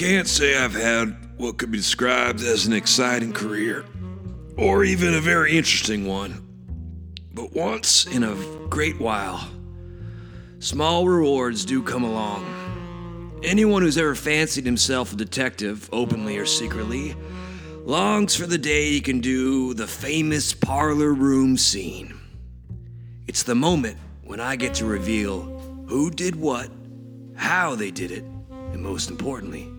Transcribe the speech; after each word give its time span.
can't 0.00 0.26
say 0.26 0.56
I've 0.56 0.72
had 0.72 1.14
what 1.36 1.58
could 1.58 1.70
be 1.70 1.76
described 1.76 2.40
as 2.40 2.64
an 2.64 2.72
exciting 2.72 3.34
career, 3.34 3.84
or 4.56 4.82
even 4.82 5.12
a 5.12 5.20
very 5.20 5.58
interesting 5.58 6.06
one. 6.06 6.42
But 7.34 7.52
once 7.52 8.06
in 8.06 8.24
a 8.24 8.34
great 8.70 8.98
while, 8.98 9.46
small 10.58 11.06
rewards 11.06 11.66
do 11.66 11.82
come 11.82 12.02
along. 12.02 13.40
Anyone 13.44 13.82
who's 13.82 13.98
ever 13.98 14.14
fancied 14.14 14.64
himself 14.64 15.12
a 15.12 15.16
detective, 15.16 15.86
openly 15.92 16.38
or 16.38 16.46
secretly, 16.46 17.14
longs 17.84 18.34
for 18.34 18.46
the 18.46 18.56
day 18.56 18.88
he 18.88 19.02
can 19.02 19.20
do 19.20 19.74
the 19.74 19.86
famous 19.86 20.54
parlor 20.54 21.12
room 21.12 21.58
scene. 21.58 22.18
It's 23.26 23.42
the 23.42 23.54
moment 23.54 23.98
when 24.24 24.40
I 24.40 24.56
get 24.56 24.72
to 24.76 24.86
reveal 24.86 25.42
who 25.88 26.10
did 26.10 26.36
what, 26.36 26.70
how 27.36 27.74
they 27.74 27.90
did 27.90 28.10
it, 28.10 28.24
and 28.50 28.82
most 28.82 29.10
importantly, 29.10 29.70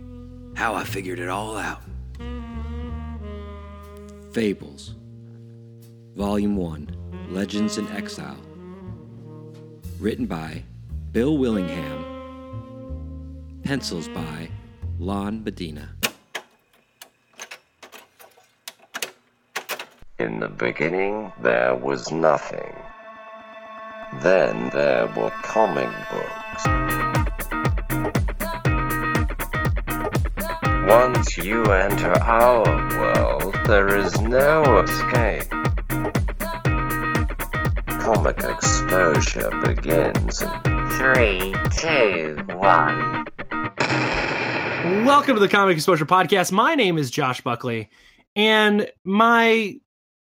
how 0.54 0.74
I 0.74 0.84
figured 0.84 1.20
it 1.20 1.30
all 1.30 1.58
out. 1.58 1.82
Fables, 4.32 4.96
Volume 6.16 6.56
1 6.56 7.02
Legends 7.30 7.78
in 7.78 7.88
Exile. 7.92 8.40
Written 10.00 10.26
by 10.26 10.64
Bill 11.12 11.38
Willingham. 11.38 12.06
Pencils 13.64 14.08
by 14.10 14.50
Lan 15.00 15.44
Medina. 15.44 15.90
In 20.20 20.40
the 20.40 20.50
beginning, 20.50 21.32
there 21.42 21.76
was 21.76 22.12
nothing. 22.12 22.76
Then 24.22 24.70
there 24.70 25.08
were 25.16 25.32
comic 25.42 25.90
books. 26.12 27.11
Once 30.92 31.38
you 31.38 31.64
enter 31.72 32.12
our 32.20 32.66
world, 33.00 33.56
there 33.66 33.98
is 33.98 34.20
no 34.20 34.80
escape. 34.80 35.50
Comic 38.02 38.44
exposure 38.44 39.50
begins 39.66 40.42
in 40.42 40.90
three, 40.98 41.56
two, 41.78 42.38
one. 42.58 43.26
Welcome 45.06 45.36
to 45.36 45.40
the 45.40 45.48
Comic 45.50 45.78
Exposure 45.78 46.06
Podcast. 46.06 46.52
My 46.52 46.76
name 46.76 46.98
is 46.98 47.10
Josh 47.10 47.40
Buckley, 47.40 47.90
and 48.36 48.92
my 49.06 49.80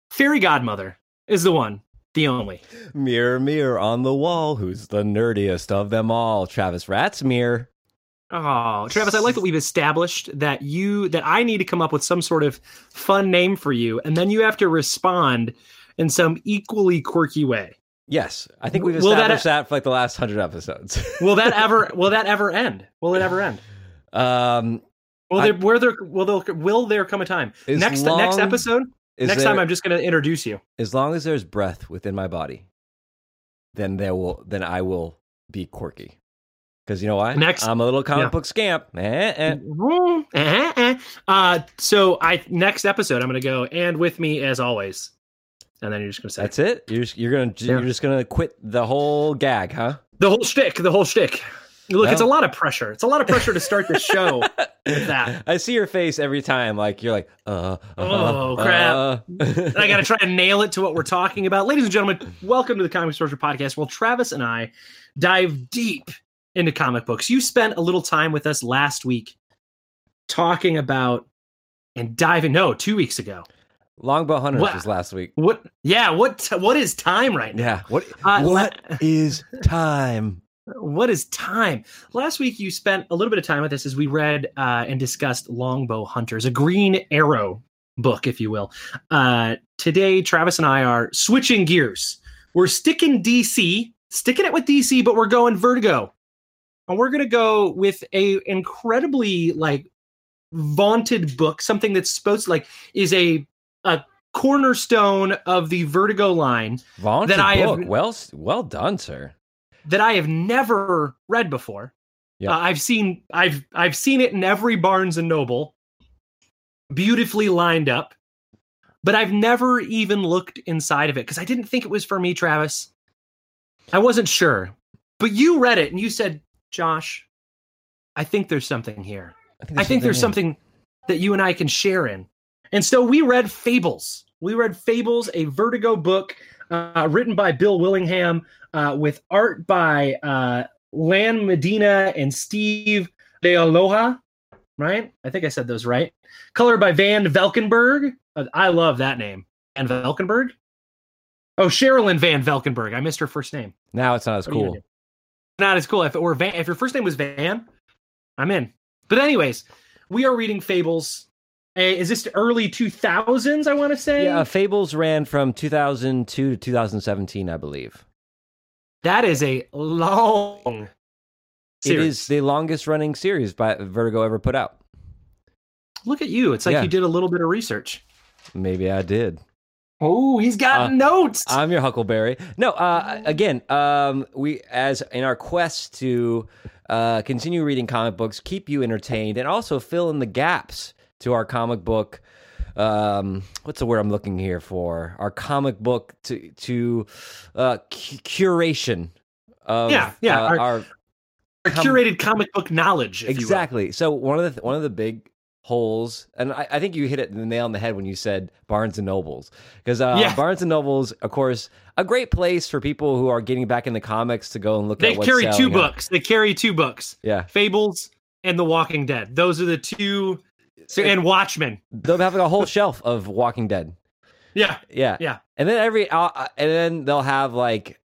fairy 0.10 0.40
godmother 0.40 0.98
is 1.28 1.44
the 1.44 1.52
one, 1.52 1.82
the 2.14 2.30
only. 2.30 2.62
Mirror, 2.94 3.42
mirror 3.42 3.78
on 3.78 4.04
the 4.04 4.16
wall, 4.16 4.56
who's 4.56 4.88
the 4.88 5.04
nerdiest 5.04 5.70
of 5.70 5.90
them 5.90 6.10
all? 6.10 6.48
Travis 6.48 6.86
Ratsmere. 6.86 7.68
Oh, 8.32 8.88
Travis, 8.90 9.14
I 9.14 9.20
like 9.20 9.36
that 9.36 9.42
we've 9.42 9.56
established 9.56 10.30
that 10.40 10.62
you 10.62 11.10
that 11.10 11.26
I 11.26 11.44
need 11.44 11.58
to 11.58 11.66
come 11.66 11.82
up 11.82 11.92
with 11.92 12.04
some 12.04 12.22
sort 12.22 12.44
of 12.44 12.62
fun 12.90 13.30
name 13.30 13.56
for 13.56 13.74
you, 13.74 14.00
and 14.06 14.16
then 14.16 14.30
you 14.30 14.42
have 14.42 14.56
to 14.58 14.68
respond 14.70 15.54
in 15.98 16.10
some 16.10 16.38
equally 16.46 17.02
quirky 17.02 17.44
way. 17.44 17.76
Yes, 18.08 18.48
I 18.62 18.70
think 18.70 18.84
we've 18.86 18.96
Will 19.02 19.12
that- 19.12 19.32
established 19.32 19.44
that, 19.46 19.68
for 19.70 19.76
like 19.76 19.84
the 19.84 19.90
last 19.90 20.18
hundred 20.18 20.40
episodes. 20.40 21.02
Will 21.22 21.36
that 21.36 21.54
ever 21.54 21.90
will 21.94 22.10
that 22.12 22.26
ever 22.26 22.52
end? 22.52 22.86
Will 23.02 23.16
it 23.16 23.22
ever 23.22 23.42
end? 23.42 23.60
um, 24.14 24.82
Will 25.30 25.40
I- 25.40 25.52
there 25.52 25.54
where 25.60 25.80
there 25.80 25.96
will 26.02 26.26
there 26.42 26.54
will 26.56 26.86
there 26.88 27.06
come 27.06 27.22
a 27.22 27.26
time? 27.26 27.54
Next 27.68 28.02
next 28.04 28.38
episode? 28.38 28.84
next 29.20 29.36
there- 29.44 29.46
time 29.46 29.60
I'm 29.60 29.68
just 29.68 29.84
going 29.84 29.98
to 29.98 30.04
introduce 30.04 30.46
you. 30.46 30.60
as 30.80 30.94
long 30.94 31.14
as 31.16 31.24
there's 31.24 31.44
breath 31.44 31.90
within 31.90 32.16
my 32.16 32.28
body, 32.28 32.66
then 33.74 33.98
there 33.98 34.16
will 34.16 34.44
then 34.48 34.64
I 34.64 34.82
will 34.82 35.20
be 35.50 35.66
quirky. 35.66 36.18
Because 36.86 37.02
you 37.02 37.08
know 37.08 37.16
why? 37.16 37.36
Next- 37.36 37.64
I'm 37.64 37.80
a 37.80 37.86
little 37.86 38.04
comic 38.04 38.26
yeah. 38.26 38.30
book 38.30 38.46
scamp. 38.46 38.86
Eh, 38.96 39.02
eh. 39.02 39.56
Eh, 40.34 40.72
eh. 40.76 40.98
Uh, 41.28 41.60
so 41.78 42.18
I 42.22 42.44
next 42.50 42.86
episode 42.86 43.22
I'm 43.22 43.30
going 43.30 43.40
to 43.42 43.48
go 43.48 43.66
and 43.66 43.98
with 43.98 44.20
me 44.20 44.42
as 44.44 44.60
always, 44.60 45.12
and 45.82 45.94
then 45.94 46.02
you're 46.02 46.10
just 46.10 46.22
going 46.22 46.30
to 46.30 46.34
say 46.34 46.42
That's 46.42 46.60
it. 46.60 46.84
You're 46.88 47.02
just, 47.04 47.18
you're 47.18 47.32
gonna 47.32 47.54
Yeah. 47.58 47.72
you're 47.74 47.82
just 47.82 48.02
gonna 48.02 48.24
quit 48.26 48.56
the 48.64 48.86
whole 48.86 49.36
gag, 49.36 49.72
huh? 49.74 49.98
the 50.20 50.30
whole 50.30 50.44
shtick. 50.44 50.76
The 50.76 50.92
whole 50.92 51.06
shtick. 51.06 51.44
Look, 51.90 52.10
it's 52.10 52.22
a 52.22 52.26
lot 52.26 52.44
of 52.46 52.54
pressure. 52.54 52.92
It's 52.92 53.04
a 53.04 53.08
lot 53.08 53.20
of 53.22 53.28
pressure 53.28 53.54
to 53.54 53.60
start 53.60 53.88
the 53.90 54.00
show 54.00 54.40
with 54.86 55.08
that. 55.08 55.44
I 55.46 55.58
see 55.58 55.74
your 55.74 55.88
face 55.88 56.20
every 56.20 56.42
time. 56.42 56.78
Like 56.78 57.04
you're 57.04 57.12
like, 57.12 57.28
uh, 57.46 57.50
uh 57.52 57.78
Oh, 57.98 58.56
crap. 58.58 58.96
uh. 58.96 59.18
And 59.40 59.78
I 59.78 59.88
got 59.90 59.98
to 59.98 60.04
try 60.04 60.16
and 60.22 60.38
nail 60.38 60.62
it 60.62 60.72
to 60.74 60.82
what 60.82 60.94
we're 60.96 61.04
talking 61.04 61.48
about. 61.48 61.68
Ladies 61.68 61.84
and 61.84 61.92
gentlemen, 61.92 62.34
welcome 62.42 62.78
to 62.78 62.84
the 62.84 62.88
Comic 62.90 63.10
Exposure 63.10 63.36
Podcast. 63.36 63.76
Well, 63.76 63.88
Travis 63.88 64.32
and 64.32 64.42
I 64.42 64.72
dive 65.20 65.70
deep 65.70 66.12
into 66.56 66.72
comic 66.72 67.06
books. 67.06 67.30
You 67.30 67.42
spent 67.42 67.76
a 67.78 67.82
little 67.82 68.02
time 68.02 68.32
with 68.32 68.48
us 68.48 68.64
last 68.64 69.06
week 69.06 69.36
talking 70.28 70.78
about 70.78 71.28
and 71.96 72.16
diving. 72.16 72.52
No, 72.52 72.74
two 72.74 72.96
weeks 72.96 73.20
ago. 73.20 73.44
Longbow 74.04 74.40
Hunters 74.40 74.62
What? 74.62 74.74
was 74.74 74.86
last 74.88 75.14
week. 75.14 75.32
What? 75.36 75.64
Yeah. 75.84 76.10
What? 76.10 76.48
What 76.60 76.76
is 76.78 76.96
time 76.96 77.36
right 77.36 77.56
now? 77.56 77.64
Yeah. 77.64 77.82
What 77.90 78.06
Uh, 78.24 78.42
what 78.44 78.80
is 79.02 79.44
time? 79.64 80.42
What 80.66 81.10
is 81.10 81.26
time? 81.26 81.84
Last 82.14 82.40
week 82.40 82.60
you 82.60 82.72
spent 82.72 83.06
a 83.12 83.16
little 83.16 83.30
bit 83.30 83.38
of 83.40 83.46
time 83.46 83.62
with 83.62 83.74
us 83.74 83.86
as 83.86 83.96
we 83.96 84.08
read 84.08 84.48
uh, 84.58 84.86
and 84.88 85.00
discussed 85.00 85.50
Longbow 85.50 86.06
Hunters, 86.06 86.46
a 86.46 86.52
Green 86.52 87.06
Arrow 87.12 87.62
book, 87.98 88.26
if 88.26 88.40
you 88.40 88.50
will. 88.50 88.72
Uh, 89.12 89.58
today, 89.78 90.22
Travis 90.22 90.58
and 90.58 90.66
I 90.66 90.84
are 90.84 91.10
switching 91.14 91.66
gears. 91.66 92.20
We're 92.54 92.68
sticking 92.68 93.22
DC, 93.22 93.92
sticking 94.10 94.46
it 94.46 94.54
with 94.54 94.66
DC, 94.66 95.04
but 95.04 95.16
we're 95.16 95.28
going 95.28 95.56
Vertigo, 95.58 96.14
and 96.88 96.98
we're 96.98 97.10
gonna 97.10 97.26
go 97.28 97.70
with 97.72 98.04
a 98.14 98.40
incredibly 98.46 99.52
like 99.54 99.88
vaunted 100.54 101.38
book, 101.38 101.62
something 101.62 101.94
that's 101.94 102.12
supposed 102.12 102.46
to 102.46 102.50
like 102.52 102.68
is 102.94 103.14
a 103.14 103.46
a 103.84 104.04
cornerstone 104.34 105.34
of 105.46 105.70
the 105.70 105.84
Vertigo 105.84 106.32
line 106.32 106.80
Vaunted 106.98 107.30
That 107.38 107.40
I 107.40 107.56
have- 107.58 107.80
book. 107.80 107.88
Well, 107.88 108.16
well 108.34 108.64
done, 108.64 108.98
sir. 108.98 109.34
that 109.86 110.00
I 110.02 110.14
have 110.14 110.28
never 110.28 111.16
read 111.28 111.50
before. 111.50 111.94
Yeah. 112.40 112.52
Uh, 112.56 112.60
I've 112.60 112.80
seen 112.82 113.24
I've 113.34 113.64
I've 113.74 113.96
seen 113.96 114.22
it 114.22 114.32
in 114.34 114.44
every 114.44 114.76
Barnes 114.76 115.18
and 115.18 115.28
Noble, 115.28 115.76
beautifully 116.94 117.50
lined 117.50 117.90
up, 117.90 118.14
but 119.04 119.16
I've 119.16 119.32
never 119.32 119.80
even 119.80 120.24
looked 120.24 120.58
inside 120.60 121.10
of 121.10 121.18
it 121.18 121.22
because 121.26 121.38
I 121.38 121.46
didn't 121.46 121.66
think 121.66 121.86
it 121.86 121.92
was 121.92 122.06
for 122.06 122.20
me, 122.20 122.34
Travis. 122.34 122.92
I 123.94 124.00
wasn't 124.00 124.28
sure, 124.28 124.76
but 125.20 125.32
you 125.32 125.60
read 125.60 125.78
it 125.78 125.92
and 125.92 126.00
you 126.00 126.10
said, 126.10 126.42
"Josh, 126.72 127.28
I 128.16 128.24
think 128.24 128.50
there's 128.50 128.68
something 128.68 129.04
here. 129.04 129.36
I 129.78 129.84
think 129.84 130.02
there's 130.02 130.18
in- 130.18 130.22
something 130.22 130.58
that 131.08 131.18
you 131.18 131.34
and 131.34 131.42
I 131.42 131.54
can 131.54 131.68
share 131.68 132.08
in." 132.08 132.28
And 132.72 132.84
so 132.84 133.04
we 133.04 133.22
read 133.22 133.52
Fables. 133.52 134.26
We 134.40 134.54
read 134.56 134.76
Fables, 134.76 135.30
a 135.34 135.46
Vertigo 135.46 135.96
book 135.96 136.36
uh, 136.72 137.08
written 137.12 137.36
by 137.36 137.52
Bill 137.52 137.80
Willingham 137.80 138.46
uh, 138.74 138.96
with 138.98 139.22
art 139.30 139.68
by 139.68 140.16
uh, 140.24 140.64
Lan 140.92 141.46
Medina 141.46 142.14
and 142.16 142.34
Steve 142.34 143.10
Leialoha. 143.44 144.20
Right? 144.78 145.14
I 145.24 145.30
think 145.30 145.46
I 145.46 145.50
said 145.50 145.68
those 145.68 145.86
right. 145.86 146.12
Color 146.54 146.78
by 146.78 146.92
Van 146.92 147.28
Valkenburgh. 147.28 148.14
Uh, 148.36 148.46
I 148.54 148.70
love 148.70 148.98
that 148.98 149.18
name. 149.18 149.46
Van 149.76 149.88
Valkenburgh? 149.88 150.52
Oh, 151.58 151.68
Sherilyn 151.68 152.18
Van 152.18 152.42
Valkenburgh. 152.42 152.94
I 152.94 153.02
missed 153.02 153.20
her 153.20 153.28
first 153.28 153.54
name. 153.54 153.74
Now 153.94 154.16
it's 154.16 154.26
not 154.26 154.40
as 154.40 154.48
What 154.48 154.56
are 154.56 154.60
you 154.60 154.66
cool. 154.66 154.78
Not 155.62 155.78
as 155.78 155.86
cool. 155.86 156.02
If 156.04 156.16
it 156.16 156.22
were 156.22 156.34
Van, 156.34 156.56
if 156.56 156.66
your 156.66 156.76
first 156.76 156.96
name 156.96 157.04
was 157.04 157.14
Van, 157.16 157.70
I'm 158.38 158.50
in. 158.50 158.74
But 159.08 159.20
anyways, 159.20 159.64
we 160.10 160.26
are 160.26 160.36
reading 160.36 160.60
Fables. 160.60 161.28
Is 161.76 162.10
this 162.10 162.28
early 162.34 162.68
2000s? 162.68 163.68
I 163.68 163.74
want 163.76 163.94
to 163.94 163.98
say. 163.98 164.24
Yeah, 164.26 164.44
Fables 164.44 164.96
ran 164.96 165.24
from 165.26 165.54
2002 165.54 166.50
to 166.52 166.58
2017, 166.58 167.48
I 167.50 167.58
believe. 167.58 168.04
that 169.04 169.24
is 169.24 169.42
a 169.44 169.68
long. 169.72 170.90
It 171.84 171.88
Series. 171.88 172.06
is 172.22 172.28
the 172.28 172.42
longest 172.42 172.88
running 172.88 173.16
series 173.16 173.54
by 173.54 173.76
Vertigo 173.76 174.22
ever 174.24 174.38
put 174.40 174.56
out. 174.56 174.78
Look 176.06 176.22
at 176.22 176.30
you. 176.30 176.54
It's 176.54 176.66
like 176.66 176.74
Yeah. 176.74 176.82
you 176.84 176.88
did 176.88 177.04
a 177.04 177.08
little 177.08 177.30
bit 177.30 177.42
of 177.42 177.48
research. 177.48 178.04
Maybe 178.54 178.90
I 178.92 179.02
did. 179.04 179.40
Oh, 180.02 180.40
he's 180.40 180.58
got 180.58 180.82
Uh, 180.82 180.88
notes. 180.90 181.44
I'm 181.48 181.72
your 181.72 181.82
Huckleberry. 181.82 182.36
No, 182.58 182.72
uh, 182.72 183.22
again, 183.24 183.62
um, 183.70 184.26
we 184.34 184.62
as 184.72 185.02
in 185.12 185.24
our 185.24 185.36
quest 185.36 185.94
to 186.00 186.48
uh, 186.90 187.22
continue 187.22 187.64
reading 187.64 187.88
comic 187.88 188.18
books, 188.18 188.40
keep 188.40 188.68
you 188.68 188.82
entertained, 188.84 189.38
and 189.38 189.48
also 189.48 189.80
fill 189.80 190.10
in 190.10 190.20
the 190.20 190.26
gaps 190.26 190.94
to 191.20 191.34
our 191.34 191.46
comic 191.46 191.84
book. 191.86 192.20
Um, 192.76 193.44
what's 193.64 193.80
the 193.80 193.86
word 193.86 194.00
I'm 194.00 194.10
looking 194.10 194.40
here 194.40 194.60
for? 194.60 195.16
Our 195.20 195.30
comic 195.32 195.78
book 195.80 196.14
to 196.24 196.50
to 196.52 197.06
uh, 197.56 197.78
cu- 197.92 198.18
curation 198.24 199.10
of 199.66 199.92
Yeah, 199.92 200.12
yeah, 200.22 200.40
uh, 200.42 200.48
our- 200.48 200.60
our 200.60 200.86
Our 201.66 201.72
com- 201.72 201.86
curated 201.86 202.18
comic 202.18 202.52
book 202.54 202.72
knowledge. 202.72 203.24
if 203.24 203.30
you 203.30 203.36
will. 203.36 203.42
exactly. 203.44 203.92
So 203.92 204.10
one 204.12 204.40
of 204.40 204.56
the 204.56 204.62
one 204.62 204.76
of 204.76 204.82
the 204.82 204.90
big 204.90 205.30
holes, 205.64 206.28
and 206.36 206.52
I, 206.52 206.68
I 206.72 206.80
think 206.80 206.96
you 206.96 207.08
hit 207.08 207.20
it 207.20 207.34
the 207.34 207.46
nail 207.46 207.66
on 207.66 207.72
the 207.72 207.80
head 207.80 207.96
when 207.96 208.06
you 208.06 208.16
said 208.16 208.52
Barnes 208.68 208.98
and 208.98 209.06
Nobles, 209.06 209.52
because 209.78 210.02
uh, 210.02 210.18
Yeah. 210.20 210.36
Barnes 210.36 210.62
and 210.62 210.70
Nobles, 210.70 211.12
of 211.14 211.32
course, 211.32 211.70
a 211.98 212.04
great 212.04 212.32
place 212.32 212.68
for 212.68 212.80
people 212.82 213.18
who 213.18 213.28
are 213.28 213.42
getting 213.42 213.68
back 213.68 213.86
in 213.88 213.94
the 213.94 214.02
comics 214.02 214.50
to 214.50 214.60
go 214.60 214.80
and 214.80 214.88
look 214.88 215.00
They 215.00 215.16
carry 215.16 215.52
two 215.54 215.70
books. 215.70 216.08
They 216.08 216.20
carry 216.20 216.54
two 216.54 216.74
books. 216.74 217.18
Yeah, 217.22 217.44
Fables 217.44 218.10
and 218.44 218.58
The 218.58 218.66
Walking 218.66 219.06
Dead. 219.06 219.36
Those 219.36 219.62
are 219.62 219.66
the 219.66 219.78
two. 219.78 220.40
So, 220.88 221.04
and 221.04 221.24
Watchmen. 221.24 221.80
They'll 221.92 222.18
have 222.18 222.34
like 222.34 222.44
a 222.44 222.50
whole 222.50 222.66
shelf 222.66 223.02
of 223.06 223.28
Walking 223.28 223.68
Dead. 223.68 223.96
Yeah, 224.54 224.80
Yeah, 224.90 225.16
Yeah. 225.20 225.38
And 225.56 225.70
then 225.70 225.78
every 225.78 226.10
uh, 226.10 226.20
uh, 226.36 226.48
and 226.58 226.70
then 226.70 227.06
they'll 227.06 227.22
have 227.22 227.54
like 227.54 228.01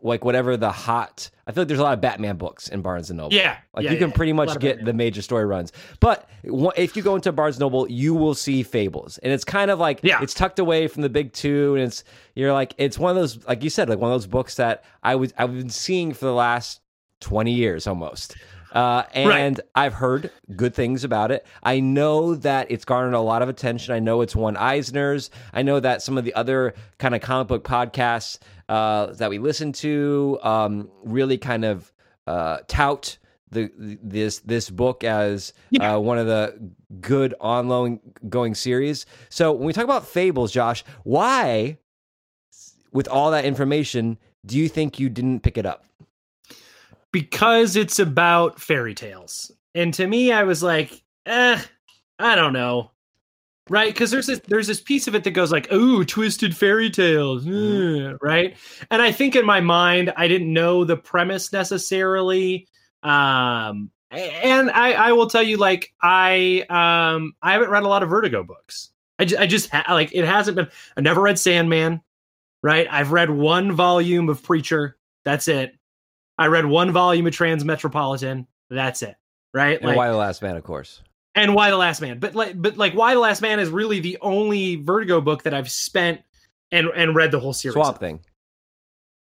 like 0.00 0.24
whatever 0.24 0.56
the 0.56 0.70
hot. 0.70 1.30
I 1.46 1.52
feel 1.52 1.62
like 1.62 1.68
there's 1.68 1.80
a 1.80 1.82
lot 1.82 1.94
of 1.94 2.00
Batman 2.00 2.36
books 2.36 2.68
in 2.68 2.82
Barnes 2.82 3.10
and 3.10 3.16
Noble. 3.16 3.34
yeah. 3.36 3.56
Like 3.74 3.84
yeah, 3.84 3.92
you 3.92 3.98
can 3.98 4.10
yeah. 4.10 4.14
pretty 4.16 4.30
A 4.30 4.34
much 4.34 4.48
get 4.60 4.76
Batman. 4.76 4.84
the 4.84 4.92
major 4.92 5.22
story 5.22 5.44
runs. 5.44 5.72
But 5.98 6.28
if 6.44 6.96
you 6.96 7.02
go 7.02 7.16
into 7.16 7.32
Barnes 7.32 7.56
and 7.56 7.60
Noble, 7.62 7.90
you 7.90 8.14
will 8.14 8.34
see 8.34 8.62
Fables. 8.62 9.18
And 9.18 9.32
it's 9.32 9.44
kind 9.44 9.70
of 9.70 9.78
like 9.78 10.00
Yeah. 10.02 10.22
it's 10.22 10.34
tucked 10.34 10.58
away 10.58 10.86
from 10.88 11.02
the 11.02 11.08
big 11.08 11.32
two 11.32 11.74
and 11.74 11.84
it's 11.84 12.04
you're 12.34 12.52
like 12.52 12.74
it's 12.78 12.98
one 12.98 13.10
of 13.10 13.16
those 13.16 13.44
like 13.46 13.64
you 13.64 13.70
said 13.70 13.88
like 13.88 13.98
one 13.98 14.10
of 14.10 14.14
those 14.14 14.26
books 14.28 14.54
that 14.56 14.84
I 15.02 15.16
was 15.16 15.32
I've 15.38 15.52
been 15.56 15.70
seeing 15.70 16.12
for 16.12 16.26
the 16.26 16.34
last 16.34 16.80
20 17.20 17.52
years 17.52 17.86
almost. 17.88 18.36
Uh, 18.72 19.04
and 19.14 19.60
I've 19.74 19.94
heard 19.94 20.30
good 20.54 20.74
things 20.74 21.04
about 21.04 21.30
it. 21.30 21.46
I 21.62 21.80
know 21.80 22.34
that 22.34 22.70
it's 22.70 22.84
garnered 22.84 23.14
a 23.14 23.20
lot 23.20 23.40
of 23.42 23.48
attention. 23.48 23.94
I 23.94 23.98
know 23.98 24.20
it's 24.20 24.36
won 24.36 24.56
Eisner's. 24.56 25.30
I 25.52 25.62
know 25.62 25.80
that 25.80 26.02
some 26.02 26.18
of 26.18 26.24
the 26.24 26.34
other 26.34 26.74
kind 26.98 27.14
of 27.14 27.20
comic 27.22 27.48
book 27.48 27.64
podcasts 27.64 28.38
uh, 28.68 29.06
that 29.14 29.30
we 29.30 29.38
listen 29.38 29.72
to 29.72 30.38
um, 30.42 30.90
really 31.02 31.38
kind 31.38 31.64
of 31.64 31.92
uh, 32.26 32.58
tout 32.68 33.16
the 33.50 33.70
this 33.78 34.40
this 34.40 34.68
book 34.68 35.02
as 35.04 35.54
Yeah. 35.70 35.94
uh, 35.94 35.98
one 35.98 36.18
of 36.18 36.26
the 36.26 36.70
good 37.00 37.34
ongoing 37.40 38.00
going 38.28 38.54
series. 38.54 39.06
So 39.30 39.52
when 39.52 39.64
we 39.66 39.72
talk 39.72 39.84
about 39.84 40.06
fables, 40.06 40.52
Josh, 40.52 40.84
why, 41.04 41.78
with 42.92 43.08
all 43.08 43.30
that 43.30 43.46
information, 43.46 44.18
do 44.44 44.58
you 44.58 44.68
think 44.68 44.98
you 45.00 45.08
didn't 45.08 45.40
pick 45.40 45.56
it 45.56 45.64
up? 45.64 45.86
Because 47.18 47.74
it's 47.74 47.98
about 47.98 48.60
fairy 48.60 48.94
tales. 48.94 49.50
And 49.74 49.92
to 49.94 50.06
me, 50.06 50.30
I 50.30 50.44
was 50.44 50.62
like, 50.62 51.02
eh, 51.26 51.60
I 52.20 52.36
don't 52.36 52.52
know. 52.52 52.92
Right? 53.68 53.92
Because 53.92 54.12
there's 54.12 54.28
this 54.28 54.40
there's 54.46 54.68
this 54.68 54.80
piece 54.80 55.08
of 55.08 55.16
it 55.16 55.24
that 55.24 55.32
goes 55.32 55.50
like, 55.50 55.70
ooh, 55.72 56.04
twisted 56.04 56.56
fairy 56.56 56.90
tales. 56.90 57.44
Eh," 57.44 58.14
right. 58.22 58.56
And 58.90 59.02
I 59.02 59.10
think 59.10 59.34
in 59.34 59.44
my 59.44 59.60
mind, 59.60 60.12
I 60.16 60.28
didn't 60.28 60.52
know 60.52 60.84
the 60.84 60.96
premise 60.96 61.52
necessarily. 61.52 62.68
Um 63.02 63.90
and 64.12 64.70
I, 64.70 64.92
I 64.92 65.12
will 65.12 65.26
tell 65.26 65.42
you, 65.42 65.56
like, 65.58 65.92
I 66.00 66.64
um 66.70 67.34
I 67.42 67.52
haven't 67.52 67.70
read 67.70 67.82
a 67.82 67.88
lot 67.88 68.04
of 68.04 68.08
Vertigo 68.10 68.44
books. 68.44 68.90
I 69.18 69.24
just, 69.24 69.42
I 69.42 69.46
just 69.46 69.70
ha- 69.70 69.92
like 69.92 70.14
it 70.14 70.24
hasn't 70.24 70.56
been 70.56 70.68
I 70.96 71.00
never 71.00 71.20
read 71.20 71.38
Sandman, 71.38 72.00
right? 72.62 72.86
I've 72.88 73.10
read 73.10 73.28
one 73.28 73.72
volume 73.72 74.28
of 74.28 74.40
Preacher. 74.42 74.96
That's 75.24 75.48
it. 75.48 75.77
I 76.38 76.46
read 76.46 76.64
one 76.66 76.92
volume 76.92 77.26
of 77.26 77.32
Transmetropolitan. 77.34 78.46
That's 78.70 79.02
it. 79.02 79.16
Right? 79.54 79.80
And 79.80 79.96
Y 79.96 80.08
the 80.08 80.16
last 80.16 80.42
man, 80.42 80.56
of 80.56 80.62
course. 80.62 81.02
and 81.34 81.54
Y 81.54 81.70
the 81.70 81.76
last 81.76 82.00
man 82.00 82.18
but 82.18 82.34
like 82.34 82.60
but 82.60 82.76
like 82.76 82.94
Y 82.94 83.14
the 83.14 83.20
last 83.20 83.40
man 83.42 83.58
is 83.60 83.70
really 83.70 84.00
the 84.00 84.18
only 84.20 84.76
vertigo 84.76 85.20
book 85.20 85.42
that 85.44 85.54
i've 85.54 85.70
spent 85.70 86.20
and 86.72 86.88
and 86.94 87.14
read 87.14 87.30
the 87.30 87.38
whole 87.40 87.52
series 87.52 87.74
Swamp 87.74 87.96
of. 87.96 88.00
Thing. 88.00 88.20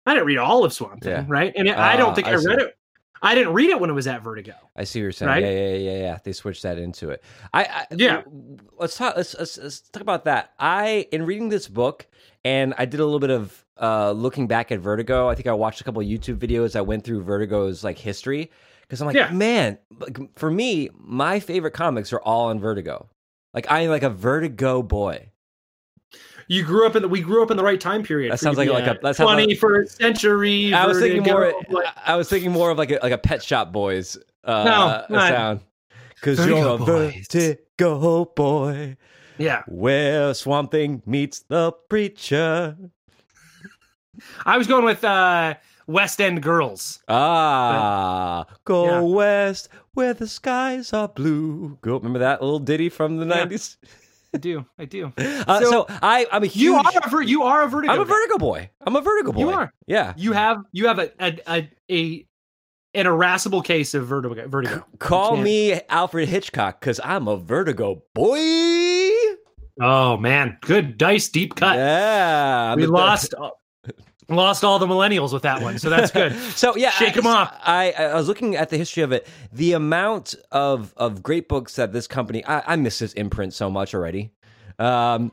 i 0.07 0.13
didn't 0.15 0.27
read 0.27 0.39
all 0.39 0.65
of 0.65 0.73
swamp 0.73 1.03
Thing, 1.03 1.13
Yeah. 1.13 1.25
right 1.29 1.53
and 1.57 1.69
it, 1.69 1.77
i 1.77 1.95
Ah, 1.95 1.97
don't 1.97 2.15
think 2.15 2.27
I 2.29 2.33
i, 2.33 2.35
read 2.35 2.59
it 2.61 2.77
i 3.23 3.35
didn't 3.35 3.53
read 3.53 3.71
it 3.71 3.81
when 3.81 3.89
it 3.91 3.95
was 3.95 4.07
at 4.07 4.23
vertigo 4.23 4.55
I 4.77 4.85
see 4.85 5.01
what 5.01 5.03
you're 5.03 5.13
saying. 5.13 5.29
Right? 5.29 5.43
Yeah, 5.43 5.51
yeah, 5.51 5.77
yeah, 5.77 5.99
yeah. 5.99 6.19
They 6.25 6.33
switched 6.33 6.63
that 6.63 6.79
into 6.79 7.11
it. 7.11 7.23
I, 7.53 7.65
I 7.65 7.87
Yeah. 7.91 8.23
Let's 8.79 8.97
talk. 8.97 9.17
Let's, 9.19 9.35
let's 9.39 9.59
let's 9.59 9.81
talk 9.83 10.01
about 10.01 10.25
that. 10.25 10.53
I 10.59 11.09
in 11.13 11.27
reading 11.27 11.51
this 11.51 11.69
book, 11.69 12.07
and 12.45 12.75
I 12.79 12.85
did 12.85 13.01
a 13.01 13.05
little 13.05 13.21
bit 13.21 13.31
of 13.31 13.65
uh, 13.81 14.13
looking 14.13 14.47
back 14.47 14.71
at 14.73 14.81
Vertigo. 14.81 15.29
I 15.29 15.35
think 15.35 15.47
I 15.47 15.53
watched 15.53 15.81
a 15.81 15.85
couple 15.85 16.01
of 16.03 16.07
YouTube 16.09 16.37
videos 16.39 16.73
that 16.73 16.87
went 16.87 17.05
through 17.05 17.23
Vertigo's 17.23 17.83
like 17.85 17.99
history 17.99 18.51
because 18.83 19.01
I'm 19.01 19.07
like, 19.07 19.17
Yeah. 19.17 19.31
man, 19.31 19.79
like, 19.99 20.19
for 20.39 20.51
me, 20.51 20.89
my 20.95 21.41
favorite 21.41 21.73
comics 21.73 22.13
are 22.13 22.21
all 22.21 22.49
on 22.49 22.59
Vertigo. 22.61 23.09
Like 23.55 23.67
I'm 23.71 23.89
like 23.91 24.03
a 24.03 24.11
Vertigo 24.11 24.83
boy. 24.83 25.29
you 26.49 26.63
grew 26.65 26.87
up 26.87 26.97
in 26.97 27.03
the 27.03 27.09
we 27.09 27.21
grew 27.21 27.43
up 27.43 27.51
in 27.51 27.57
the 27.57 27.63
right 27.63 27.81
time 27.81 28.03
period 28.03 28.33
That 28.33 28.41
sounds 28.41 28.59
like- 28.59 28.69
like 28.69 28.87
a- 28.87 28.99
that 29.03 29.17
sounds 29.17 29.29
like- 29.31 29.49
21st 29.49 29.89
century 29.97 30.75
I 30.75 30.87
was 30.87 30.99
thinking 30.99 31.23
more. 31.23 31.53
like- 31.71 31.87
I 32.05 32.17
was 32.17 32.29
thinking 32.29 32.51
more 32.53 32.71
of 32.71 32.79
like 32.79 32.91
a 32.91 32.99
like 33.03 33.13
a 33.13 33.19
Pet 33.19 33.43
Shop 33.43 33.73
Boys 33.73 34.17
uh, 34.45 35.05
No, 35.09 35.19
sound. 35.19 35.61
Because 36.15 36.39
you're 36.47 36.59
a 36.59 36.77
Vertigo 36.77 36.87
Boys. 36.87 37.27
Vertigo 37.31 38.25
boy. 38.37 38.97
Yeah 39.43 39.63
Where 39.67 40.33
Swamp 40.35 40.71
Thing 40.71 41.03
meets 41.07 41.41
the 41.49 41.73
preacher. 41.89 42.77
i 44.47 44.59
was 44.59 44.67
going 44.67 44.85
with 44.85 45.03
uh 45.05 45.55
west 45.87 46.21
end 46.21 46.43
girls 46.43 47.03
Ah, 47.09 48.47
go 48.65 48.85
Yeah. 48.85 49.01
west 49.01 49.69
where 49.95 50.15
the 50.15 50.27
skies 50.27 50.93
are 50.95 51.09
blue. 51.09 51.77
Go, 51.83 51.97
remember 51.97 52.21
that 52.21 52.41
little 52.41 52.59
ditty 52.61 52.89
from 52.89 53.17
the 53.19 53.27
Yeah. 53.27 53.35
nineties? 53.35 53.77
i 54.35 54.39
do 54.39 54.65
i 54.79 54.85
do 54.87 55.13
Uh, 55.19 55.61
so, 55.61 55.71
So, 55.71 55.87
I, 56.03 56.27
I'm 56.33 56.43
a 56.43 56.47
huge. 56.47 56.63
you 56.63 56.75
are 56.77 56.93
a 57.05 57.09
ver- 57.11 57.23
you 57.23 57.43
are 57.43 57.63
a 57.63 57.69
vertigo 57.69 57.93
I'm 57.93 58.01
a. 58.01 58.05
Vertigo 58.05 58.39
boy. 58.39 58.71
I'm 58.87 58.97
a 58.97 59.01
Vertigo 59.03 59.33
boy. 59.33 59.41
You 59.41 59.51
are. 59.51 59.73
Yeah. 59.87 60.15
you 60.17 60.33
have 60.33 60.59
you 60.73 60.87
have 60.89 60.99
a 60.99 61.11
a, 61.21 61.39
a, 61.47 61.71
a 61.91 62.27
an 62.95 63.07
irascible 63.07 63.63
case 63.63 63.93
of 63.95 64.07
vertigo 64.07 64.47
vertigo 64.49 64.85
Call 64.99 65.37
me 65.37 65.81
Alfred 65.89 66.29
Hitchcock 66.29 66.81
because 66.81 67.01
I'm 67.05 67.27
a 67.29 67.37
Vertigo 67.37 68.03
boy. 68.15 69.02
Oh 69.85 70.17
man, 70.17 70.59
good 70.61 70.97
dice, 70.97 71.29
deep 71.29 71.57
cut. 71.57 71.77
Yeah, 71.77 72.75
we 72.77 72.87
lost 72.87 73.35
lost 74.29 74.63
all 74.65 74.79
the 74.79 74.87
millennials 74.87 75.33
with 75.33 75.43
that 75.43 75.61
one, 75.61 75.79
so 75.79 75.91
that's 75.91 76.13
good. 76.13 76.33
So 76.55 76.77
yeah, 76.77 76.91
Shake 76.91 77.17
I- 77.17 77.19
'em 77.19 77.27
off. 77.27 77.53
I, 77.63 77.91
I 77.93 78.15
was 78.15 78.29
looking 78.29 78.55
at 78.57 78.69
the 78.71 78.77
history 78.77 79.03
of 79.03 79.11
it. 79.13 79.27
The 79.53 79.73
amount 79.73 80.35
of 80.53 80.95
of 80.97 81.23
great 81.23 81.49
books 81.49 81.75
that 81.77 81.93
this 81.93 82.07
company, 82.07 82.45
I, 82.47 82.75
I 82.75 82.77
miss 82.77 83.01
this 83.01 83.13
imprint 83.15 83.55
so 83.55 83.69
much 83.71 83.93
already. 83.95 84.31
Um, 84.83 85.33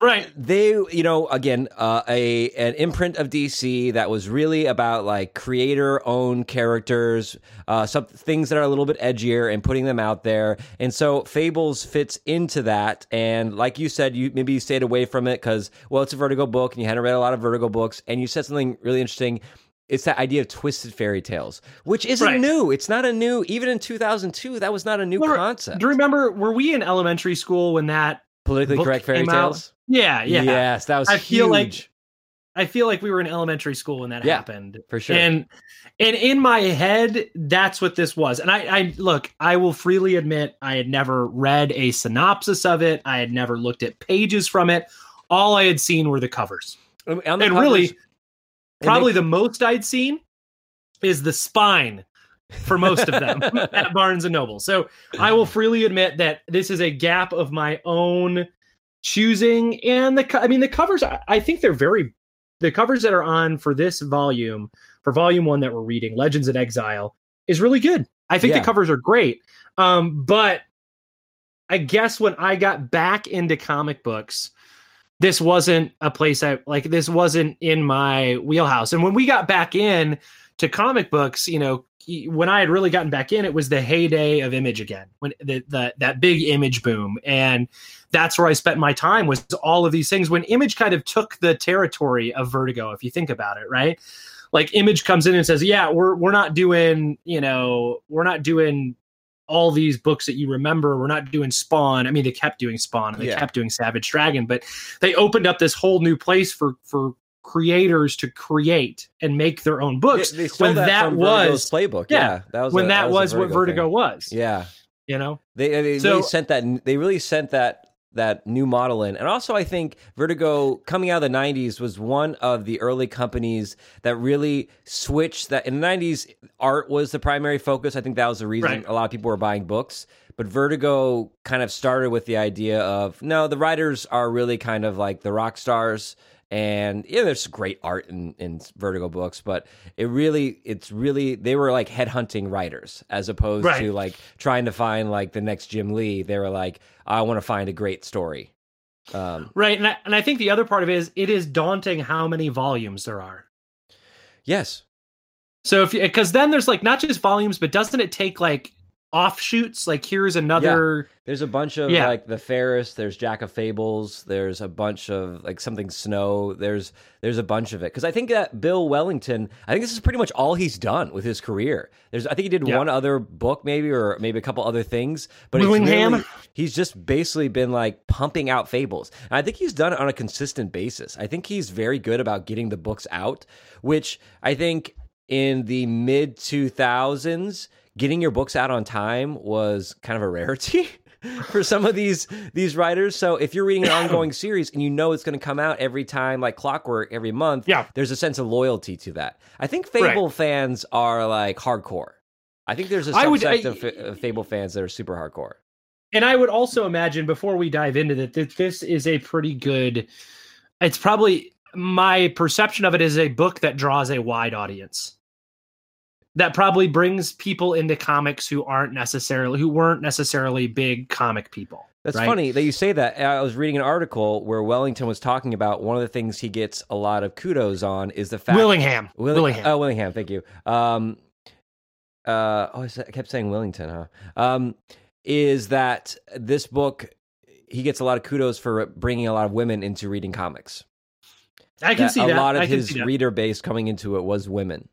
right. 0.00 0.30
they, 0.36 0.68
you 0.70 1.02
know, 1.02 1.26
again, 1.28 1.68
uh, 1.76 2.02
a 2.08 2.50
an 2.50 2.74
imprint 2.74 3.16
of 3.16 3.28
DC 3.30 3.92
that 3.94 4.08
was 4.08 4.28
really 4.28 4.66
about 4.66 5.04
like 5.04 5.34
creator 5.34 6.06
owned 6.06 6.46
characters, 6.46 7.36
uh, 7.66 7.86
some 7.86 8.06
things 8.06 8.48
that 8.50 8.56
are 8.58 8.62
a 8.62 8.68
little 8.68 8.86
bit 8.86 8.98
edgier 9.00 9.52
and 9.52 9.64
putting 9.64 9.84
them 9.84 9.98
out 9.98 10.22
there. 10.22 10.56
And 10.78 10.94
so 10.94 11.22
Fables 11.24 11.84
fits 11.84 12.18
into 12.26 12.62
that. 12.62 13.06
And 13.10 13.56
like 13.56 13.78
you 13.78 13.88
said, 13.88 14.14
you 14.14 14.30
maybe 14.34 14.52
you 14.52 14.60
stayed 14.60 14.82
away 14.82 15.04
from 15.06 15.26
it 15.26 15.34
because 15.40 15.70
well, 15.90 16.02
it's 16.02 16.12
a 16.12 16.16
Vertigo 16.16 16.46
book 16.46 16.74
and 16.74 16.82
you 16.82 16.88
hadn't 16.88 17.02
read 17.02 17.14
a 17.14 17.18
lot 17.20 17.34
of 17.34 17.40
Vertigo 17.40 17.68
books. 17.68 18.02
And 18.06 18.20
you 18.20 18.26
said 18.26 18.46
something 18.46 18.76
really 18.82 19.00
interesting. 19.00 19.40
It's 19.86 20.04
that 20.04 20.16
idea 20.18 20.40
of 20.40 20.48
twisted 20.48 20.94
fairy 20.94 21.20
tales, 21.20 21.60
which 21.84 22.06
isn't 22.06 22.26
Right. 22.26 22.40
new. 22.40 22.70
It's 22.70 22.88
not 22.88 23.04
a 23.04 23.12
new. 23.12 23.44
Even 23.48 23.68
in 23.68 23.78
2002, 23.78 24.60
that 24.60 24.72
was 24.72 24.86
not 24.86 24.98
a 24.98 25.04
new 25.04 25.20
Well, 25.20 25.36
concept. 25.36 25.78
Do 25.80 25.84
you 25.84 25.90
remember? 25.90 26.30
Were 26.30 26.52
we 26.52 26.72
in 26.74 26.82
elementary 26.82 27.34
school 27.34 27.74
when 27.74 27.86
that? 27.88 28.22
Politically 28.44 28.84
correct 28.84 29.04
fairy 29.04 29.18
came 29.18 29.28
out? 29.30 29.40
tales. 29.52 29.72
Yeah, 29.88 30.22
yeah. 30.24 30.42
Yes, 30.42 30.84
that 30.86 30.98
was 30.98 31.08
I 31.08 31.18
feel 31.18 31.48
like- 31.48 31.90
I 32.56 32.66
feel 32.66 32.86
like 32.86 33.02
we 33.02 33.10
were 33.10 33.20
in 33.20 33.26
elementary 33.26 33.74
school 33.74 33.98
when 33.98 34.10
that 34.10 34.24
Yeah, 34.24 34.36
happened. 34.36 34.78
for 34.88 35.00
sure. 35.00 35.16
And 35.16 35.46
and 35.98 36.14
in 36.14 36.38
my 36.38 36.60
head, 36.60 37.28
that's 37.34 37.80
what 37.80 37.96
this 37.96 38.16
was. 38.16 38.38
And 38.38 38.48
I, 38.48 38.58
I 38.78 38.94
look, 38.96 39.32
I 39.40 39.56
will 39.56 39.72
freely 39.72 40.14
admit 40.14 40.56
I 40.62 40.76
had 40.76 40.88
never 40.88 41.26
read 41.26 41.72
a 41.72 41.90
synopsis 41.90 42.64
of 42.64 42.80
it. 42.80 43.02
I 43.04 43.18
had 43.18 43.32
never 43.32 43.58
looked 43.58 43.82
at 43.82 43.98
pages 43.98 44.46
from 44.46 44.70
it. 44.70 44.86
All 45.30 45.56
I 45.56 45.64
had 45.64 45.80
seen 45.80 46.08
were 46.08 46.20
the 46.20 46.28
covers. 46.28 46.76
On 47.08 47.16
the 47.18 47.46
and 47.46 47.58
really, 47.58 47.88
covers- 47.88 48.02
probably 48.82 49.12
the 49.12 49.22
most 49.22 49.60
I'd 49.62 49.84
seen 49.84 50.20
is 51.02 51.24
the 51.24 51.32
spine 51.32 52.04
for 52.50 52.78
most 52.78 53.08
of 53.08 53.20
them 53.20 53.42
at 53.72 53.92
Barnes 53.92 54.24
and 54.24 54.32
Noble. 54.32 54.60
So 54.60 54.88
I 55.18 55.32
will 55.32 55.46
freely 55.46 55.84
admit 55.84 56.18
that 56.18 56.40
this 56.48 56.70
is 56.70 56.80
a 56.80 56.90
gap 56.90 57.32
of 57.32 57.52
my 57.52 57.80
own 57.84 58.46
choosing. 59.02 59.82
And 59.84 60.16
the, 60.18 60.40
I 60.40 60.46
mean, 60.46 60.60
the 60.60 60.68
covers, 60.68 61.02
I, 61.02 61.40
think 61.40 61.60
they're 61.60 61.72
very, 61.72 62.14
the 62.60 62.70
covers 62.70 63.02
that 63.02 63.12
are 63.12 63.22
on 63.22 63.58
for 63.58 63.74
this 63.74 64.00
volume, 64.00 64.70
for 65.02 65.12
volume 65.12 65.44
one 65.44 65.60
that 65.60 65.72
we're 65.72 65.82
reading, 65.82 66.16
Legends 66.16 66.48
in 66.48 66.56
Exile, 66.56 67.14
is 67.46 67.60
really 67.60 67.80
good. 67.80 68.06
I 68.30 68.38
think 68.38 68.52
Yeah. 68.54 68.60
the 68.60 68.64
covers 68.64 68.88
are 68.88 68.96
great. 68.96 69.40
Um, 69.76 70.24
but 70.24 70.62
I 71.68 71.78
guess 71.78 72.20
when 72.20 72.34
I 72.36 72.56
got 72.56 72.90
back 72.90 73.26
into 73.26 73.56
comic 73.56 74.02
books, 74.02 74.50
this 75.20 75.40
wasn't 75.40 75.92
a 76.00 76.10
place 76.10 76.42
I 76.42 76.58
like. 76.66 76.84
This 76.84 77.08
wasn't 77.08 77.56
in 77.60 77.82
my 77.82 78.36
wheelhouse. 78.36 78.92
And 78.92 79.02
when 79.02 79.14
we 79.14 79.26
got 79.26 79.48
back 79.48 79.74
in 79.74 80.18
to 80.58 80.68
comic 80.68 81.10
books, 81.10 81.48
you 81.48 81.58
know, 81.58 81.84
when 82.26 82.48
I 82.48 82.60
had 82.60 82.68
really 82.68 82.90
gotten 82.90 83.10
back 83.10 83.32
in, 83.32 83.44
it 83.44 83.54
was 83.54 83.70
the 83.70 83.80
heyday 83.80 84.40
of 84.40 84.52
Image 84.52 84.80
again, 84.80 85.06
when 85.20 85.32
the, 85.40 85.64
the 85.68 85.94
that 85.98 86.20
big 86.20 86.42
Image 86.42 86.82
boom, 86.82 87.16
and 87.24 87.66
that's 88.10 88.38
where 88.38 88.46
I 88.46 88.52
spent 88.52 88.78
my 88.78 88.92
time 88.92 89.26
was 89.26 89.44
all 89.62 89.86
of 89.86 89.92
these 89.92 90.08
things. 90.08 90.28
When 90.28 90.44
Image 90.44 90.76
kind 90.76 90.92
of 90.92 91.04
took 91.04 91.38
the 91.40 91.54
territory 91.54 92.32
of 92.34 92.52
Vertigo, 92.52 92.90
if 92.90 93.02
you 93.02 93.10
think 93.10 93.30
about 93.30 93.56
it, 93.56 93.64
right? 93.70 93.98
Like 94.52 94.74
Image 94.74 95.04
comes 95.04 95.26
in 95.26 95.34
and 95.34 95.46
says, 95.46 95.62
"Yeah, 95.62 95.90
we're 95.90 96.14
we're 96.14 96.30
not 96.30 96.54
doing, 96.54 97.16
you 97.24 97.40
know, 97.40 98.02
we're 98.08 98.24
not 98.24 98.42
doing." 98.42 98.96
all 99.46 99.70
these 99.70 99.98
books 99.98 100.24
that 100.24 100.36
you 100.36 100.48
remember 100.48 100.98
we're 100.98 101.06
not 101.06 101.30
doing 101.30 101.50
spawn 101.50 102.06
i 102.06 102.10
mean 102.10 102.24
they 102.24 102.32
kept 102.32 102.58
doing 102.58 102.78
spawn 102.78 103.12
and 103.12 103.22
they 103.22 103.26
Yeah. 103.28 103.38
kept 103.38 103.52
doing 103.52 103.68
savage 103.68 104.08
dragon 104.08 104.46
but 104.46 104.64
they 105.02 105.14
opened 105.16 105.46
up 105.46 105.58
this 105.58 105.74
whole 105.74 106.00
new 106.00 106.16
place 106.16 106.50
for 106.50 106.76
for 106.82 107.12
creators 107.44 108.16
to 108.16 108.28
create 108.30 109.08
and 109.22 109.38
make 109.38 109.62
their 109.62 109.80
own 109.80 110.00
books. 110.00 110.32
They, 110.32 110.48
they 110.48 110.54
when 110.58 110.74
that, 110.74 110.86
that 110.86 111.12
was 111.12 111.70
Vertigo's 111.70 111.70
playbook. 111.70 112.06
yeah, 112.10 112.18
Yeah, 112.18 112.40
that 112.52 112.62
was 112.62 112.74
when 112.74 112.86
a- 112.86 112.88
that, 112.88 113.06
a 113.06 113.10
was, 113.10 113.34
what 113.34 113.50
Vertigo 113.50 113.84
thing. 113.84 113.92
was. 113.92 114.28
Yeah, 114.32 114.64
You 115.06 115.18
know, 115.18 115.38
they 115.54 115.68
they 115.82 115.98
So- 116.00 116.10
really 116.10 116.22
sent 116.24 116.48
that. 116.48 116.84
They 116.84 116.96
really 116.96 117.18
sent 117.20 117.50
that 117.50 117.80
that 118.14 118.46
new 118.46 118.64
model 118.64 119.02
in, 119.02 119.16
and 119.16 119.26
also 119.26 119.56
I 119.56 119.64
think 119.64 119.96
Vertigo 120.16 120.76
coming 120.86 121.10
out 121.10 121.22
of 121.22 121.32
the 121.32 121.36
'90s 121.36 121.80
was 121.80 121.98
one 121.98 122.36
of 122.36 122.64
the 122.64 122.80
early 122.80 123.06
companies 123.08 123.76
that 124.02 124.14
really 124.16 124.68
switched. 124.84 125.48
That 125.50 125.66
in 125.66 125.80
the 125.80 125.86
'90s, 125.86 126.32
art 126.60 126.88
was 126.88 127.10
the 127.10 127.18
primary 127.18 127.58
focus. 127.58 127.96
I 127.96 128.00
think 128.00 128.16
that 128.16 128.28
was 128.28 128.38
the 128.38 128.46
reason 128.46 128.70
Right. 128.70 128.84
a 128.86 128.92
lot 128.92 129.04
of 129.04 129.10
people 129.10 129.28
were 129.30 129.36
buying 129.36 129.64
books. 129.64 130.06
But 130.36 130.46
Vertigo 130.46 131.30
kind 131.44 131.62
of 131.62 131.70
started 131.70 132.10
with 132.10 132.26
the 132.26 132.36
idea 132.36 132.80
of 132.80 133.20
no, 133.22 133.46
the 133.48 133.56
writers 133.58 134.06
are 134.06 134.30
really 134.30 134.58
kind 134.58 134.84
of 134.84 134.96
like 134.96 135.20
the 135.22 135.32
rock 135.32 135.56
stars. 135.58 136.16
And 136.54 137.04
yeah, 137.08 137.24
there's 137.24 137.48
great 137.48 137.80
art 137.82 138.08
in, 138.10 138.32
in 138.38 138.60
Vertigo 138.76 139.08
books, 139.08 139.40
but 139.40 139.66
it 139.96 140.04
really, 140.04 140.60
it's 140.64 140.92
really, 140.92 141.34
they 141.34 141.56
were 141.56 141.72
like 141.72 141.88
headhunting 141.88 142.48
writers 142.48 143.02
as 143.10 143.28
opposed 143.28 143.64
Right. 143.64 143.80
to 143.80 143.92
like 143.92 144.14
trying 144.38 144.66
to 144.66 144.72
find 144.72 145.10
like 145.10 145.32
the 145.32 145.40
next 145.40 145.66
Jim 145.66 145.92
Lee. 145.94 146.22
They 146.22 146.38
were 146.38 146.50
like, 146.50 146.78
I 147.04 147.22
want 147.22 147.38
to 147.38 147.42
find 147.42 147.68
a 147.68 147.72
great 147.72 148.04
story. 148.04 148.52
Um, 149.12 149.50
right? 149.56 149.76
And 149.76 149.88
I, 149.88 149.96
and 150.04 150.14
I 150.14 150.22
think 150.22 150.38
the 150.38 150.50
other 150.50 150.64
part 150.64 150.84
of 150.84 150.88
it 150.88 150.94
is 150.96 151.10
it 151.16 151.28
is 151.28 151.44
daunting 151.44 151.98
how 151.98 152.28
many 152.28 152.50
volumes 152.50 153.04
there 153.04 153.20
are. 153.20 153.46
yes. 154.44 154.84
So 155.64 155.82
if 155.82 155.90
because 155.90 156.30
then 156.32 156.50
there's 156.52 156.68
like 156.68 156.82
not 156.84 157.00
just 157.00 157.20
volumes, 157.20 157.58
but 157.58 157.72
doesn't 157.72 157.98
it 157.98 158.12
take 158.12 158.38
like 158.38 158.70
offshoots? 159.14 159.86
Like 159.86 160.04
here's 160.04 160.36
another. 160.36 161.08
There's 161.24 161.40
a 161.40 161.46
bunch 161.46 161.78
of 161.78 161.90
Yeah. 161.90 162.08
like 162.08 162.26
the 162.26 162.36
Fairest, 162.36 162.96
there's 162.98 163.16
Jack 163.16 163.40
of 163.40 163.50
Fables, 163.50 164.24
there's 164.24 164.60
a 164.60 164.68
bunch 164.68 165.08
of 165.08 165.42
like 165.42 165.58
something 165.58 165.88
Snow, 165.88 166.52
there's 166.52 166.92
there's 167.22 167.38
a 167.38 167.42
bunch 167.42 167.72
of 167.72 167.82
it. 167.82 167.90
Cuz 167.94 168.04
I 168.04 168.10
think 168.10 168.28
that 168.28 168.60
Bill 168.60 168.86
Wellington, 168.88 169.48
I 169.66 169.72
think 169.72 169.82
this 169.82 169.92
is 169.92 170.00
pretty 170.00 170.18
much 170.18 170.30
all 170.32 170.54
he's 170.54 170.76
done 170.78 171.12
with 171.14 171.24
his 171.24 171.40
career. 171.40 171.88
There's 172.10 172.26
I 172.26 172.34
think 172.34 172.42
he 172.44 172.48
did 172.50 172.66
Yeah. 172.68 172.76
one 172.76 172.90
other 172.90 173.18
book 173.18 173.64
maybe 173.64 173.90
or 173.90 174.18
maybe 174.20 174.38
a 174.38 174.42
couple 174.42 174.64
other 174.64 174.82
things, 174.82 175.28
but 175.50 175.62
Willingham? 175.62 176.12
really- 176.12 176.24
he's 176.52 176.74
just 176.74 177.06
basically 177.06 177.48
been 177.48 177.72
like 177.72 178.06
pumping 178.06 178.50
out 178.50 178.68
fables. 178.68 179.10
And 179.30 179.38
I 179.38 179.42
think 179.42 179.56
he's 179.56 179.72
done 179.72 179.92
it 179.94 180.00
on 180.00 180.08
a 180.08 180.12
consistent 180.12 180.72
basis. 180.72 181.16
I 181.18 181.26
think 181.26 181.46
he's 181.46 181.70
very 181.70 181.98
good 181.98 182.20
about 182.20 182.44
getting 182.44 182.68
the 182.68 182.76
books 182.76 183.06
out, 183.10 183.46
which 183.80 184.20
I 184.42 184.54
think 184.54 184.94
in 185.28 185.64
the 185.64 185.86
mid 185.86 186.36
2000s 186.36 187.68
getting 187.96 188.20
your 188.20 188.30
books 188.30 188.56
out 188.56 188.70
on 188.70 188.84
time 188.84 189.34
was 189.42 189.94
kind 190.02 190.16
of 190.16 190.22
a 190.22 190.28
rarity 190.28 190.88
for 191.50 191.62
some 191.62 191.86
of 191.86 191.94
these 191.94 192.26
these 192.52 192.76
writers 192.76 193.16
so 193.16 193.36
if 193.36 193.54
you're 193.54 193.64
reading 193.64 193.84
an 193.84 193.90
ongoing 193.90 194.32
series 194.44 194.70
and 194.70 194.82
you 194.82 194.90
know 194.90 195.12
it's 195.12 195.24
going 195.24 195.38
to 195.38 195.42
come 195.42 195.58
out 195.58 195.78
every 195.78 196.04
time 196.04 196.40
like 196.40 196.56
clockwork 196.56 197.10
every 197.12 197.32
month 197.32 197.66
Yeah. 197.68 197.86
there's 197.94 198.10
a 198.10 198.16
sense 198.16 198.38
of 198.38 198.46
loyalty 198.46 198.96
to 198.98 199.12
that 199.12 199.40
i 199.58 199.66
think 199.66 199.86
fable 199.88 200.28
fans 200.28 200.84
are 200.92 201.26
like 201.26 201.56
hardcore 201.56 202.12
i 202.66 202.74
think 202.74 202.88
there's 202.90 203.08
a 203.08 203.16
I 203.16 203.26
would- 203.26 203.44
I- 203.44 203.54
of, 203.54 203.82
uh, 203.82 203.88
of 203.88 204.20
fable 204.20 204.44
fans 204.44 204.74
that 204.74 204.82
are 204.82 204.88
super 204.88 205.14
hardcore 205.14 205.54
And 206.12 206.24
I 206.24 206.36
would 206.36 206.50
also 206.50 206.84
imagine 206.86 207.26
before 207.26 207.56
we 207.56 207.70
dive 207.70 207.96
into 207.96 208.14
that, 208.16 208.34
that 208.34 208.56
this 208.56 208.82
is 208.84 209.06
a 209.08 209.18
pretty 209.18 209.52
good. 209.54 210.06
It's 210.80 210.96
probably 210.98 211.50
my 211.74 212.28
perception 212.36 212.84
of 212.84 212.94
it 212.94 213.00
is 213.00 213.18
a 213.18 213.26
book 213.28 213.58
that 213.60 213.76
draws 213.76 214.10
a 214.12 214.20
wide 214.22 214.54
audience. 214.54 215.13
That 216.36 216.52
probably 216.54 216.88
brings 216.88 217.32
people 217.32 217.74
into 217.74 217.94
comics 217.94 218.48
who 218.48 218.64
aren't 218.64 218.92
necessarily 218.92 219.58
who 219.58 219.68
weren't 219.68 220.02
necessarily 220.02 220.66
big 220.66 221.08
comic 221.08 221.50
people. 221.50 221.86
That's 222.02 222.16
right? 222.16 222.26
funny 222.26 222.50
that 222.50 222.62
you 222.62 222.72
say 222.72 222.92
that. 222.92 223.18
I 223.18 223.40
was 223.40 223.56
reading 223.56 223.76
an 223.76 223.82
article 223.82 224.44
where 224.44 224.62
Wellington 224.62 225.06
was 225.06 225.18
talking 225.18 225.54
about 225.54 225.82
one 225.82 225.96
of 225.96 226.02
the 226.02 226.08
things 226.08 226.38
he 226.38 226.50
gets 226.50 226.82
a 226.90 226.94
lot 226.94 227.24
of 227.24 227.34
kudos 227.34 227.82
on 227.82 228.10
is 228.10 228.28
the 228.28 228.38
fact 228.38 228.58
Willingham. 228.58 229.08
Willi- 229.16 229.40
Willingham. 229.40 229.66
Oh, 229.66 229.78
Willingham. 229.78 230.12
Thank 230.12 230.28
you. 230.28 230.42
Um, 230.66 231.16
uh, 232.26 232.68
oh, 232.74 232.82
I 232.82 233.10
kept 233.10 233.30
saying 233.30 233.50
Wellington, 233.50 233.88
huh? 233.88 234.06
Um, 234.36 234.74
is 235.24 235.68
that 235.68 236.16
this 236.36 236.66
book? 236.66 237.08
He 237.68 237.82
gets 237.82 238.00
a 238.00 238.04
lot 238.04 238.18
of 238.18 238.22
kudos 238.22 238.58
for 238.58 238.86
bringing 238.86 239.26
a 239.26 239.32
lot 239.32 239.46
of 239.46 239.52
women 239.52 239.82
into 239.82 240.08
reading 240.08 240.32
comics. 240.32 240.84
I 241.82 241.94
can 241.94 242.04
that 242.04 242.12
see 242.12 242.22
a 242.22 242.28
that. 242.28 242.36
lot 242.36 242.56
of 242.56 242.68
his 242.68 242.94
reader 242.94 243.30
base 243.30 243.60
coming 243.60 243.88
into 243.88 244.16
it 244.16 244.22
was 244.22 244.48
women, 244.48 244.88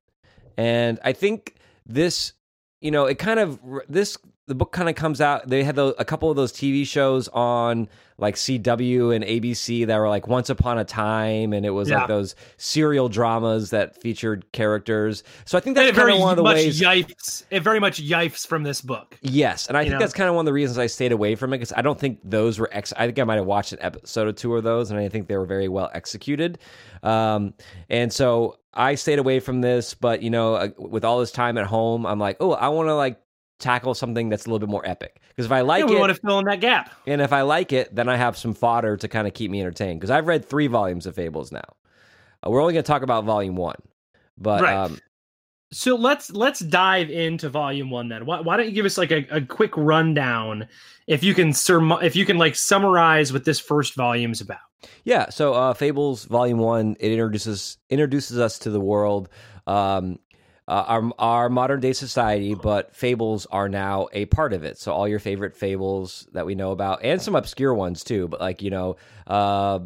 and 0.58 1.00
I 1.04 1.14
think 1.14 1.56
this, 1.86 2.34
you 2.82 2.92
know, 2.92 3.06
it 3.06 3.20
kind 3.20 3.40
of 3.40 3.60
this 3.88 4.18
the 4.48 4.56
book 4.56 4.72
kind 4.72 4.90
of 4.90 4.96
comes 4.96 5.22
out. 5.22 5.48
They 5.48 5.64
had 5.64 5.78
a 5.78 6.04
couple 6.04 6.30
of 6.30 6.36
those 6.36 6.52
TV 6.52 6.86
shows 6.86 7.28
on 7.30 7.88
like 8.22 8.36
CW 8.36 9.14
and 9.14 9.26
ABC 9.26 9.88
that 9.88 9.98
were 9.98 10.08
like 10.08 10.28
Once 10.28 10.50
Upon 10.50 10.78
a 10.78 10.86
Time, 10.86 11.52
and 11.52 11.66
it 11.66 11.72
was 11.72 11.90
Yeah. 11.90 12.00
like 12.00 12.08
those 12.08 12.36
serial 12.56 13.10
dramas 13.10 13.72
that 13.72 14.00
featured 14.02 14.50
characters. 14.54 15.24
So 15.46 15.58
I 15.58 15.62
think 15.62 15.76
that's 15.76 15.88
kind 15.88 15.96
very 15.96 16.14
of 16.14 16.20
one 16.20 16.32
of 16.32 16.38
the 16.38 16.44
much 16.44 16.56
ways. 16.56 16.80
yipes. 16.80 17.44
It 17.50 17.62
very 17.62 17.80
much 17.80 18.02
yipes 18.02 18.48
from 18.48 18.64
this 18.64 18.80
book. 18.80 19.18
Yes, 19.22 19.68
and 19.68 19.76
I 19.76 19.82
think 19.82 19.94
know? 19.94 20.00
that's 20.00 20.14
kind 20.14 20.30
of 20.30 20.36
one 20.36 20.44
of 20.44 20.46
the 20.46 20.54
reasons 20.54 20.78
I 20.78 20.86
stayed 20.88 21.12
away 21.12 21.36
from 21.36 21.52
it 21.52 21.58
because 21.58 21.74
I 21.76 21.82
don't 21.82 22.00
think 22.00 22.20
those 22.24 22.60
were. 22.60 22.70
Ex- 22.72 22.94
I 22.96 23.08
think 23.08 23.20
I 23.20 23.24
might 23.26 23.36
have 23.36 23.46
watched 23.48 23.74
an 23.74 23.80
episode 23.82 24.28
or 24.28 24.32
two 24.32 24.56
of 24.56 24.64
those, 24.64 24.92
and 24.92 25.00
I 25.00 25.10
think 25.10 25.28
they 25.28 25.36
were 25.36 25.46
very 25.46 25.68
well 25.68 25.90
executed. 25.94 26.60
Um, 27.04 27.56
and 27.90 28.14
so 28.14 28.60
I 28.74 28.96
stayed 28.96 29.20
away 29.20 29.40
from 29.40 29.62
this. 29.62 29.94
But 29.96 30.22
you 30.22 30.30
know, 30.30 30.54
uh, 30.56 30.70
with 30.78 31.04
all 31.04 31.20
this 31.20 31.32
time 31.32 31.58
at 31.58 31.66
home, 31.66 32.06
I'm 32.06 32.20
like, 32.20 32.38
oh, 32.40 32.52
I 32.54 32.70
want 32.70 32.88
to 32.88 32.96
like 32.96 33.20
tackle 33.62 33.94
something 33.94 34.28
that's 34.30 34.46
a 34.46 34.50
little 34.50 34.60
bit 34.60 34.70
more 34.70 34.86
epic 34.86 35.22
because 35.30 35.46
if 35.46 35.52
I 35.52 35.62
like 35.62 35.80
yeah, 35.82 35.86
we 35.86 35.96
it, 35.96 36.00
want 36.00 36.14
to 36.14 36.20
fill 36.20 36.40
in 36.40 36.46
that 36.46 36.60
gap. 36.60 36.92
and 37.08 37.22
if 37.22 37.32
I 37.32 37.44
like 37.44 37.72
it, 37.72 37.94
then 37.96 38.10
I 38.10 38.18
have 38.18 38.36
some 38.38 38.54
fodder 38.54 38.98
to 38.98 39.08
kind 39.08 39.28
of 39.28 39.34
keep 39.34 39.50
me 39.52 39.62
entertained 39.62 40.00
because 40.00 40.12
I've 40.12 40.28
read 40.28 40.44
three 40.46 40.68
volumes 40.68 41.06
of 41.06 41.16
Fables 41.16 41.52
now. 41.52 41.64
Uh, 42.46 42.50
we're 42.50 42.62
only 42.62 42.74
going 42.74 42.84
to 42.84 42.88
talk 42.88 43.04
about 43.04 43.24
volume 43.24 43.56
one, 43.56 43.78
but 44.38 44.62
Right. 44.64 44.76
um, 44.76 45.00
So 45.72 45.96
let's 45.96 46.32
let's 46.32 46.60
dive 46.60 47.10
into 47.10 47.48
volume 47.48 47.90
one 47.90 48.10
then. 48.10 48.26
Why, 48.26 48.42
why 48.42 48.58
don't 48.58 48.66
you 48.66 48.74
give 48.74 48.86
us 48.86 48.98
like 48.98 49.12
a, 49.12 49.26
a 49.32 49.42
quick 49.42 49.72
rundown, 49.78 50.68
if 51.08 51.24
you 51.24 51.34
can 51.34 51.50
surm- 51.52 52.04
if 52.04 52.16
you 52.16 52.26
can 52.26 52.38
like 52.38 52.56
summarize 52.56 53.32
what 53.32 53.46
this 53.46 53.60
first 53.60 53.96
volume 53.96 54.32
is 54.32 54.42
about. 54.42 54.60
Yeah, 55.04 55.30
so 55.30 55.54
uh, 55.54 55.74
Fables 55.76 56.26
Volume 56.26 56.58
One 56.58 56.96
it 57.00 57.12
introduces 57.12 57.78
introduces 57.90 58.40
us 58.40 58.58
to 58.60 58.70
the 58.72 58.80
world, 58.82 59.30
um, 59.68 60.18
uh, 60.72 60.86
our 60.88 61.12
our 61.20 61.50
modern 61.50 61.82
day 61.82 61.92
society, 61.92 62.56
but 62.56 62.96
fables 62.96 63.46
are 63.48 63.68
now 63.68 64.08
a 64.14 64.26
part 64.28 64.54
of 64.54 64.64
it. 64.64 64.78
So 64.78 64.94
all 64.94 65.06
your 65.06 65.20
favorite 65.20 65.54
fables 65.54 66.30
that 66.32 66.46
we 66.46 66.56
know 66.56 66.72
about, 66.72 67.04
and 67.04 67.22
some 67.22 67.36
obscure 67.36 67.74
ones 67.74 68.06
too, 68.06 68.30
but 68.30 68.40
like 68.40 68.62
you 68.62 68.70
know, 68.70 68.96
uh, 69.28 69.80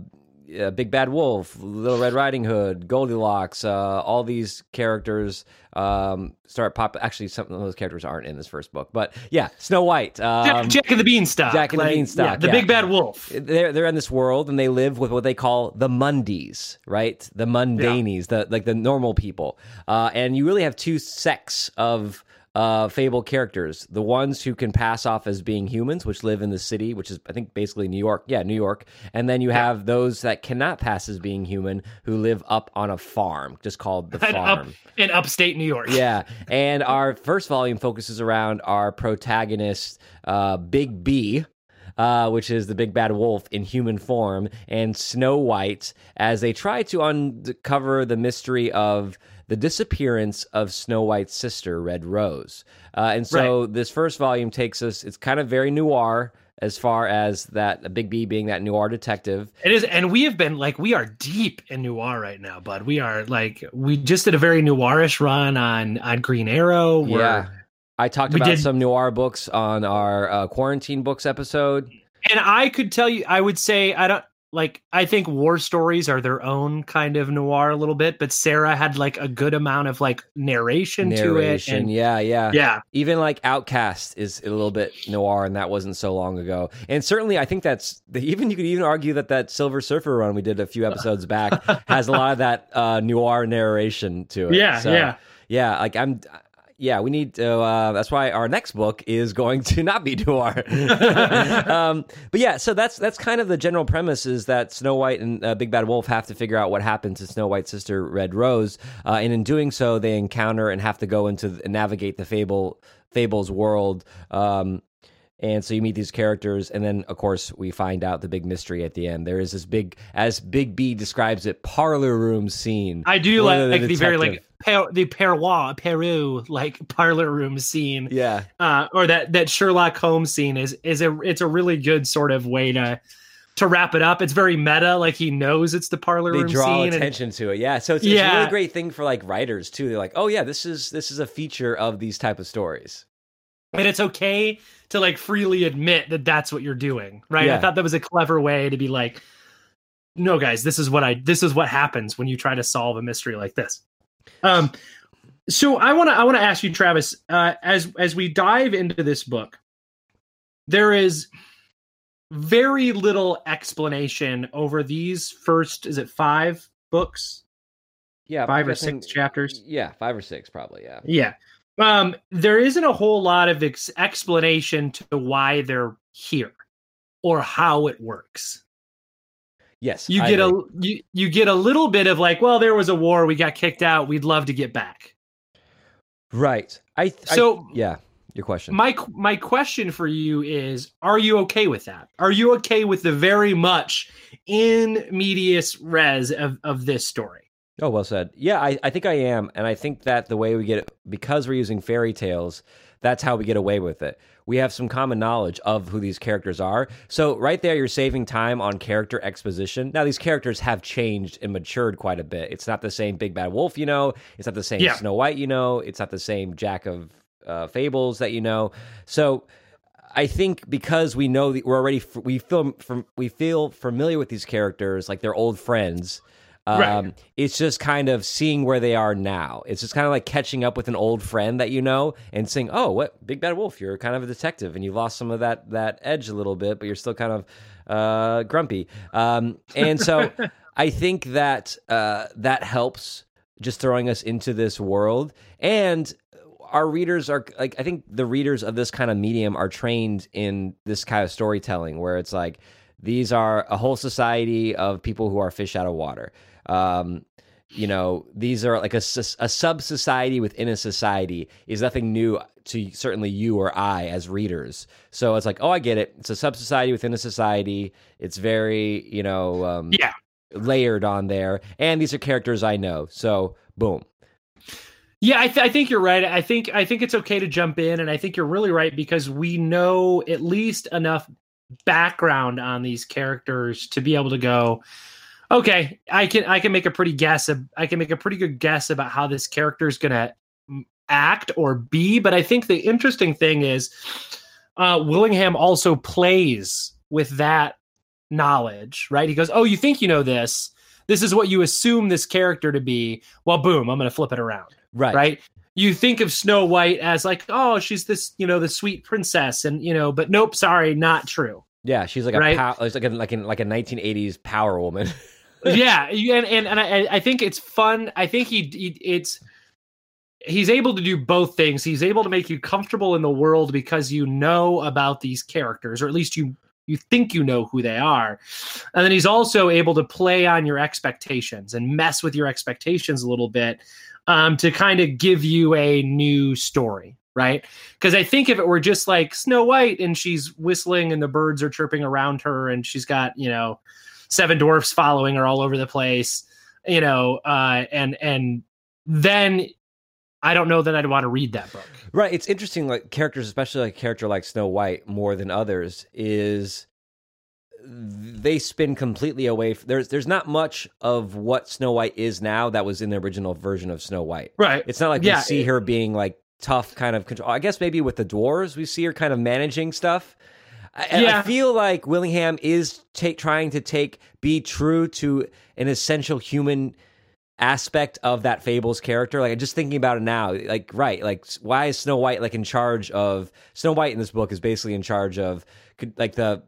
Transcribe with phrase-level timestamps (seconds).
[0.60, 6.76] uh, Big Bad Wolf, Little Red Riding Hood, Goldilocks, uh, all these characters um, start
[6.76, 6.98] pop.
[7.00, 10.20] Actually, some of those characters aren't in this first book, but yeah, Snow White.
[10.20, 11.54] Um, Jack, Jack and the Beanstalk.
[11.54, 12.54] Jack and the Beanstalk, yeah, the yeah.
[12.54, 13.30] big bad wolf.
[13.34, 17.30] they're they're in this world and they live with what they call the mundies, right?
[17.36, 19.58] The mundanies, the like the normal people.
[19.88, 22.25] Uh, and you really have two sects of
[22.56, 26.50] uh, fable characters: the ones who can pass off as being humans, which live in
[26.50, 28.24] the city, which is I think basically New York.
[28.28, 28.86] Yeah, New York.
[29.14, 32.90] And then you have those that cannot pass as being human, who live up on
[32.90, 34.74] a farm, just called the And up farm.
[34.98, 35.90] in upstate New York.
[35.92, 41.46] Yeah, and our first volume focuses around our protagonist, uh, Big B,
[41.98, 46.54] uh, which is the big bad wolf in human form, and Snow White as they
[46.54, 49.18] try to uncover the mystery of
[49.48, 52.64] the disappearance of Snow White's sister, Red Rose.
[52.96, 57.06] Uh, and so this first volume takes us, it's kind of very noir as far
[57.08, 59.52] as that Big B being that noir detective.
[59.64, 62.84] It is, and we have been like we are deep in noir right now, bud.
[62.84, 67.00] We are like we just did a very noirish run on on Green Arrow.
[67.00, 67.48] Where, Yeah.
[68.00, 71.90] I talked about did- some noir books on our uh, quarantine books episode.
[72.30, 74.24] and I could tell you, I would say I don't
[74.56, 78.32] like I think war stories are their own kind of noir a little bit, but
[78.32, 81.68] Sarah had like a good amount of like narration, to it.
[81.68, 82.82] And yeah, yeah, yeah.
[82.94, 86.70] Even like Outcast is a little bit noir, and that wasn't so long ago.
[86.88, 90.34] And certainly, I think that's even you could even argue that that Silver Surfer run
[90.34, 94.48] we did a few episodes back has a lot of that uh, noir narration to
[94.48, 94.56] it.
[94.56, 95.18] Yeah, So, yeah.
[95.50, 95.78] yeah.
[95.80, 96.22] Like I'm,
[96.78, 97.48] yeah, we need to.
[97.48, 100.64] Uh, that's why our next book is going to not be noir.
[101.70, 105.22] um, but yeah, so that's that's kind of the general premise is that Snow White
[105.22, 108.06] and uh, Big Bad Wolf have to figure out what happened to Snow White's sister
[108.06, 112.18] Red Rose, uh, and in doing so, they encounter and have to go into navigate
[112.18, 114.04] the fable fables world.
[114.30, 114.82] Um,
[115.40, 118.46] and so you meet these characters, and then of course we find out the big
[118.46, 119.28] mystery at the end.
[119.28, 123.04] There is this big, as Big B describes it, parlor room scene.
[123.06, 127.60] I do like, the like the very like per, the Perois, Peru like parlor room
[127.60, 128.08] scene.
[128.12, 132.08] yeah, uh, or that that Sherlock Holmes scene is is a it's a really good
[132.08, 133.00] sort of way to
[133.56, 134.22] to wrap it up.
[134.22, 136.88] It's very meta, like he knows it's the parlor they room draw scene.
[136.88, 137.60] and- attention to it.
[137.60, 139.90] Yeah, so it's, it's a really great thing for like writers too.
[139.90, 143.06] They're like, oh yeah, this is this is a feature of these type of stories.
[143.78, 147.48] And it's okay to like freely admit that that's what you're doing, right?
[147.48, 147.58] Yeah.
[147.58, 149.22] I thought that was a clever way to be like,
[150.16, 152.98] no, guys, this is what I this is what happens when you try to solve
[152.98, 153.82] a mystery like this.
[154.44, 154.72] Um,
[155.50, 158.74] so I want to I want to ask you, Travis, uh, as as we dive
[158.74, 159.60] into this book,
[160.68, 161.28] there is
[162.32, 167.44] very little explanation over these first is it five books
[168.28, 169.62] Yeah, Five or six chapters?
[169.66, 170.84] Yeah, five or six probably.
[170.84, 171.02] Yeah.
[171.06, 171.34] yeah
[171.78, 176.54] um there isn't a whole lot of ex- explanation to why they're here
[177.24, 178.62] or how it works
[179.82, 180.62] Yes, you I get agree.
[180.80, 183.36] a you, you get a little bit of like well there was a war we
[183.36, 185.14] got kicked out we'd love to get back
[186.32, 186.80] right.
[186.98, 187.98] I I- so yeah.
[188.34, 188.76] Your question.
[188.76, 193.02] my my question for you is are you okay with that are you okay with
[193.02, 194.10] the very much
[194.46, 197.45] in medias res of, of this story
[197.82, 198.30] Oh, well said.
[198.36, 199.52] Yeah, I, I think I am.
[199.54, 202.64] And I think that the way we get it, because we're using fairy tales,
[203.02, 204.20] that's how we get away with it.
[204.46, 206.88] We have some common knowledge of who these characters are.
[207.08, 209.92] So, right there, you're saving time on character exposition.
[209.94, 212.52] Now, these characters have changed and matured quite a bit.
[212.52, 214.94] It's not the same Big Bad Wolf, you know, it's not the same Yeah.
[214.96, 217.10] Snow White, you know, it's not the same Jack of
[217.46, 218.72] uh, Fables that you know.
[219.06, 219.44] So,
[220.16, 224.30] I think because we know that we're already we feel from we feel familiar with
[224.30, 226.22] these characters like they're old friends.
[226.68, 227.14] Um, Right.
[227.38, 229.62] It's just kind of seeing where they are now.
[229.68, 232.50] It's just kind of like catching up with an old friend that you know and
[232.50, 233.80] saying, "Oh, what Big Bad Wolf?
[233.80, 236.56] You're kind of a detective, and you lost some of that that edge a little
[236.56, 237.46] bit, but you're still kind of
[237.88, 240.32] uh, grumpy." Um, and so
[240.76, 243.26] I think that uh, that helps
[243.62, 246.14] just throwing us into this world and
[246.72, 250.28] our readers are like i think the readers of this kind of medium are trained
[250.34, 252.60] in this kind of storytelling where it's like
[253.02, 256.34] these are a whole society of people who are fish out of water
[256.68, 257.26] um,
[257.70, 262.40] you know these are like a, a sub society within a society is nothing new
[262.66, 264.88] to certainly you or i as readers.
[265.12, 266.16] So it's like oh i get it.
[266.20, 267.94] It's a sub society within a society.
[268.20, 270.14] It's very you know um, yeah.
[270.54, 271.62] layered on there.
[271.80, 273.08] And these are characters i know.
[273.10, 274.04] So boom.
[275.22, 276.24] Yeah, I, th- I think you're right.
[276.24, 278.96] I think I think it's okay to jump in, and I think you're really right
[278.96, 281.28] because we know at least enough
[281.86, 284.84] background on these characters to be able to go,
[285.52, 287.50] okay, I can I can make a pretty guess.
[287.50, 290.34] Of, I can make a pretty good guess about how this character is gonna
[290.70, 292.20] mm, act or be.
[292.20, 293.90] But I think the interesting thing is,
[294.78, 297.76] uh, Willingham also plays with that
[298.32, 299.30] knowledge, right?
[299.30, 300.72] He goes, "Oh, you think you know this."
[301.08, 303.22] This is what you assume this character to be.
[303.46, 305.40] Well, boom, I'm going to flip it around right right
[305.76, 309.66] you think of snow white as like oh she's this you know the sweet princess
[309.66, 312.56] and you know but nope sorry not true Yeah, she's like a Right?
[312.58, 315.10] pow- it's like a like a like a 1980s power woman.
[315.76, 318.12] yeah and and, and I, I think it's fun.
[318.16, 319.40] I think he, he it's
[320.46, 321.84] he's able to do both things.
[321.84, 326.02] He's able to make you comfortable in the world because you know about these characters
[326.02, 326.56] or at least you
[326.88, 328.40] you think you know who they are.
[328.94, 333.24] And then he's also able to play on your expectations and mess with your expectations
[333.24, 333.80] a little bit
[334.28, 337.66] um, to kind of give you a new story right?
[337.94, 341.28] Because i think if it were just like snow white and she's whistling and the
[341.28, 343.80] birds are chirping around her and she's got you know
[344.36, 346.44] seven dwarfs following her all over the place
[346.88, 348.64] you know uh and and
[349.06, 349.68] then
[350.44, 352.34] i don't know that i'd want to read that book right.
[352.34, 356.88] It's interesting, like characters, especially like a character like Snow White, more than others, is
[357.88, 359.74] they spin completely away.
[359.74, 363.54] There's there's not much of what Snow White is now that was in the original
[363.54, 364.54] version of Snow White.
[364.58, 367.50] right It's not like Yeah, we see her being like tough, kind of control.
[367.50, 370.36] I guess maybe with the dwarves, we see her kind of managing stuff.
[370.96, 375.46] I, I feel like Willingham is take, trying to take be true to
[375.78, 376.96] an essential human
[377.60, 379.42] aspect of that Fables character.
[379.42, 382.64] Like just thinking about it now, like right, like why is Snow White like in
[382.64, 385.66] charge of Snow White in this book is basically in charge of
[386.18, 386.64] like the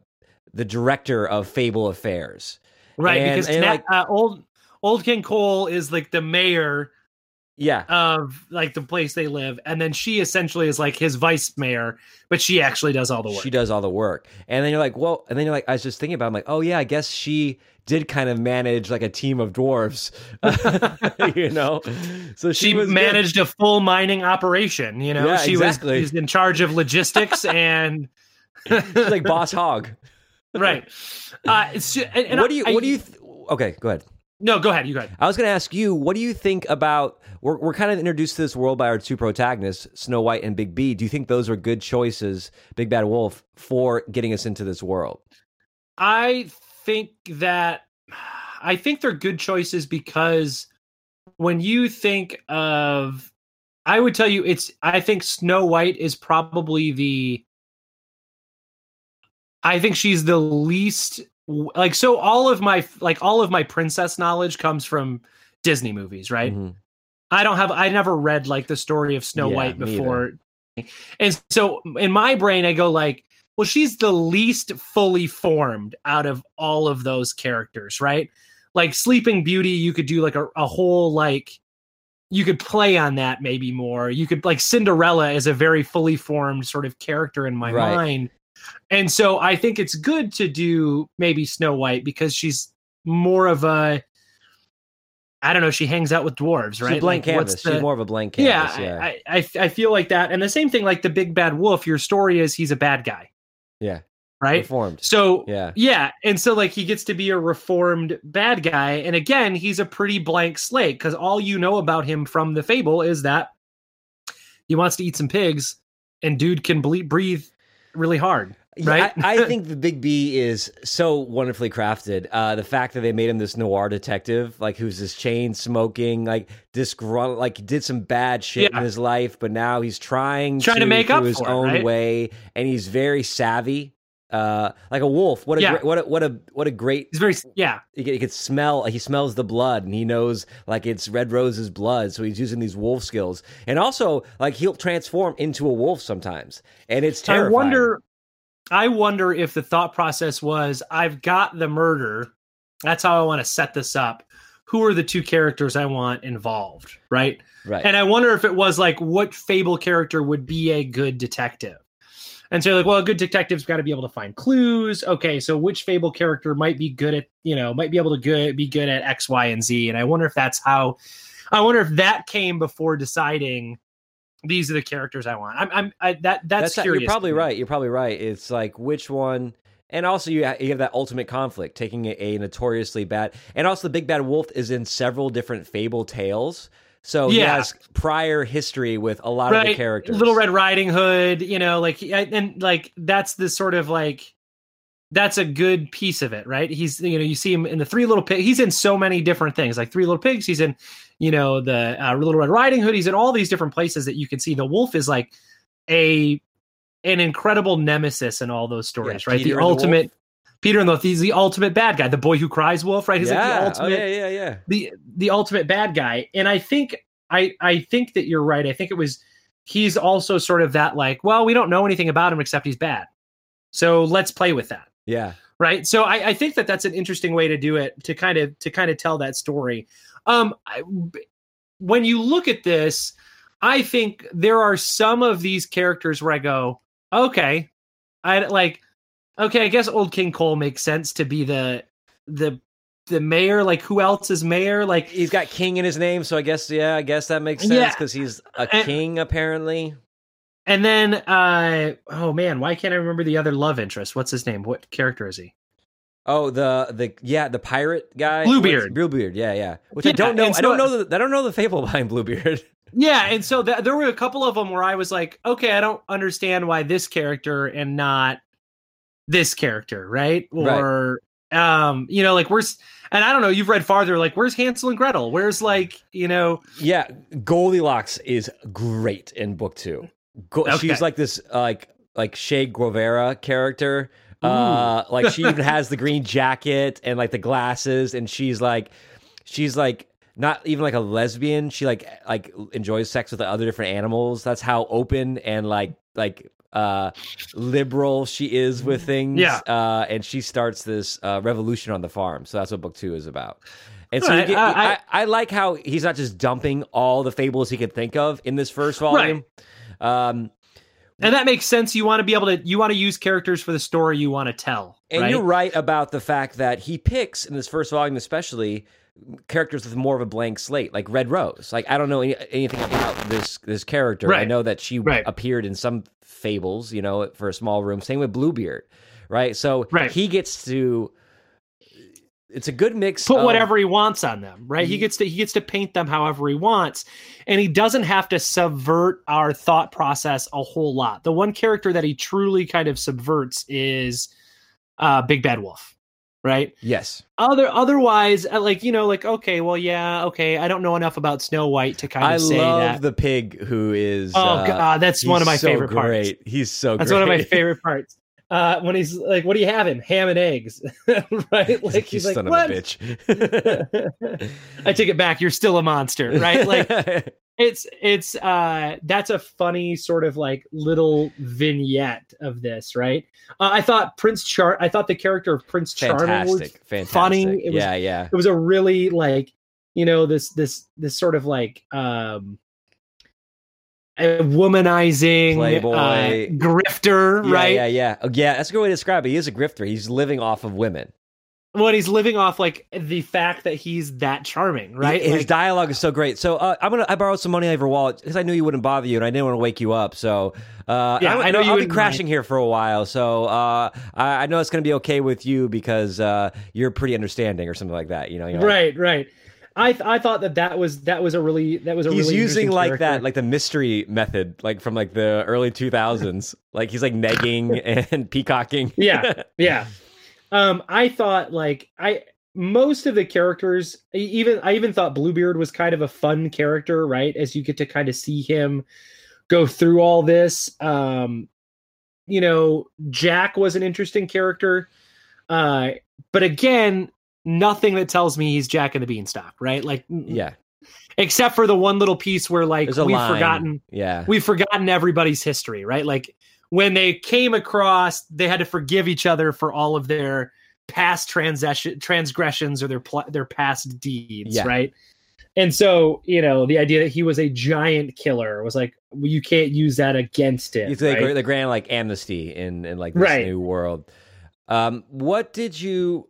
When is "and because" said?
3.20-3.48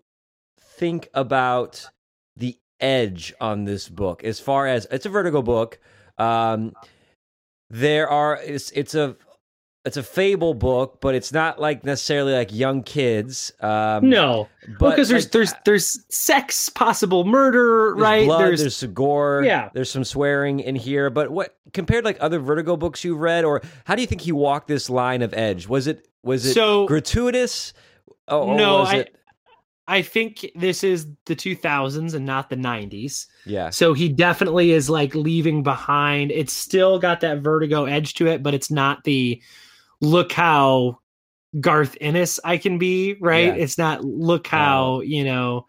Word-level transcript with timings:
think 0.79 1.09
about 1.15 1.89
the 2.37 2.57
edge 2.81 3.35
on 3.41 3.65
this 3.65 3.89
book? 3.89 4.25
As 4.25 4.41
far 4.41 4.67
as 4.67 4.87
it's 4.91 5.07
a 5.07 5.09
Vertigo 5.09 5.43
book, 5.43 5.79
um, 6.19 6.73
there 7.71 8.09
are 8.09 8.37
it's 8.43 8.71
it's 8.71 8.95
a 8.95 9.17
it's 9.85 9.97
a 9.97 10.03
fable 10.03 10.53
book, 10.55 11.01
but 11.01 11.15
it's 11.15 11.33
not 11.33 11.61
like 11.61 11.83
necessarily 11.83 12.33
like 12.35 12.53
young 12.53 12.83
kids. 12.83 13.53
Um, 13.61 14.09
no, 14.11 14.49
but 14.79 14.91
because 14.91 15.09
there's 15.09 15.25
like, 15.25 15.33
there's 15.33 15.55
there's 15.65 16.05
sex, 16.11 16.69
possible 16.69 17.25
murder, 17.25 17.95
there's 17.95 18.03
right? 18.03 18.27
Blood, 18.27 18.41
there's, 18.41 18.77
some 18.77 18.93
gore. 18.93 19.43
Yeah. 19.45 19.71
There's 19.73 19.91
some 19.91 20.05
swearing 20.05 20.61
in 20.61 20.75
here. 20.77 21.11
But 21.11 21.31
what 21.31 21.57
compared 21.73 22.05
like 22.05 22.19
other 22.21 22.39
Vertigo 22.39 22.77
books 22.77 23.03
you've 23.03 23.21
read, 23.21 23.45
or 23.45 23.63
how 23.85 23.95
do 23.95 24.03
you 24.03 24.07
think 24.07 24.21
he 24.21 24.33
walked 24.33 24.69
this 24.69 24.91
line 24.91 25.23
of 25.23 25.33
edge? 25.35 25.67
Was 25.69 25.87
it 25.87 26.07
was 26.23 26.45
it 26.45 26.55
So- 26.55 26.87
gratuitous? 26.87 27.73
Oh, 28.31 28.55
no, 28.55 28.81
was 28.81 28.89
I 28.91 28.97
it? 28.97 29.17
I 29.89 30.03
think 30.03 30.47
this 30.55 30.85
is 30.85 31.07
the 31.25 31.35
2000s 31.35 32.15
and 32.15 32.27
not 32.27 32.51
the 32.51 32.57
90s. 32.57 33.27
Yeah. 33.47 33.71
So 33.71 33.95
he 33.95 34.09
definitely 34.09 34.71
is 34.73 34.91
like 34.91 35.15
leaving 35.15 35.63
behind. 35.63 36.31
It's 36.31 36.53
still 36.53 36.99
got 36.99 37.21
that 37.23 37.39
vertigo 37.39 37.87
edge 37.87 38.15
to 38.15 38.27
it, 38.27 38.43
but 38.43 38.53
it's 38.55 38.71
not 38.71 39.03
the 39.05 39.43
look 40.01 40.31
how 40.31 40.99
Garth 41.59 41.97
Ennis 42.03 42.39
I 42.45 42.59
can 42.59 42.79
be, 42.79 43.17
right? 43.21 43.47
Yeah. 43.47 43.55
It's 43.63 43.79
not 43.79 44.05
look 44.05 44.47
how, 44.47 45.01
you 45.01 45.25
know, 45.25 45.67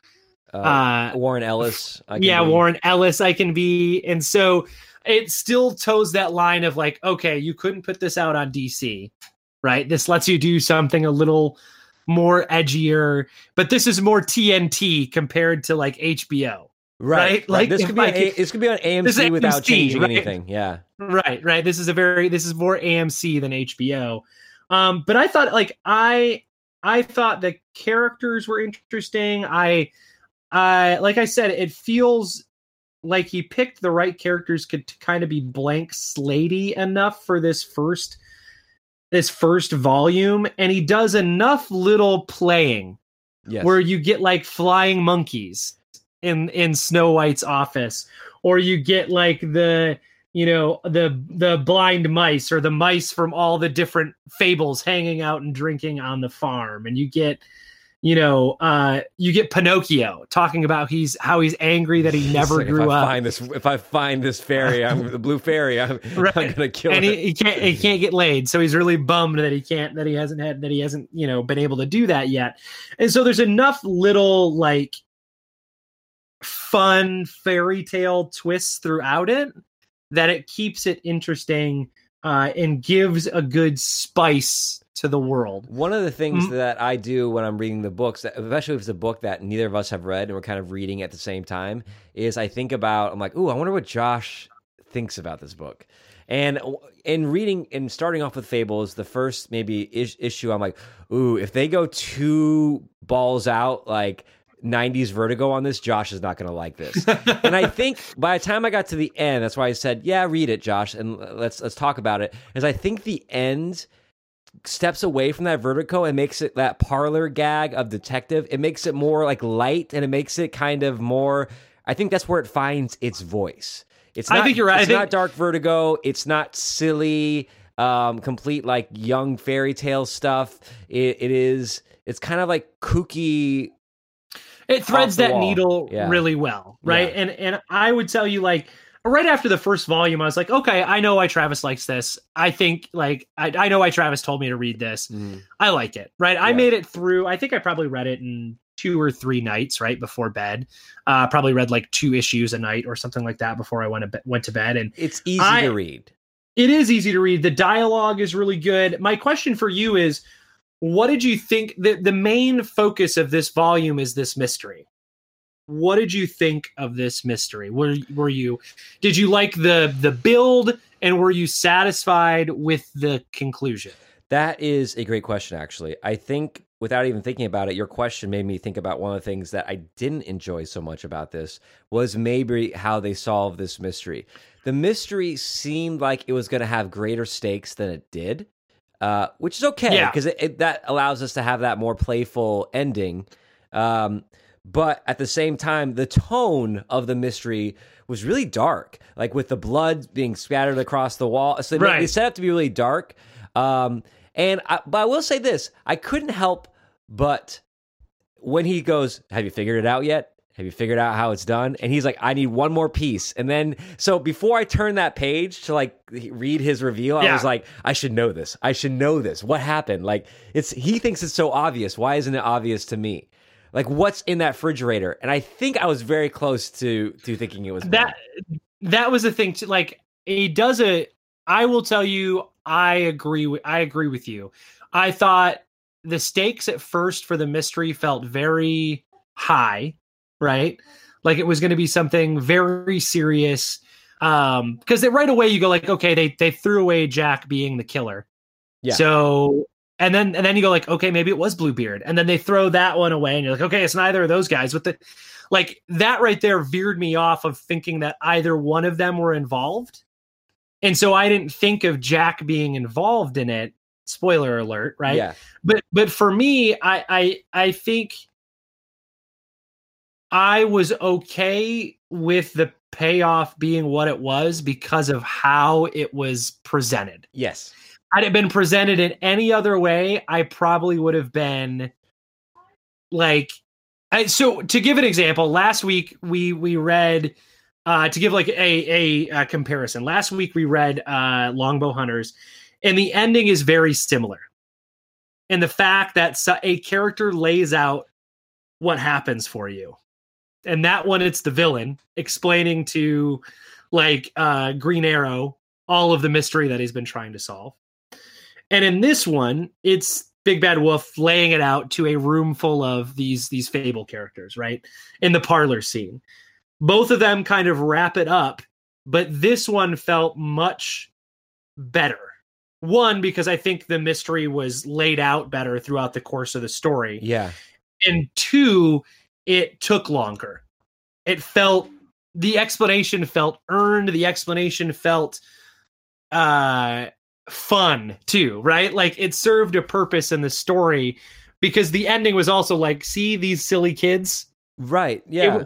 Uh, 0.53 0.57
uh, 0.57 1.11
Warren 1.15 1.43
Ellis. 1.43 2.01
I 2.09 2.15
can 2.15 2.23
yeah, 2.23 2.43
be- 2.43 2.49
Warren 2.49 2.77
Ellis 2.83 3.21
I 3.21 3.31
can 3.33 3.53
be. 3.53 4.03
And 4.03 4.23
so 4.23 4.67
it 5.05 5.31
still 5.31 5.71
toes 5.73 6.11
that 6.11 6.33
line 6.33 6.65
of 6.65 6.75
like, 6.75 6.99
okay, 7.03 7.37
you 7.37 7.53
couldn't 7.53 7.83
put 7.83 7.99
this 8.01 8.17
out 8.17 8.35
on 8.35 8.51
DC, 8.51 9.11
right? 9.63 9.87
This 9.87 10.09
lets 10.09 10.27
you 10.27 10.37
do 10.37 10.59
something 10.59 11.05
a 11.05 11.11
little 11.11 11.57
more 12.09 12.45
edgier, 12.47 13.25
but 13.55 13.69
this 13.69 13.87
is 13.87 14.01
more 14.01 14.19
TNT 14.19 15.09
compared 15.11 15.63
to 15.65 15.75
like 15.75 15.95
HBO. 15.97 16.69
Right. 17.01 17.17
right? 17.17 17.49
Like 17.49 17.69
this 17.69 17.85
could 17.85 17.95
be 17.95 18.01
I 18.01 18.07
on 18.07 18.13
could- 18.13 18.35
this 18.35 18.51
could 18.51 18.59
be 18.59 18.67
on 18.67 18.77
is 18.79 19.17
AMC 19.17 19.31
without 19.31 19.63
changing 19.63 20.01
right? 20.01 20.11
anything. 20.11 20.49
Yeah. 20.49 20.79
Right, 20.97 21.41
right. 21.43 21.63
This 21.63 21.79
is 21.79 21.87
a 21.87 21.93
very 21.93 22.27
this 22.27 22.45
is 22.45 22.53
more 22.53 22.77
AMC 22.77 23.39
than 23.39 23.51
HBO. 23.53 24.23
Um, 24.69 25.03
but 25.07 25.15
I 25.15 25.27
thought 25.27 25.53
like 25.53 25.77
I 25.85 26.43
I 26.83 27.03
thought 27.03 27.39
the 27.39 27.55
characters 27.73 28.47
were 28.47 28.59
interesting. 28.59 29.45
I 29.45 29.91
I 30.51 30.97
like 30.97 31.17
I 31.17 31.25
said, 31.25 31.51
it 31.51 31.71
feels 31.71 32.43
like 33.01 33.27
he 33.27 33.43
picked 33.43 33.81
the 33.81 33.91
right 33.91 34.17
characters 34.17 34.65
could 34.65 34.85
to 34.87 34.97
kind 34.99 35.23
of 35.23 35.29
be 35.29 35.39
blank 35.39 35.93
slatey 35.93 36.73
enough 36.73 37.23
for 37.25 37.39
this 37.39 37.63
first 37.63 38.17
this 39.11 39.29
first 39.29 39.71
volume, 39.71 40.47
and 40.57 40.71
he 40.71 40.81
does 40.81 41.15
enough 41.15 41.69
little 41.71 42.21
playing 42.25 42.97
Yes. 43.47 43.65
where 43.65 43.79
you 43.79 43.99
get 43.99 44.21
like 44.21 44.45
flying 44.45 45.01
monkeys 45.01 45.73
in 46.21 46.49
in 46.49 46.75
Snow 46.75 47.11
White's 47.11 47.43
office, 47.43 48.07
or 48.43 48.59
you 48.59 48.77
get 48.77 49.09
like 49.09 49.39
the 49.41 49.97
you 50.33 50.45
know 50.45 50.79
the 50.83 51.19
the 51.29 51.57
blind 51.57 52.07
mice 52.09 52.51
or 52.51 52.61
the 52.61 52.69
mice 52.69 53.11
from 53.11 53.33
all 53.33 53.57
the 53.57 53.69
different 53.69 54.13
fables 54.37 54.83
hanging 54.83 55.21
out 55.21 55.41
and 55.41 55.55
drinking 55.55 55.99
on 55.99 56.21
the 56.21 56.29
farm, 56.29 56.85
and 56.85 56.97
you 56.97 57.09
get 57.09 57.39
you 58.01 58.15
know, 58.15 58.51
uh, 58.61 59.01
you 59.17 59.33
get 59.33 59.51
Pinocchio 59.51 60.25
talking 60.29 60.63
about 60.63 60.89
he's 60.89 61.17
how 61.19 61.41
he's 61.41 61.53
angry 61.59 62.01
that 62.03 62.13
he 62.13 62.31
never 62.33 62.55
Like, 62.57 62.67
grew 62.67 62.83
if 62.83 62.89
I 62.89 63.01
up. 63.01 63.07
Find 63.07 63.25
this, 63.25 63.41
if 63.41 63.65
I 63.65 63.75
find 63.77 64.23
this 64.23 64.39
fairy, 64.39 64.85
I'm 64.85 65.11
the 65.11 65.19
blue 65.19 65.37
fairy. 65.37 65.81
I'm, 65.81 65.99
Right. 66.15 66.35
I'm 66.37 66.51
gonna 66.53 66.69
kill 66.69 66.91
him. 66.91 66.97
and 66.97 67.05
he, 67.05 67.17
he 67.27 67.33
can't 67.33 67.61
he 67.61 67.75
can't 67.75 67.99
get 67.99 68.13
laid 68.13 68.47
so 68.47 68.59
he's 68.59 68.73
really 68.73 68.95
bummed 68.95 69.39
that 69.39 69.51
he 69.51 69.59
can't 69.61 69.95
that 69.95 70.07
he 70.07 70.13
hasn't 70.13 70.39
had 70.39 70.61
that 70.61 70.71
he 70.71 70.79
hasn't 70.79 71.09
you 71.13 71.27
know 71.27 71.43
been 71.43 71.57
able 71.57 71.75
to 71.77 71.85
do 71.85 72.07
that 72.07 72.29
yet 72.29 72.57
and 72.99 73.11
so 73.11 73.23
there's 73.23 73.39
enough 73.39 73.79
little 73.83 74.55
like 74.55 74.95
fun 76.43 77.25
fairy 77.25 77.83
tale 77.83 78.29
twists 78.29 78.77
throughout 78.79 79.29
it 79.29 79.51
that 80.11 80.29
it 80.29 80.47
keeps 80.47 80.85
it 80.87 80.99
interesting 81.03 81.89
uh, 82.23 82.51
and 82.55 82.81
gives 82.81 83.27
a 83.27 83.41
good 83.41 83.79
spice 83.79 84.81
to 85.01 85.07
the 85.07 85.19
world 85.19 85.67
One 85.69 85.93
of 85.93 86.03
the 86.03 86.11
things 86.11 86.45
Mm. 86.45 86.51
that 86.51 86.81
I 86.81 86.95
do 86.95 87.29
when 87.29 87.43
I'm 87.43 87.57
reading 87.57 87.81
the 87.81 87.89
books, 87.91 88.25
especially 88.25 88.75
if 88.75 88.81
it's 88.81 88.89
a 88.89 88.93
book 88.93 89.21
that 89.21 89.41
neither 89.43 89.65
of 89.65 89.75
us 89.75 89.89
have 89.91 90.05
read 90.05 90.23
and 90.29 90.33
we're 90.33 90.41
kind 90.41 90.59
of 90.59 90.71
reading 90.71 91.01
at 91.01 91.11
the 91.11 91.17
same 91.17 91.43
time, 91.43 91.83
is 92.13 92.37
I 92.37 92.47
think 92.47 92.71
about, 92.71 93.11
I'm 93.13 93.19
like, 93.19 93.35
ooh, 93.35 93.49
I 93.49 93.53
wonder 93.53 93.71
what 93.71 93.85
Josh 93.85 94.49
thinks 94.91 95.17
about 95.17 95.39
this 95.39 95.53
book. 95.53 95.85
And 96.27 96.59
in 97.05 97.25
reading 97.31 97.67
and 97.71 97.91
starting 97.91 98.21
off 98.21 98.35
with 98.35 98.45
Fables, 98.45 98.93
the 98.93 99.03
first 99.03 99.51
maybe 99.51 99.81
is- 99.81 100.15
issue, 100.19 100.51
I'm 100.51 100.59
like, 100.61 100.77
ooh, 101.11 101.37
if 101.37 101.51
they 101.53 101.67
go 101.67 101.85
two 101.87 102.83
balls 103.01 103.47
out, 103.47 103.87
like 103.87 104.25
90s 104.63 105.09
Vertigo 105.11 105.49
on 105.51 105.63
this, 105.63 105.79
Josh 105.79 106.11
is 106.11 106.21
not 106.21 106.37
going 106.37 106.47
to 106.49 106.53
like 106.55 106.75
this. 106.77 107.07
and 107.43 107.55
I 107.55 107.67
think 107.67 107.99
by 108.17 108.37
the 108.37 108.43
time 108.43 108.65
I 108.65 108.69
got 108.69 108.87
to 108.87 108.95
the 108.95 109.11
end, 109.15 109.43
that's 109.43 109.55
why 109.57 109.67
I 109.67 109.71
said, 109.71 110.01
"Yeah, 110.03 110.25
read 110.29 110.49
it, 110.49 110.61
Josh, 110.61 110.93
and 110.95 111.17
let's 111.17 111.61
let's 111.61 111.75
talk 111.75 111.97
about 111.97 112.21
it." 112.21 112.33
Is 112.55 112.63
I 112.65 112.73
think 112.73 113.03
the 113.03 113.23
end 113.29 113.87
steps 114.65 115.03
away 115.03 115.31
from 115.31 115.45
that 115.45 115.59
vertigo 115.59 116.03
and 116.05 116.15
makes 116.15 116.41
it 116.41 116.55
that 116.55 116.79
parlor 116.79 117.27
gag 117.29 117.73
of 117.73 117.89
detective. 117.89 118.47
It 118.51 118.59
makes 118.59 118.85
it 118.87 118.95
more 118.95 119.25
like 119.25 119.41
light, 119.43 119.93
and 119.93 120.03
it 120.03 120.09
makes 120.09 120.37
it 120.39 120.49
kind 120.49 120.83
of 120.83 120.99
more. 120.99 121.49
I 121.85 121.93
think 121.93 122.11
that's 122.11 122.27
where 122.27 122.39
it 122.39 122.47
finds 122.47 122.97
its 123.01 123.21
voice. 123.21 123.85
It's 124.15 124.29
I 124.31 124.35
not, 124.37 124.43
think 124.45 124.57
you're 124.57 124.65
right. 124.67 124.77
I 124.77 124.81
It's 124.81 124.87
think- 124.87 124.99
not 124.99 125.09
dark 125.09 125.31
vertigo. 125.33 125.97
It's 126.03 126.25
not 126.25 126.55
silly, 126.55 127.49
um, 127.77 128.19
complete 128.19 128.65
like 128.65 128.89
young 128.91 129.37
fairy 129.37 129.73
tale 129.73 130.05
stuff. 130.05 130.59
It, 130.89 131.17
it 131.21 131.31
is. 131.31 131.81
It's 132.05 132.19
kind 132.19 132.39
of 132.41 132.49
like 132.49 132.67
kooky 132.81 133.69
it 134.67 134.83
threads 134.85 135.15
that 135.17 135.31
wall. 135.31 135.39
needle 135.41 135.89
Yeah. 135.91 136.09
really 136.09 136.35
well 136.35 136.77
right 136.83 137.09
Yeah. 137.13 137.21
and 137.21 137.29
and 137.31 137.61
i 137.71 137.91
would 137.91 138.07
tell 138.07 138.27
you 138.27 138.41
like 138.41 138.67
right 139.05 139.25
after 139.25 139.47
the 139.49 139.57
first 139.57 139.87
volume 139.87 140.21
i 140.21 140.25
was 140.25 140.35
like 140.37 140.49
okay 140.49 140.83
i 140.83 140.99
know 140.99 141.15
why 141.15 141.25
travis 141.27 141.63
likes 141.63 141.85
this 141.85 142.19
i 142.35 142.51
think 142.51 142.89
like 142.93 143.27
i, 143.37 143.49
I 143.57 143.67
know 143.69 143.79
why 143.79 143.89
travis 143.89 144.21
told 144.21 144.41
me 144.41 144.49
to 144.49 144.57
read 144.57 144.77
this 144.79 145.09
i 145.59 145.69
like 145.69 145.95
it 145.95 146.11
right 146.19 146.37
i 146.39 146.51
made 146.53 146.73
it 146.73 146.85
through 146.85 147.25
i 147.25 147.37
think 147.37 147.53
i 147.53 147.59
probably 147.59 147.87
read 147.87 148.07
it 148.07 148.19
in 148.19 148.57
two 148.77 148.99
or 148.99 149.09
three 149.11 149.41
nights 149.41 149.81
right 149.81 149.99
before 149.99 150.29
bed 150.29 150.67
uh 151.07 151.27
probably 151.27 151.53
read 151.53 151.71
like 151.71 151.89
two 151.91 152.13
issues 152.13 152.53
a 152.53 152.59
night 152.59 152.85
or 152.85 152.95
something 152.95 153.23
like 153.23 153.37
that 153.39 153.57
before 153.57 153.81
i 153.83 153.87
went 153.87 154.03
to, 154.03 154.07
be- 154.07 154.23
went 154.25 154.43
to 154.43 154.51
bed 154.51 154.77
and 154.77 154.91
It's 154.95 155.21
easy 155.25 155.39
I- 155.41 155.61
to 155.63 155.71
read. 155.73 156.11
it 156.55 156.69
is 156.69 156.91
easy 156.91 157.11
to 157.13 157.19
read. 157.21 157.41
The 157.41 157.51
dialogue 157.51 158.19
is 158.19 158.35
really 158.35 158.57
good. 158.57 158.99
My 158.99 159.15
question 159.15 159.55
for 159.55 159.69
you 159.69 159.95
is 159.95 160.21
what 160.81 161.07
did 161.07 161.23
you 161.23 161.37
think 161.37 161.73
the, 161.77 161.95
the 161.95 162.11
main 162.11 162.63
focus 162.63 163.15
of 163.17 163.31
this 163.31 163.49
volume 163.49 163.97
is 163.99 164.13
this 164.13 164.35
mystery? 164.37 164.85
What 165.69 165.97
did 165.97 166.11
you 166.11 166.25
think 166.25 166.71
of 166.77 166.95
this 166.95 167.23
mystery? 167.23 167.69
Were 167.69 167.95
were 168.15 168.29
you 168.29 168.59
did 169.01 169.15
you 169.15 169.29
like 169.29 169.53
the 169.55 169.95
the 170.01 170.11
build 170.11 170.77
and 171.01 171.19
were 171.19 171.31
you 171.31 171.45
satisfied 171.47 172.49
with 172.49 172.91
the 172.93 173.23
conclusion? 173.31 173.91
That 174.29 174.59
is 174.59 174.95
a 174.95 175.03
great 175.05 175.23
question, 175.23 175.57
actually. 175.57 175.95
I 176.03 176.15
think 176.15 176.63
without 176.79 177.05
even 177.05 177.21
thinking 177.21 177.45
about 177.45 177.69
it, 177.69 177.75
your 177.75 177.87
question 177.87 178.29
made 178.29 178.45
me 178.45 178.57
think 178.57 178.77
about 178.77 178.99
one 178.99 179.15
of 179.15 179.21
the 179.21 179.25
things 179.25 179.51
that 179.51 179.65
I 179.67 179.75
didn't 179.95 180.23
enjoy 180.23 180.63
so 180.63 180.81
much 180.81 181.03
about 181.03 181.31
this 181.31 181.59
was 181.89 182.15
maybe 182.15 182.71
how 182.71 182.99
they 182.99 183.13
solved 183.13 183.57
this 183.59 183.79
mystery. 183.79 184.27
The 184.65 184.73
mystery 184.73 185.35
seemed 185.35 186.01
like 186.01 186.25
it 186.27 186.33
was 186.33 186.47
going 186.47 186.61
to 186.61 186.67
have 186.67 186.91
greater 186.91 187.25
stakes 187.25 187.73
than 187.73 187.89
it 187.89 188.09
did, 188.11 188.45
uh, 189.01 189.27
which 189.39 189.57
is 189.57 189.63
okay 189.63 189.95
Yeah. 189.95 190.09
because 190.09 190.25
it, 190.25 190.57
that 190.59 190.83
allows 190.85 191.21
us 191.23 191.33
to 191.33 191.41
have 191.41 191.61
that 191.61 191.77
more 191.77 191.95
playful 191.95 192.69
ending. 192.73 193.25
Um, 193.71 194.23
but 194.65 195.01
at 195.07 195.17
the 195.17 195.27
same 195.27 195.57
time, 195.57 195.95
the 195.95 196.05
tone 196.05 196.83
of 196.89 197.07
the 197.07 197.15
mystery 197.15 197.75
was 198.07 198.23
really 198.25 198.45
dark, 198.45 198.97
like 199.15 199.33
with 199.33 199.49
the 199.49 199.57
blood 199.57 200.13
being 200.13 200.35
scattered 200.35 200.77
across 200.77 201.17
the 201.17 201.27
wall. 201.27 201.61
So 201.63 201.77
they, 201.77 201.85
Right. 201.85 201.99
they 201.99 202.07
set 202.07 202.25
up 202.25 202.35
to 202.35 202.41
be 202.41 202.49
really 202.49 202.69
dark. 202.69 203.13
Um, 203.55 204.03
and 204.35 204.61
I, 204.67 204.79
but 204.85 204.99
I 204.99 205.05
will 205.05 205.21
say 205.21 205.39
this: 205.39 205.71
I 205.85 205.95
couldn't 205.95 206.29
help 206.29 206.67
but 207.07 207.61
when 208.35 208.65
he 208.65 208.81
goes, 208.81 209.21
"Have 209.31 209.43
you 209.43 209.51
figured 209.51 209.79
it 209.83 209.87
out 209.87 210.03
yet? 210.05 210.31
Have 210.55 210.65
you 210.65 210.71
figured 210.71 210.99
out 210.99 211.15
how 211.15 211.31
it's 211.31 211.45
done?" 211.45 211.75
And 211.81 211.91
he's 211.91 212.05
like, 212.05 212.17
"I 212.21 212.33
need 212.33 212.47
one 212.47 212.71
more 212.71 212.89
piece." 212.89 213.31
And 213.33 213.49
then, 213.49 213.75
so 213.97 214.19
before 214.19 214.57
I 214.57 214.63
turned 214.63 214.97
that 214.97 215.15
page 215.15 215.63
to 215.63 215.73
like 215.73 215.97
read 216.11 216.61
his 216.61 216.83
review, 216.83 217.17
I 217.17 217.33
was 217.33 217.43
like, 217.43 217.65
"I 217.83 217.93
should 217.93 218.13
know 218.13 218.31
this. 218.31 218.55
I 218.61 218.71
should 218.73 218.91
know 218.91 219.21
this. 219.21 219.43
What 219.43 219.61
happened? 219.61 220.05
Like, 220.05 220.25
it's 220.53 220.71
he 220.71 220.99
thinks 220.99 221.23
it's 221.23 221.33
so 221.33 221.51
obvious. 221.51 221.97
Why 221.97 222.15
isn't 222.15 222.33
it 222.35 222.43
obvious 222.43 222.85
to 222.85 222.97
me?" 222.97 223.29
Like 223.73 223.89
what's 223.89 224.21
in 224.21 224.39
that 224.39 224.49
refrigerator? 224.49 225.17
And 225.21 225.29
I 225.29 225.39
think 225.39 225.77
I 225.77 225.85
was 225.85 226.01
very 226.01 226.29
close 226.29 226.69
to 226.71 227.11
to 227.23 227.35
thinking 227.35 227.65
it 227.65 227.71
was 227.71 227.83
That 227.85 228.15
that 228.81 229.11
was 229.11 229.23
the 229.23 229.31
thing 229.31 229.53
too. 229.53 229.67
Like 229.67 229.99
he 230.25 230.47
does 230.47 230.79
it. 230.79 231.13
I 231.47 231.65
will 231.65 231.81
tell 231.81 232.03
you, 232.03 232.47
I 232.65 232.95
agree 232.95 233.47
with 233.47 233.61
I 233.65 233.79
agree 233.79 234.07
with 234.07 234.27
you. 234.27 234.51
I 234.93 235.11
thought 235.11 235.57
the 236.03 236.19
stakes 236.19 236.69
at 236.69 236.81
first 236.81 237.25
for 237.25 237.37
the 237.37 237.47
mystery 237.47 237.93
felt 237.93 238.25
very 238.25 239.05
high, 239.33 239.95
right? 240.39 240.79
Like 241.23 241.37
it 241.37 241.47
was 241.47 241.59
going 241.59 241.71
to 241.71 241.75
be 241.75 241.87
something 241.87 242.39
very 242.39 242.99
serious. 242.99 243.79
Um, 244.21 244.75
because 244.75 245.05
right 245.07 245.29
away 245.29 245.47
you 245.47 245.59
go 245.59 245.69
like, 245.69 245.89
okay, 245.89 246.13
they 246.13 246.35
they 246.39 246.51
threw 246.51 246.81
away 246.81 247.07
Jack 247.07 247.47
being 247.47 247.77
the 247.77 247.83
killer. 247.83 248.25
Yeah. 248.81 248.95
So 248.95 249.65
and 249.99 250.15
then 250.15 250.35
and 250.35 250.45
then 250.45 250.55
you 250.55 250.61
go 250.61 250.69
like, 250.69 250.87
okay, 250.87 251.11
maybe 251.11 251.29
it 251.29 251.37
was 251.37 251.55
Bluebeard, 251.55 252.01
and 252.05 252.17
then 252.17 252.25
they 252.27 252.37
throw 252.37 252.69
that 252.69 252.97
one 252.97 253.11
away, 253.11 253.35
and 253.35 253.43
you're 253.43 253.53
like, 253.53 253.61
okay, 253.61 253.83
it's 253.83 253.95
neither 253.95 254.23
of 254.23 254.29
those 254.29 254.47
guys. 254.47 254.73
But 254.73 254.83
the 254.85 254.97
like 255.51 255.81
that 255.89 256.21
right 256.21 256.39
there 256.39 256.59
veered 256.63 256.97
me 256.99 257.15
off 257.15 257.43
of 257.45 257.57
thinking 257.57 257.99
that 257.99 258.15
either 258.21 258.55
one 258.57 258.85
of 258.85 258.97
them 258.97 259.17
were 259.17 259.33
involved, 259.33 260.03
and 260.81 260.97
so 260.97 261.13
I 261.13 261.29
didn't 261.29 261.51
think 261.51 261.83
of 261.83 261.99
Jack 261.99 262.45
being 262.45 262.75
involved 262.75 263.37
in 263.37 263.49
it. 263.49 263.73
Spoiler 264.05 264.57
alert, 264.57 264.95
right? 264.97 265.15
Yeah. 265.15 265.33
but 265.63 265.83
but 265.93 266.09
for 266.09 266.31
me 266.31 266.73
i 266.81 267.05
i 267.09 267.37
i 267.53 267.71
think 267.71 268.15
i 270.31 270.63
was 270.63 270.91
okay 270.93 271.95
with 272.09 272.53
the 272.53 272.71
payoff 272.91 273.57
being 273.59 273.85
what 273.85 274.07
it 274.07 274.19
was 274.19 274.61
because 274.61 275.09
of 275.09 275.21
how 275.21 275.85
it 275.93 276.11
was 276.13 276.51
presented 276.63 277.27
Yes. 277.33 277.73
Had 278.13 278.23
it 278.23 278.33
been 278.33 278.49
presented 278.49 278.99
in 278.99 279.11
any 279.21 279.51
other 279.51 279.77
way 279.79 280.23
i 280.27 280.43
probably 280.43 280.97
would 280.99 281.15
have 281.15 281.31
been 281.31 281.91
like 283.11 283.51
I, 284.11 284.25
so 284.25 284.61
to 284.61 284.81
give 284.81 284.97
an 284.97 285.03
example 285.03 285.49
last 285.51 285.83
week 285.83 286.17
we 286.21 286.53
we 286.53 286.75
read 286.75 287.35
uh 287.85 288.09
to 288.09 288.19
give 288.19 288.33
like 288.33 288.47
a 288.49 288.53
a, 288.57 289.29
uh 289.29 289.45
comparison 289.45 290.03
last 290.03 290.31
week 290.31 290.55
we 290.55 290.65
read 290.65 291.01
uh 291.05 291.51
longbow 291.53 291.93
hunters 291.93 292.33
and 292.83 292.97
the 292.97 293.13
ending 293.13 293.47
is 293.47 293.61
very 293.61 293.93
similar. 293.93 294.39
And 295.49 295.61
the 295.61 295.67
fact 295.67 296.15
that 296.15 296.37
a 296.63 296.79
character 296.79 297.33
lays 297.33 297.73
out 297.73 298.05
what 298.79 298.99
happens 298.99 299.47
for 299.47 299.67
you. 299.67 299.95
And 300.65 300.85
that 300.85 301.05
one 301.05 301.21
it's 301.21 301.41
the 301.41 301.51
villain 301.51 301.99
explaining 302.15 302.85
to 302.85 303.41
like 303.91 304.31
uh 304.35 304.73
green 304.73 305.05
arrow 305.05 305.57
all 305.87 306.13
of 306.13 306.21
the 306.21 306.29
mystery 306.29 306.67
that 306.67 306.79
he's 306.79 306.91
been 306.91 307.05
trying 307.05 307.33
to 307.33 307.39
solve 307.39 307.73
and 308.71 308.85
in 308.85 309.01
this 309.01 309.25
one 309.27 309.69
it's 309.83 310.25
big 310.45 310.61
bad 310.61 310.79
wolf 310.79 311.17
laying 311.17 311.51
it 311.51 311.61
out 311.61 311.91
to 311.91 312.07
a 312.07 312.15
room 312.15 312.53
full 312.53 312.83
of 312.83 313.15
these 313.15 313.49
these 313.49 313.69
fable 313.69 314.05
characters 314.05 314.57
right? 314.57 314.85
In 315.21 315.31
the 315.31 315.39
parlor 315.41 315.81
scene. 315.81 316.21
Both 316.81 317.11
of 317.11 317.19
them 317.19 317.43
kind 317.43 317.67
of 317.67 317.81
wrap 317.81 318.17
it 318.17 318.27
up 318.27 318.61
but 319.05 319.27
this 319.29 319.67
one 319.67 319.95
felt 319.95 320.37
much 320.37 321.11
better. 321.77 322.19
One 322.81 323.19
because 323.21 323.47
i 323.47 323.57
think 323.57 323.87
the 323.87 323.99
mystery 323.99 324.47
was 324.47 324.85
laid 324.85 325.19
out 325.19 325.49
better 325.49 325.79
throughout 325.79 326.13
the 326.13 326.21
course 326.21 326.55
of 326.55 326.61
the 326.61 326.69
story. 326.69 327.19
Yeah. 327.21 327.51
and 328.05 328.29
two 328.35 329.03
it 329.45 329.81
took 329.81 330.09
longer. 330.09 330.63
It 331.25 331.41
felt 331.43 331.89
the 332.35 332.57
explanation 332.57 333.25
felt 333.25 333.59
earned 333.69 334.09
the 334.09 334.25
explanation 334.25 334.93
felt 334.93 335.41
uh 336.31 337.07
fun 337.49 338.15
too 338.25 338.61
right 338.61 338.93
like 338.93 339.15
it 339.17 339.33
served 339.33 339.75
a 339.75 339.81
purpose 339.81 340.31
in 340.31 340.41
the 340.41 340.49
story 340.49 341.17
because 341.61 341.91
the 341.91 342.07
ending 342.07 342.35
was 342.35 342.47
also 342.49 342.75
like 342.75 343.03
see 343.03 343.35
these 343.35 343.63
silly 343.63 343.93
kids 343.93 344.45
Right. 344.77 345.21
Yeah. 345.27 345.57
wa- 345.57 345.65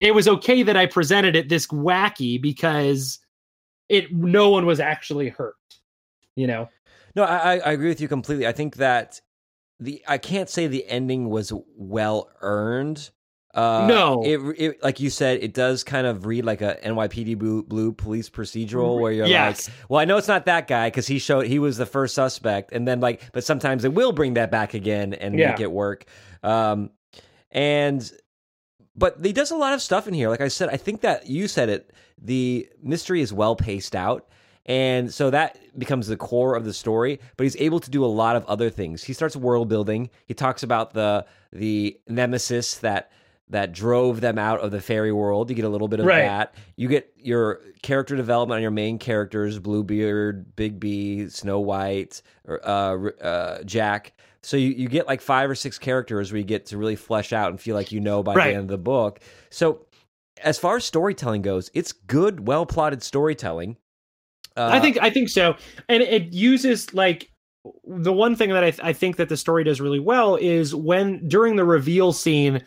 it 0.00 0.14
was 0.14 0.28
okay 0.28 0.62
that 0.62 0.76
i 0.76 0.86
presented 0.86 1.34
it 1.36 1.48
this 1.48 1.66
wacky 1.68 2.40
because 2.40 3.18
it 3.88 4.12
no 4.12 4.50
one 4.50 4.66
was 4.66 4.78
actually 4.80 5.28
hurt 5.28 5.54
you 6.36 6.46
know 6.46 6.68
No, 7.14 7.24
I 7.24 7.58
I 7.58 7.72
agree 7.72 7.88
with 7.88 8.00
you 8.00 8.08
completely. 8.08 8.46
I 8.46 8.52
think 8.52 8.76
that 8.76 9.20
the 9.80 10.02
I 10.08 10.16
can't 10.18 10.48
say 10.48 10.66
the 10.66 10.86
ending 10.86 11.28
was 11.28 11.52
well 11.76 12.30
earned. 12.40 13.10
Uh, 13.54 13.86
No. 13.86 14.22
it, 14.24 14.38
it 14.58 14.82
like 14.82 14.98
you 15.00 15.10
said, 15.10 15.42
it 15.42 15.52
does 15.52 15.84
kind 15.84 16.06
of 16.06 16.24
read 16.24 16.44
like 16.44 16.62
a 16.62 16.78
NYPD 16.82 17.38
Blue, 17.38 17.62
Blue 17.62 17.92
police 17.92 18.30
procedural 18.30 18.98
where 18.98 19.12
you're 19.12 19.26
Yes. 19.26 19.68
like, 19.68 19.76
well, 19.90 20.00
I 20.00 20.04
know 20.06 20.16
it's 20.16 20.28
not 20.28 20.46
that 20.46 20.66
guy 20.66 20.88
because 20.88 21.06
he 21.06 21.18
showed 21.18 21.46
he 21.46 21.58
was 21.58 21.76
the 21.76 21.84
first 21.86 22.14
suspect, 22.14 22.72
and 22.72 22.88
then 22.88 23.00
like, 23.00 23.20
but 23.32 23.44
sometimes 23.44 23.82
they 23.82 23.88
will 23.90 24.12
bring 24.12 24.34
that 24.34 24.50
back 24.50 24.72
again 24.74 25.12
and 25.14 25.38
Yeah. 25.38 25.50
make 25.50 25.60
it 25.60 25.70
work. 25.70 26.06
Um, 26.42 26.90
and 27.50 28.10
but 28.96 29.16
he 29.24 29.32
does 29.32 29.50
a 29.50 29.56
lot 29.56 29.72
of 29.74 29.80
stuff 29.82 30.06
in 30.06 30.14
here. 30.14 30.28
Like 30.28 30.40
I 30.40 30.48
said, 30.48 30.68
I 30.70 30.76
think 30.76 31.00
that 31.02 31.26
you 31.26 31.48
said 31.48 31.68
it. 31.68 31.92
The 32.20 32.68
mystery 32.82 33.20
is 33.22 33.32
well 33.32 33.56
paced 33.56 33.96
out. 33.96 34.28
And 34.66 35.12
so 35.12 35.28
that 35.30 35.58
becomes 35.76 36.06
the 36.06 36.16
core 36.16 36.54
of 36.54 36.64
the 36.64 36.72
story, 36.72 37.18
but 37.36 37.42
he's 37.44 37.56
able 37.56 37.80
to 37.80 37.90
do 37.90 38.04
a 38.04 38.06
lot 38.06 38.36
of 38.36 38.44
other 38.44 38.70
things. 38.70 39.02
He 39.02 39.12
starts 39.12 39.34
world 39.34 39.68
building. 39.68 40.08
He 40.26 40.34
talks 40.34 40.62
about 40.62 40.92
the 40.94 41.26
the 41.52 41.98
nemesis 42.08 42.76
that 42.76 43.10
that 43.52 43.72
drove 43.72 44.20
them 44.20 44.38
out 44.38 44.60
of 44.60 44.70
the 44.70 44.80
fairy 44.80 45.12
world. 45.12 45.48
You 45.48 45.56
get 45.56 45.64
a 45.64 45.68
little 45.68 45.88
bit 45.88 46.00
of 46.00 46.06
Right. 46.06 46.22
that. 46.22 46.54
You 46.76 46.88
get 46.88 47.12
your 47.16 47.60
character 47.82 48.16
development 48.16 48.56
on 48.56 48.62
your 48.62 48.70
main 48.70 48.98
characters: 48.98 49.58
Bluebeard, 49.58 50.54
Big 50.56 50.78
B, 50.80 51.28
Snow 51.28 51.60
White, 51.60 52.20
or 52.46 52.60
uh, 52.68 53.10
uh, 53.24 53.62
Jack. 53.62 54.12
So 54.42 54.56
you, 54.56 54.70
you 54.70 54.88
get 54.88 55.06
like 55.06 55.20
five 55.20 55.48
or 55.48 55.54
six 55.54 55.78
characters 55.78 56.32
where 56.32 56.38
you 56.38 56.44
get 56.44 56.66
to 56.66 56.76
really 56.78 56.96
flesh 56.96 57.32
out 57.32 57.50
and 57.50 57.60
feel 57.60 57.76
like 57.76 57.92
you 57.92 58.00
know 58.00 58.22
by 58.24 58.34
Right. 58.34 58.48
the 58.50 58.54
end 58.56 58.64
of 58.64 58.68
the 58.68 58.78
book. 58.78 59.20
So 59.50 59.86
as 60.42 60.58
far 60.58 60.76
as 60.76 60.84
storytelling 60.84 61.42
goes, 61.42 61.70
it's 61.74 61.92
good, 61.92 62.46
well 62.48 62.66
plotted 62.66 63.02
storytelling. 63.02 63.76
Uh, 64.56 64.70
I 64.72 64.80
think 64.80 64.98
I 65.00 65.10
think 65.10 65.28
so, 65.28 65.54
and 65.88 66.02
it 66.02 66.32
uses 66.32 66.92
like 66.92 67.30
the 67.86 68.12
one 68.12 68.34
thing 68.34 68.50
that 68.50 68.64
I, 68.64 68.72
I 68.82 68.92
think 68.92 69.16
that 69.16 69.28
the 69.28 69.36
story 69.36 69.62
does 69.62 69.80
really 69.80 70.00
well 70.00 70.34
is 70.36 70.74
when 70.74 71.26
during 71.28 71.54
the 71.56 71.64
reveal 71.64 72.12
scene, 72.12 72.64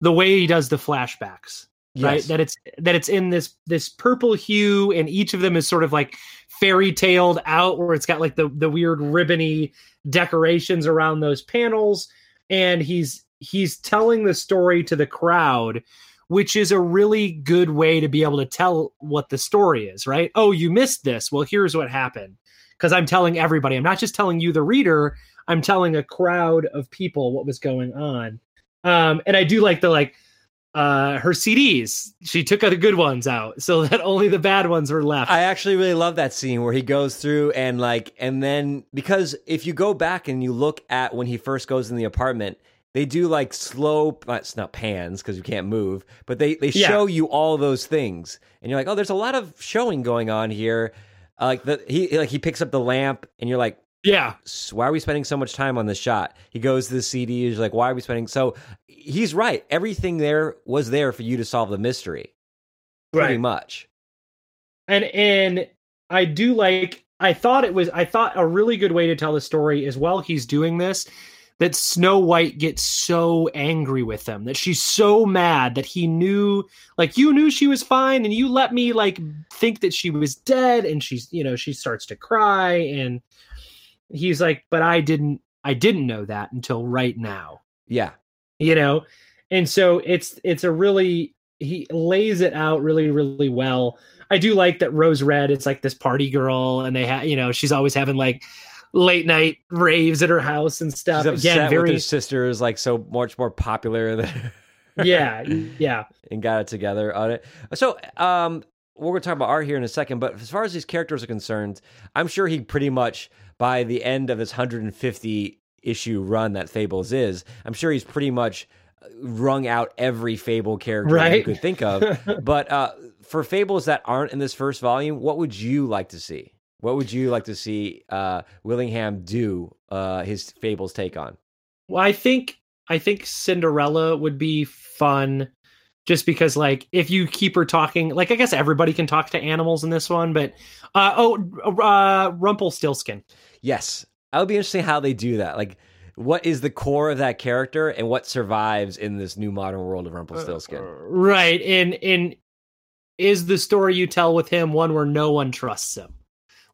the 0.00 0.12
way 0.12 0.38
he 0.38 0.46
does 0.46 0.68
the 0.68 0.76
flashbacks, 0.76 1.66
right? 1.98 2.22
That 2.24 2.40
it's 2.40 2.56
that 2.78 2.94
it's 2.94 3.08
in 3.08 3.30
this 3.30 3.54
this 3.66 3.88
purple 3.88 4.34
hue, 4.34 4.92
and 4.92 5.08
each 5.08 5.34
of 5.34 5.40
them 5.40 5.56
is 5.56 5.68
sort 5.68 5.84
of 5.84 5.92
like 5.92 6.16
fairy 6.60 6.92
tailed 6.92 7.40
out, 7.46 7.78
where 7.78 7.94
it's 7.94 8.06
got 8.06 8.20
like 8.20 8.36
the 8.36 8.48
the 8.56 8.70
weird 8.70 9.00
ribbony 9.00 9.72
decorations 10.08 10.86
around 10.86 11.20
those 11.20 11.42
panels, 11.42 12.08
and 12.50 12.82
he's 12.82 13.24
he's 13.40 13.78
telling 13.78 14.24
the 14.24 14.34
story 14.34 14.82
to 14.84 14.96
the 14.96 15.06
crowd 15.06 15.82
which 16.28 16.56
is 16.56 16.70
a 16.70 16.80
really 16.80 17.32
good 17.32 17.70
way 17.70 18.00
to 18.00 18.08
be 18.08 18.22
able 18.22 18.38
to 18.38 18.46
tell 18.46 18.92
what 18.98 19.30
the 19.30 19.38
story 19.38 19.88
is, 19.88 20.06
right? 20.06 20.30
Oh, 20.34 20.52
you 20.52 20.70
missed 20.70 21.04
this. 21.04 21.32
Well, 21.32 21.42
here's 21.42 21.74
what 21.74 21.90
happened. 21.90 22.36
Because 22.76 22.92
I'm 22.92 23.06
telling 23.06 23.38
everybody, 23.38 23.74
I'm 23.74 23.82
not 23.82 23.98
just 23.98 24.14
telling 24.14 24.38
you, 24.38 24.52
the 24.52 24.62
reader, 24.62 25.16
I'm 25.48 25.60
telling 25.60 25.96
a 25.96 26.02
crowd 26.02 26.66
of 26.66 26.88
people 26.90 27.32
what 27.32 27.46
was 27.46 27.58
going 27.58 27.92
on. 27.94 28.38
Um, 28.88 29.20
and 29.26 29.36
I 29.36 29.44
do 29.44 29.60
like 29.60 29.80
the 29.80 29.88
like 29.90 30.14
uh 30.74 31.18
her 31.18 31.30
CDs. 31.30 32.12
She 32.22 32.44
took 32.44 32.60
the 32.60 32.76
good 32.76 32.94
ones 32.94 33.26
out 33.26 33.62
so 33.62 33.84
that 33.86 34.00
only 34.00 34.28
the 34.28 34.38
bad 34.38 34.68
ones 34.68 34.90
were 34.90 35.02
left. 35.02 35.30
I 35.30 35.40
actually 35.40 35.76
really 35.76 35.94
love 35.94 36.16
that 36.16 36.32
scene 36.32 36.62
where 36.62 36.72
he 36.72 36.82
goes 36.82 37.16
through 37.16 37.52
and 37.52 37.80
like, 37.80 38.14
and 38.18 38.42
then 38.42 38.84
because 38.92 39.34
if 39.46 39.66
you 39.66 39.72
go 39.72 39.94
back 39.94 40.28
and 40.28 40.42
you 40.42 40.52
look 40.52 40.80
at 40.90 41.14
when 41.14 41.26
he 41.26 41.36
first 41.36 41.68
goes 41.68 41.90
in 41.90 41.96
the 41.96 42.04
apartment, 42.04 42.58
they 42.94 43.04
do 43.04 43.28
like 43.28 43.52
slow, 43.54 44.18
it's 44.28 44.56
not 44.56 44.72
pans 44.72 45.22
because 45.22 45.36
you 45.36 45.42
can't 45.42 45.66
move, 45.66 46.04
but 46.26 46.38
they 46.38 46.54
they 46.56 46.68
Yeah. 46.68 46.88
show 46.88 47.06
you 47.06 47.26
all 47.26 47.56
those 47.56 47.86
things, 47.86 48.38
and 48.62 48.70
you're 48.70 48.78
like, 48.78 48.88
oh, 48.88 48.94
there's 48.94 49.10
a 49.10 49.14
lot 49.14 49.34
of 49.34 49.54
showing 49.60 50.02
going 50.02 50.30
on 50.30 50.50
here. 50.50 50.92
Uh, 51.40 51.46
like 51.46 51.62
the 51.62 51.82
he 51.88 52.16
like 52.18 52.28
he 52.30 52.38
picks 52.38 52.60
up 52.60 52.70
the 52.70 52.80
lamp, 52.80 53.26
and 53.38 53.48
you're 53.48 53.58
like, 53.58 53.78
yeah. 54.04 54.34
Why 54.72 54.86
are 54.86 54.92
we 54.92 55.00
spending 55.00 55.24
so 55.24 55.36
much 55.36 55.54
time 55.54 55.76
on 55.78 55.86
this 55.86 55.98
shot? 55.98 56.36
He 56.50 56.58
goes 56.58 56.88
to 56.88 56.94
the 56.94 57.02
CD, 57.02 57.48
he's 57.48 57.58
like, 57.58 57.72
why 57.74 57.90
are 57.90 57.94
we 57.94 58.00
spending? 58.00 58.26
So 58.28 58.54
he's 58.86 59.34
right. 59.34 59.64
Everything 59.70 60.18
there 60.18 60.56
was 60.66 60.90
there 60.90 61.12
for 61.12 61.22
you 61.22 61.36
to 61.36 61.44
solve 61.44 61.70
the 61.70 61.78
mystery, 61.78 62.32
pretty 63.12 63.34
Right. 63.34 63.40
much. 63.40 63.88
and 64.86 65.04
and 65.04 65.68
I 66.10 66.24
do 66.24 66.54
like 66.54 67.04
I 67.20 67.32
thought 67.32 67.64
it 67.64 67.74
was 67.74 67.88
I 67.90 68.04
thought 68.04 68.32
a 68.36 68.46
really 68.46 68.76
good 68.76 68.92
way 68.92 69.06
to 69.08 69.16
tell 69.16 69.32
the 69.32 69.40
story 69.40 69.84
is 69.84 69.96
while 69.98 70.20
he's 70.20 70.46
doing 70.46 70.78
this 70.78 71.06
that 71.58 71.74
Snow 71.74 72.20
White 72.20 72.58
gets 72.58 72.82
so 72.84 73.48
angry 73.48 74.04
with 74.04 74.24
him 74.26 74.44
that 74.44 74.56
she's 74.56 74.80
so 74.80 75.26
mad 75.26 75.74
that 75.74 75.84
he 75.84 76.06
knew 76.06 76.62
like 76.96 77.18
you 77.18 77.32
knew 77.32 77.50
she 77.50 77.66
was 77.66 77.82
fine 77.82 78.24
and 78.24 78.32
you 78.32 78.48
let 78.48 78.72
me 78.72 78.92
like 78.92 79.18
think 79.52 79.80
that 79.80 79.92
she 79.92 80.08
was 80.10 80.36
dead 80.36 80.84
and 80.84 81.02
she's 81.02 81.30
you 81.32 81.42
know 81.42 81.56
she 81.56 81.72
starts 81.72 82.06
to 82.06 82.16
cry 82.16 82.74
and 82.74 83.20
he's 84.10 84.40
like 84.40 84.64
but 84.70 84.82
I 84.82 85.00
didn't 85.00 85.40
I 85.64 85.74
didn't 85.74 86.06
know 86.06 86.24
that 86.24 86.52
until 86.52 86.86
right 86.86 87.16
now. 87.16 87.62
Yeah. 87.86 88.12
you 88.58 88.74
know? 88.74 89.04
And 89.50 89.68
so 89.68 90.00
it's 90.04 90.38
it's 90.44 90.64
a 90.64 90.70
really 90.70 91.34
he 91.58 91.86
lays 91.90 92.40
it 92.40 92.52
out 92.54 92.82
really 92.82 93.10
really 93.10 93.48
well. 93.48 93.98
I 94.30 94.38
do 94.38 94.54
like 94.54 94.78
that 94.80 94.92
rose 94.92 95.22
red 95.22 95.50
it's 95.50 95.66
like 95.66 95.82
this 95.82 95.94
party 95.94 96.30
girl 96.30 96.80
and 96.80 96.94
they 96.94 97.06
have 97.06 97.24
you 97.24 97.36
know 97.36 97.52
she's 97.52 97.72
always 97.72 97.94
having 97.94 98.16
like 98.16 98.42
late 98.92 99.26
night 99.26 99.58
raves 99.70 100.22
at 100.22 100.30
her 100.30 100.40
house 100.40 100.80
and 100.80 100.92
stuff. 100.92 101.24
She's 101.24 101.44
again 101.44 101.62
with 101.62 101.70
very 101.70 101.92
her 101.94 101.98
sister 101.98 102.46
is 102.46 102.60
like 102.60 102.78
so 102.78 103.06
much 103.10 103.38
more 103.38 103.50
popular 103.50 104.16
than 104.16 104.52
yeah 105.02 105.42
yeah. 105.78 106.04
And 106.30 106.42
got 106.42 106.62
it 106.62 106.66
together 106.66 107.14
on 107.14 107.30
it. 107.30 107.44
So, 107.74 107.98
um, 108.16 108.62
we're 108.94 109.12
going 109.12 109.22
to 109.22 109.26
talk 109.26 109.36
about 109.36 109.48
art 109.48 109.64
here 109.64 109.76
in 109.76 109.84
a 109.84 109.88
second, 109.88 110.18
but 110.18 110.34
as 110.40 110.50
far 110.50 110.64
as 110.64 110.72
these 110.72 110.84
characters 110.84 111.22
are 111.22 111.28
concerned, 111.28 111.80
I'm 112.16 112.26
sure 112.26 112.48
he 112.48 112.60
pretty 112.60 112.90
much 112.90 113.30
by 113.58 113.82
the 113.84 114.04
end 114.04 114.30
of 114.30 114.38
his 114.38 114.52
150 114.52 115.60
issue 115.82 116.22
run 116.22 116.52
that 116.54 116.68
Fables 116.70 117.12
is, 117.12 117.44
I'm 117.64 117.72
sure 117.72 117.90
he's 117.90 118.04
pretty 118.04 118.30
much 118.30 118.68
wrung 119.20 119.66
out 119.66 119.92
every 119.98 120.36
Fable 120.36 120.76
character 120.78 121.10
you 121.10 121.20
Right. 121.20 121.44
could 121.44 121.60
think 121.60 121.82
of. 121.82 122.02
but 122.42 122.70
uh, 122.70 122.92
for 123.22 123.42
Fables 123.44 123.84
that 123.86 124.02
aren't 124.04 124.32
in 124.32 124.38
this 124.38 124.54
first 124.54 124.80
volume, 124.80 125.20
what 125.20 125.38
would 125.38 125.58
you 125.58 125.86
like 125.86 126.10
to 126.10 126.20
see? 126.20 126.52
What 126.80 126.96
would 126.96 127.10
you 127.12 127.30
like 127.30 127.44
to 127.44 127.54
see 127.56 128.02
uh, 128.08 128.42
Willingham 128.62 129.22
do 129.24 129.74
uh, 129.90 130.22
his 130.24 130.50
Fables 130.50 130.92
take 130.92 131.16
on? 131.16 131.36
well 131.90 132.04
i 132.04 132.12
think 132.12 132.58
i 132.90 132.98
think 132.98 133.24
cinderella 133.24 134.14
would 134.14 134.36
be 134.36 134.64
fun 134.64 135.48
just 136.08 136.26
because 136.26 136.56
like 136.56 136.88
if 136.90 137.10
you 137.10 137.28
keep 137.28 137.54
her 137.54 137.64
talking 137.64 138.08
like 138.08 138.32
i 138.32 138.34
guess 138.34 138.52
everybody 138.52 138.92
can 138.92 139.06
talk 139.06 139.30
to 139.30 139.38
animals 139.38 139.84
in 139.84 139.90
this 139.90 140.10
one 140.10 140.32
but 140.32 140.54
uh 140.94 141.14
oh 141.16 141.36
uh 141.80 142.32
rumpelstiltskin 142.32 143.22
Yes. 143.62 144.06
That 144.32 144.40
would 144.40 144.48
be 144.48 144.56
interesting 144.56 144.84
how 144.84 145.00
they 145.00 145.14
do 145.14 145.38
that. 145.38 145.56
Like, 145.56 145.76
what 146.16 146.44
is 146.44 146.60
the 146.60 146.70
core 146.70 147.10
of 147.10 147.18
that 147.18 147.38
character 147.38 147.88
and 147.88 148.08
what 148.08 148.26
survives 148.26 148.96
in 148.96 149.16
this 149.16 149.36
new 149.36 149.52
modern 149.52 149.80
world 149.80 150.06
of 150.06 150.12
Rumpelstiltskin? 150.12 150.82
Right. 150.82 151.62
And 151.62 151.94
and 151.94 152.36
is 153.18 153.46
the 153.46 153.58
story 153.58 153.94
you 153.94 154.06
tell 154.06 154.34
with 154.34 154.48
him 154.48 154.72
one 154.72 154.94
where 154.94 155.04
no 155.06 155.32
one 155.32 155.52
trusts 155.52 155.96
him? 155.96 156.12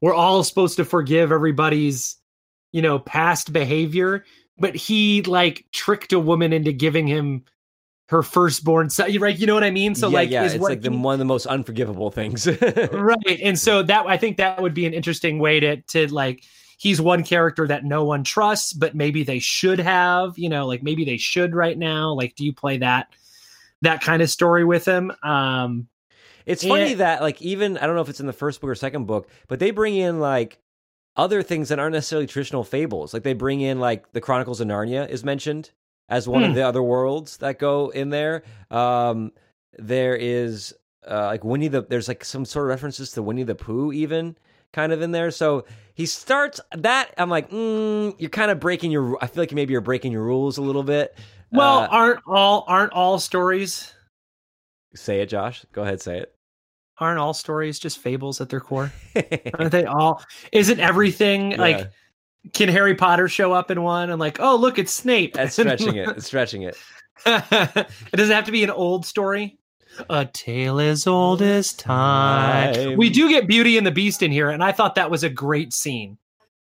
We're 0.01 0.15
all 0.15 0.43
supposed 0.45 0.77
to 0.77 0.85
forgive 0.85 1.31
everybody's, 1.31 2.17
you 2.73 2.83
know, 2.83 2.99
past 2.99 3.53
behavior, 3.53 4.25
but 4.59 4.75
he 4.75 5.23
like 5.23 5.67
tricked 5.73 6.13
a 6.13 6.21
woman 6.21 6.53
into 6.53 6.73
giving 6.73 7.07
him 7.07 7.45
her 8.15 8.23
firstborn 8.23 8.89
son. 8.91 9.19
Right? 9.19 9.37
You 9.37 9.47
know 9.47 9.55
what 9.55 9.65
I 9.65 9.73
mean? 9.73 9.97
So 9.97 10.09
yeah, 10.09 10.15
like, 10.15 10.31
yeah, 10.31 10.45
is 10.45 10.55
it's 10.55 10.63
what 10.63 10.71
like 10.71 10.83
the, 10.83 10.93
one 10.93 11.15
of 11.15 11.19
the 11.19 11.25
most 11.25 11.47
unforgivable 11.47 12.13
things. 12.13 12.47
right. 12.93 13.41
And 13.43 13.59
so 13.59 13.83
that 13.83 14.07
I 14.07 14.17
think 14.17 14.37
that 14.37 14.63
would 14.63 14.73
be 14.73 14.87
an 14.87 14.95
interesting 14.95 15.41
way 15.41 15.59
to 15.59 15.77
to 15.81 16.13
like 16.15 16.45
he's 16.79 17.01
one 17.01 17.25
character 17.25 17.67
that 17.67 17.85
no 17.85 18.05
one 18.05 18.23
trusts, 18.23 18.73
but 18.73 18.95
maybe 18.95 19.25
they 19.25 19.41
should 19.41 19.81
have, 19.81 20.39
you 20.39 20.49
know, 20.49 20.67
like 20.67 20.83
maybe 20.83 21.05
they 21.05 21.17
should 21.17 21.57
right 21.57 21.77
now. 21.77 22.13
Like, 22.13 22.37
do 22.37 22.45
you 22.45 22.53
play 22.53 22.79
that 22.79 23.09
that 23.83 24.01
kind 24.01 24.23
of 24.23 24.31
story 24.31 24.65
with 24.65 24.85
him? 24.85 25.11
Um 25.25 25.89
It's 26.47 26.65
funny 26.65 26.91
Yeah. 26.91 26.97
that 26.97 27.21
like 27.21 27.43
even 27.43 27.79
I 27.79 27.87
don't 27.87 27.97
know 27.97 28.03
if 28.03 28.09
it's 28.09 28.21
in 28.21 28.27
the 28.27 28.33
first 28.33 28.61
book 28.61 28.71
or 28.71 28.77
second 28.77 29.07
book, 29.07 29.29
but 29.49 29.59
they 29.59 29.73
bring 29.73 29.97
in 29.97 30.21
like 30.21 30.61
other 31.17 31.43
things 31.43 31.69
that 31.71 31.81
aren't 31.81 31.95
necessarily 31.95 32.29
traditional 32.29 32.63
fables. 32.63 33.13
Like 33.13 33.25
they 33.25 33.35
bring 33.35 33.61
in 33.61 33.81
like 33.81 34.13
the 34.13 34.21
Chronicles 34.21 34.61
of 34.61 34.69
Narnia 34.69 35.09
is 35.09 35.25
mentioned 35.25 35.73
as 36.09 36.29
one 36.29 36.43
of 36.45 36.51
Hmm. 36.51 36.55
the 36.57 36.63
other 36.67 36.83
worlds 36.83 37.39
that 37.39 37.59
go 37.59 37.91
in 37.91 38.11
there. 38.11 38.43
Um 38.71 39.33
there 39.79 40.15
is 40.17 40.75
uh, 41.09 41.27
like 41.27 41.45
Winnie 41.45 41.69
the 41.69 41.83
there's 41.83 42.09
like 42.09 42.25
some 42.25 42.45
sort 42.45 42.65
of 42.67 42.69
references 42.71 43.11
to 43.13 43.23
Winnie 43.23 43.43
the 43.43 43.55
Pooh 43.55 43.93
even 43.93 44.37
kind 44.73 44.93
of 44.93 45.03
in 45.03 45.11
there. 45.13 45.31
So 45.31 45.65
he 45.95 46.07
starts 46.07 46.61
that 46.77 47.13
I'm 47.19 47.29
like, 47.31 47.51
mm, 47.51 48.15
you're 48.19 48.31
kind 48.31 48.51
of 48.51 48.59
breaking 48.61 48.91
your 48.91 49.19
I 49.23 49.27
feel 49.27 49.43
like 49.43 49.53
maybe 49.53 49.73
you're 49.73 49.81
breaking 49.83 50.13
your 50.13 50.23
rules 50.25 50.57
a 50.59 50.63
little 50.63 50.83
bit. 50.83 51.17
well, 51.53 51.81
Uh, 51.81 51.89
aren't 51.91 52.21
all 52.27 52.65
aren't 52.69 52.93
all 52.93 53.19
stories 53.19 53.93
say 54.95 55.21
it, 55.21 55.27
Josh. 55.27 55.65
Go 55.73 55.83
ahead, 55.83 56.01
say 56.01 56.19
it. 56.19 56.35
aren't 56.99 57.19
all 57.19 57.35
stories 57.35 57.79
just 57.81 57.99
fables 57.99 58.41
at 58.41 58.49
their 58.49 58.61
core? 58.61 58.93
Aren't 59.59 59.73
they 59.73 59.85
all? 59.85 60.23
Isn't 60.53 60.79
everything 60.79 61.51
Yeah. 61.53 61.61
like 61.61 61.91
can 62.53 62.69
Harry 62.69 62.95
Potter 62.95 63.29
show 63.29 63.53
up 63.53 63.71
in 63.71 63.83
one 63.83 64.11
and 64.11 64.21
like, 64.21 64.41
oh 64.41 64.57
look, 64.57 64.79
it's 64.79 64.93
Snape. 64.93 65.35
That's 65.35 65.55
stretching 65.55 65.97
it. 65.97 66.09
It's 66.17 66.27
stretching 66.27 66.63
it. 66.63 66.77
it 67.27 67.89
doesn't 68.13 68.35
have 68.35 68.45
to 68.45 68.53
be 68.53 68.65
an 68.65 68.71
old 68.71 69.07
story. 69.07 69.59
A 70.11 70.27
tale 70.27 70.81
as 70.81 71.07
old 71.07 71.41
as 71.41 71.73
time. 71.73 72.75
Time. 72.75 72.99
We 72.99 73.11
do 73.11 73.29
get 73.29 73.47
Beauty 73.47 73.79
and 73.79 73.87
the 73.87 73.93
Beast 73.93 74.23
in 74.23 74.33
here, 74.33 74.51
and 74.51 74.63
I 74.63 74.73
thought 74.73 74.97
that 74.97 75.11
was 75.11 75.23
a 75.23 75.31
great 75.31 75.73
scene. 75.73 76.19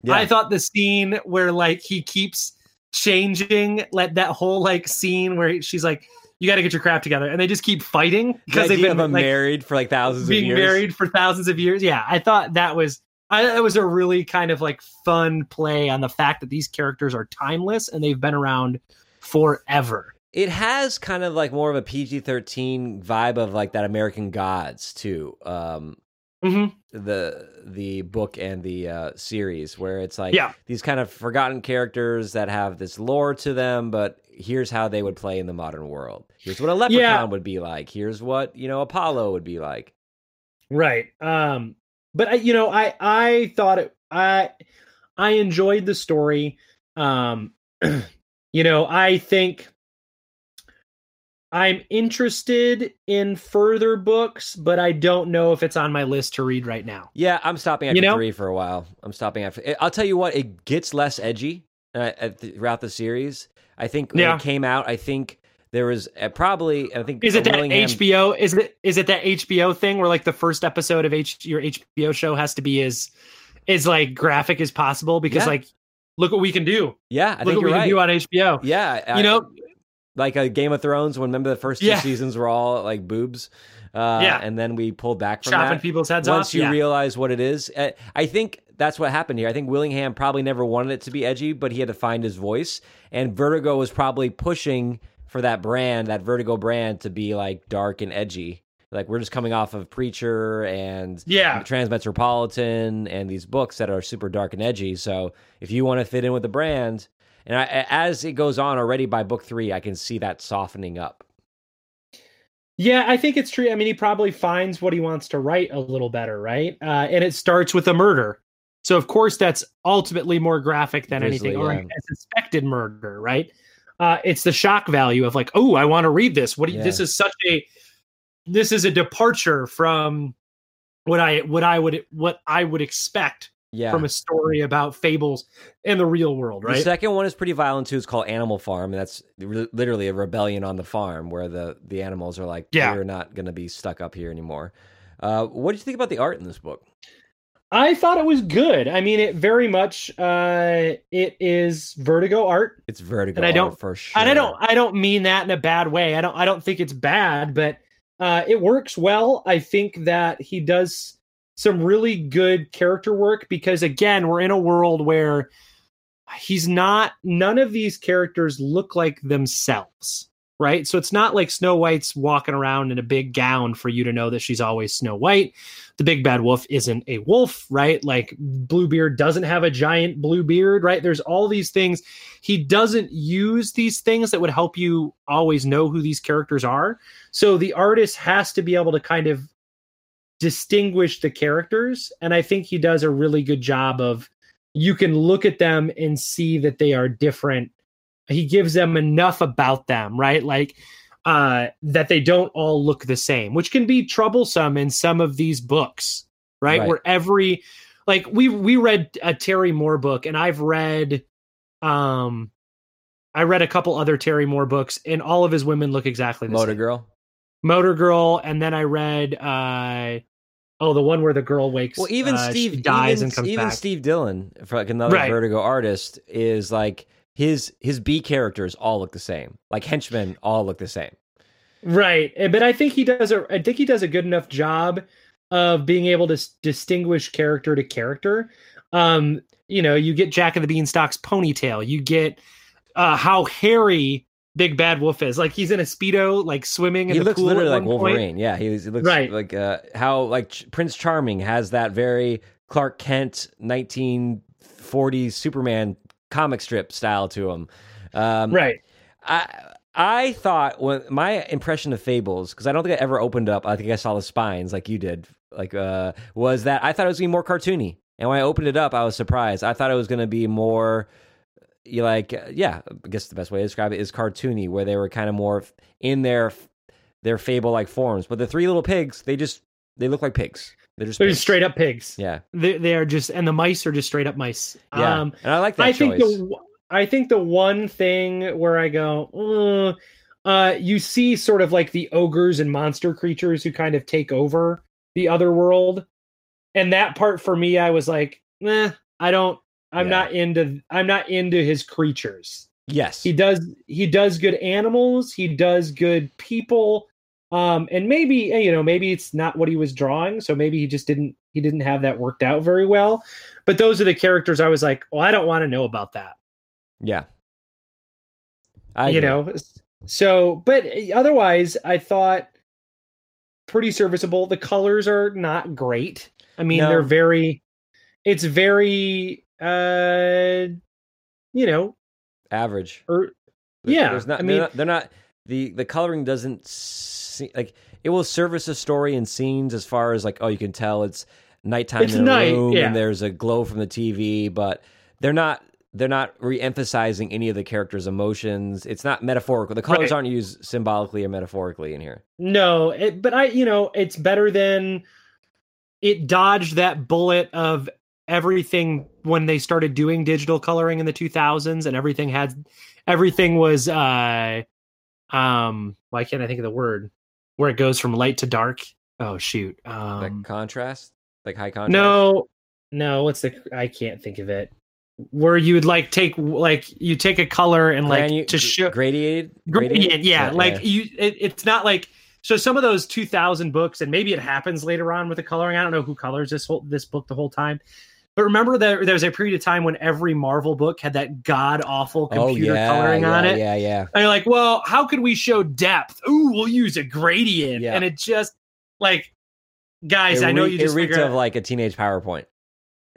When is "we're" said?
99.07-99.19, 142.95-143.03, 164.27-164.41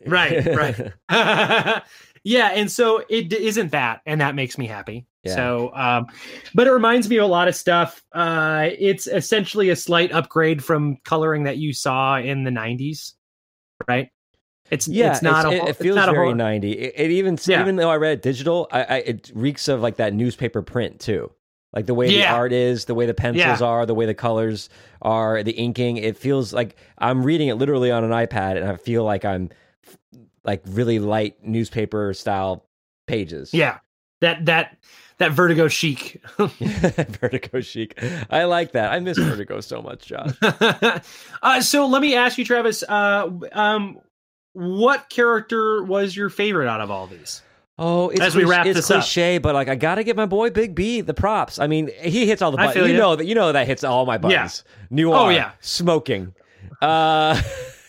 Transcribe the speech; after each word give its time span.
Right, 0.07 0.45
right. 0.47 0.93
yeah, 2.25 2.49
and 2.49 2.71
so 2.71 3.03
it 3.09 3.33
isn't 3.33 3.71
that, 3.73 4.01
and 4.05 4.21
that 4.21 4.35
makes 4.35 4.59
me 4.59 4.67
happy. 4.67 5.07
Yeah. 5.23 5.35
So, 5.35 5.71
um, 5.75 6.07
but 6.55 6.67
it 6.67 6.73
reminds 6.73 7.09
me 7.09 7.17
of 7.17 7.25
a 7.25 7.29
lot 7.29 7.49
of 7.49 7.55
stuff. 7.55 8.05
Uh, 8.13 8.69
it's 8.79 9.07
essentially 9.07 9.71
a 9.71 9.77
slight 9.77 10.13
upgrade 10.13 10.63
from 10.63 10.99
coloring 11.05 11.45
that 11.45 11.57
you 11.57 11.73
saw 11.73 12.19
in 12.19 12.45
the 12.45 12.51
'90s, 12.51 13.13
right? 13.89 14.11
It's 14.71 14.89
Yeah, 14.89 15.13
it's 15.13 15.23
not 15.23 15.41
it's- 15.41 15.45
a 15.45 15.49
it, 15.57 15.59
whole- 15.59 15.67
it 15.67 15.71
it's 15.71 15.79
feels 15.81 15.97
a 15.99 16.07
very 16.13 16.27
whole- 16.29 16.35
90. 16.35 16.73
It, 16.73 16.95
it 16.97 17.11
even 17.11 17.39
Yeah. 17.47 17.61
even 17.61 17.77
though 17.77 17.91
I 17.91 17.97
read 17.97 18.13
it 18.15 18.23
digital, 18.23 18.67
I, 18.73 18.83
I 18.85 18.97
it 18.99 19.31
reeks 19.35 19.69
of 19.69 19.81
like 19.83 19.97
that 19.97 20.15
newspaper 20.15 20.63
print 20.63 21.01
too. 21.01 21.31
Like 21.75 21.87
the 21.87 21.95
way 21.95 22.07
the 22.09 22.25
art 22.27 22.53
is, 22.53 22.85
the 22.85 22.95
way 22.95 23.05
the 23.07 23.15
pencils 23.15 23.61
Yeah. 23.61 23.67
are, 23.67 23.85
the 23.85 23.95
way 23.95 24.07
the 24.07 24.15
colors 24.15 24.69
are, 25.03 25.43
the 25.43 25.51
inking. 25.53 25.97
It 25.97 26.17
feels 26.17 26.53
like 26.53 26.77
I'm 26.99 27.25
reading 27.25 27.49
it 27.49 27.55
literally 27.57 27.91
on 27.91 28.05
an 28.05 28.11
iPad, 28.13 28.57
and 28.57 28.65
I 28.65 28.77
feel 28.77 29.03
like 29.03 29.25
I'm 29.25 29.51
like 30.45 30.63
really 30.67 30.99
light 31.01 31.45
newspaper 31.45 32.15
style 32.15 32.65
pages. 33.09 33.53
Yeah, 33.53 33.79
that 34.21 34.47
that 34.47 34.79
that 35.19 35.33
Vertigo 35.33 35.67
chic. 35.69 36.23
Vertigo 36.39 37.61
chic. 37.61 38.01
I 38.31 38.45
like 38.45 38.73
that. 38.73 38.93
I 38.93 39.01
miss 39.01 39.19
Vertigo 39.19 39.61
so 39.61 39.83
much, 39.83 40.07
Josh. 40.07 40.31
uh, 41.43 41.61
so 41.61 41.87
let 41.87 42.03
me 42.03 42.15
ask 42.15 42.39
you, 42.39 42.45
Travis. 42.45 42.85
Uh, 42.85 43.31
um, 43.53 43.99
what 44.55 45.09
character 45.11 45.83
was 45.85 46.17
your 46.17 46.31
favorite 46.31 46.69
out 46.69 46.81
of 46.81 46.91
all 46.91 47.07
these? 47.07 47.43
Oh, 47.79 48.09
it's 48.11 48.21
As 48.21 48.37
we 48.37 48.45
wrap 48.45 48.67
it's 48.67 48.77
this 48.77 48.91
up. 48.91 49.03
cliche, 49.03 49.39
but 49.39 49.55
like 49.55 49.69
I 49.69 49.75
gotta 49.75 50.05
get 50.05 50.17
my 50.17 50.27
boy 50.27 50.51
Big 50.51 50.75
B 50.77 51.01
the 51.01 51.13
props. 51.15 51.59
I 51.59 51.67
mean, 51.67 51.91
he 52.01 52.25
hits 52.27 52.41
all 52.41 52.51
the 52.53 52.57
buttons. 52.57 52.75
feel 52.75 52.87
You 52.89 52.97
know 52.97 53.17
that 53.17 53.27
you 53.27 53.35
know 53.35 53.51
that 53.53 53.67
hits 53.67 53.83
all 53.85 54.07
my 54.07 54.17
buttons. 54.17 54.63
Noir, 54.91 55.17
Oh, 55.17 55.29
yeah. 55.29 55.51
smoking, 55.61 56.35
uh, 56.81 57.41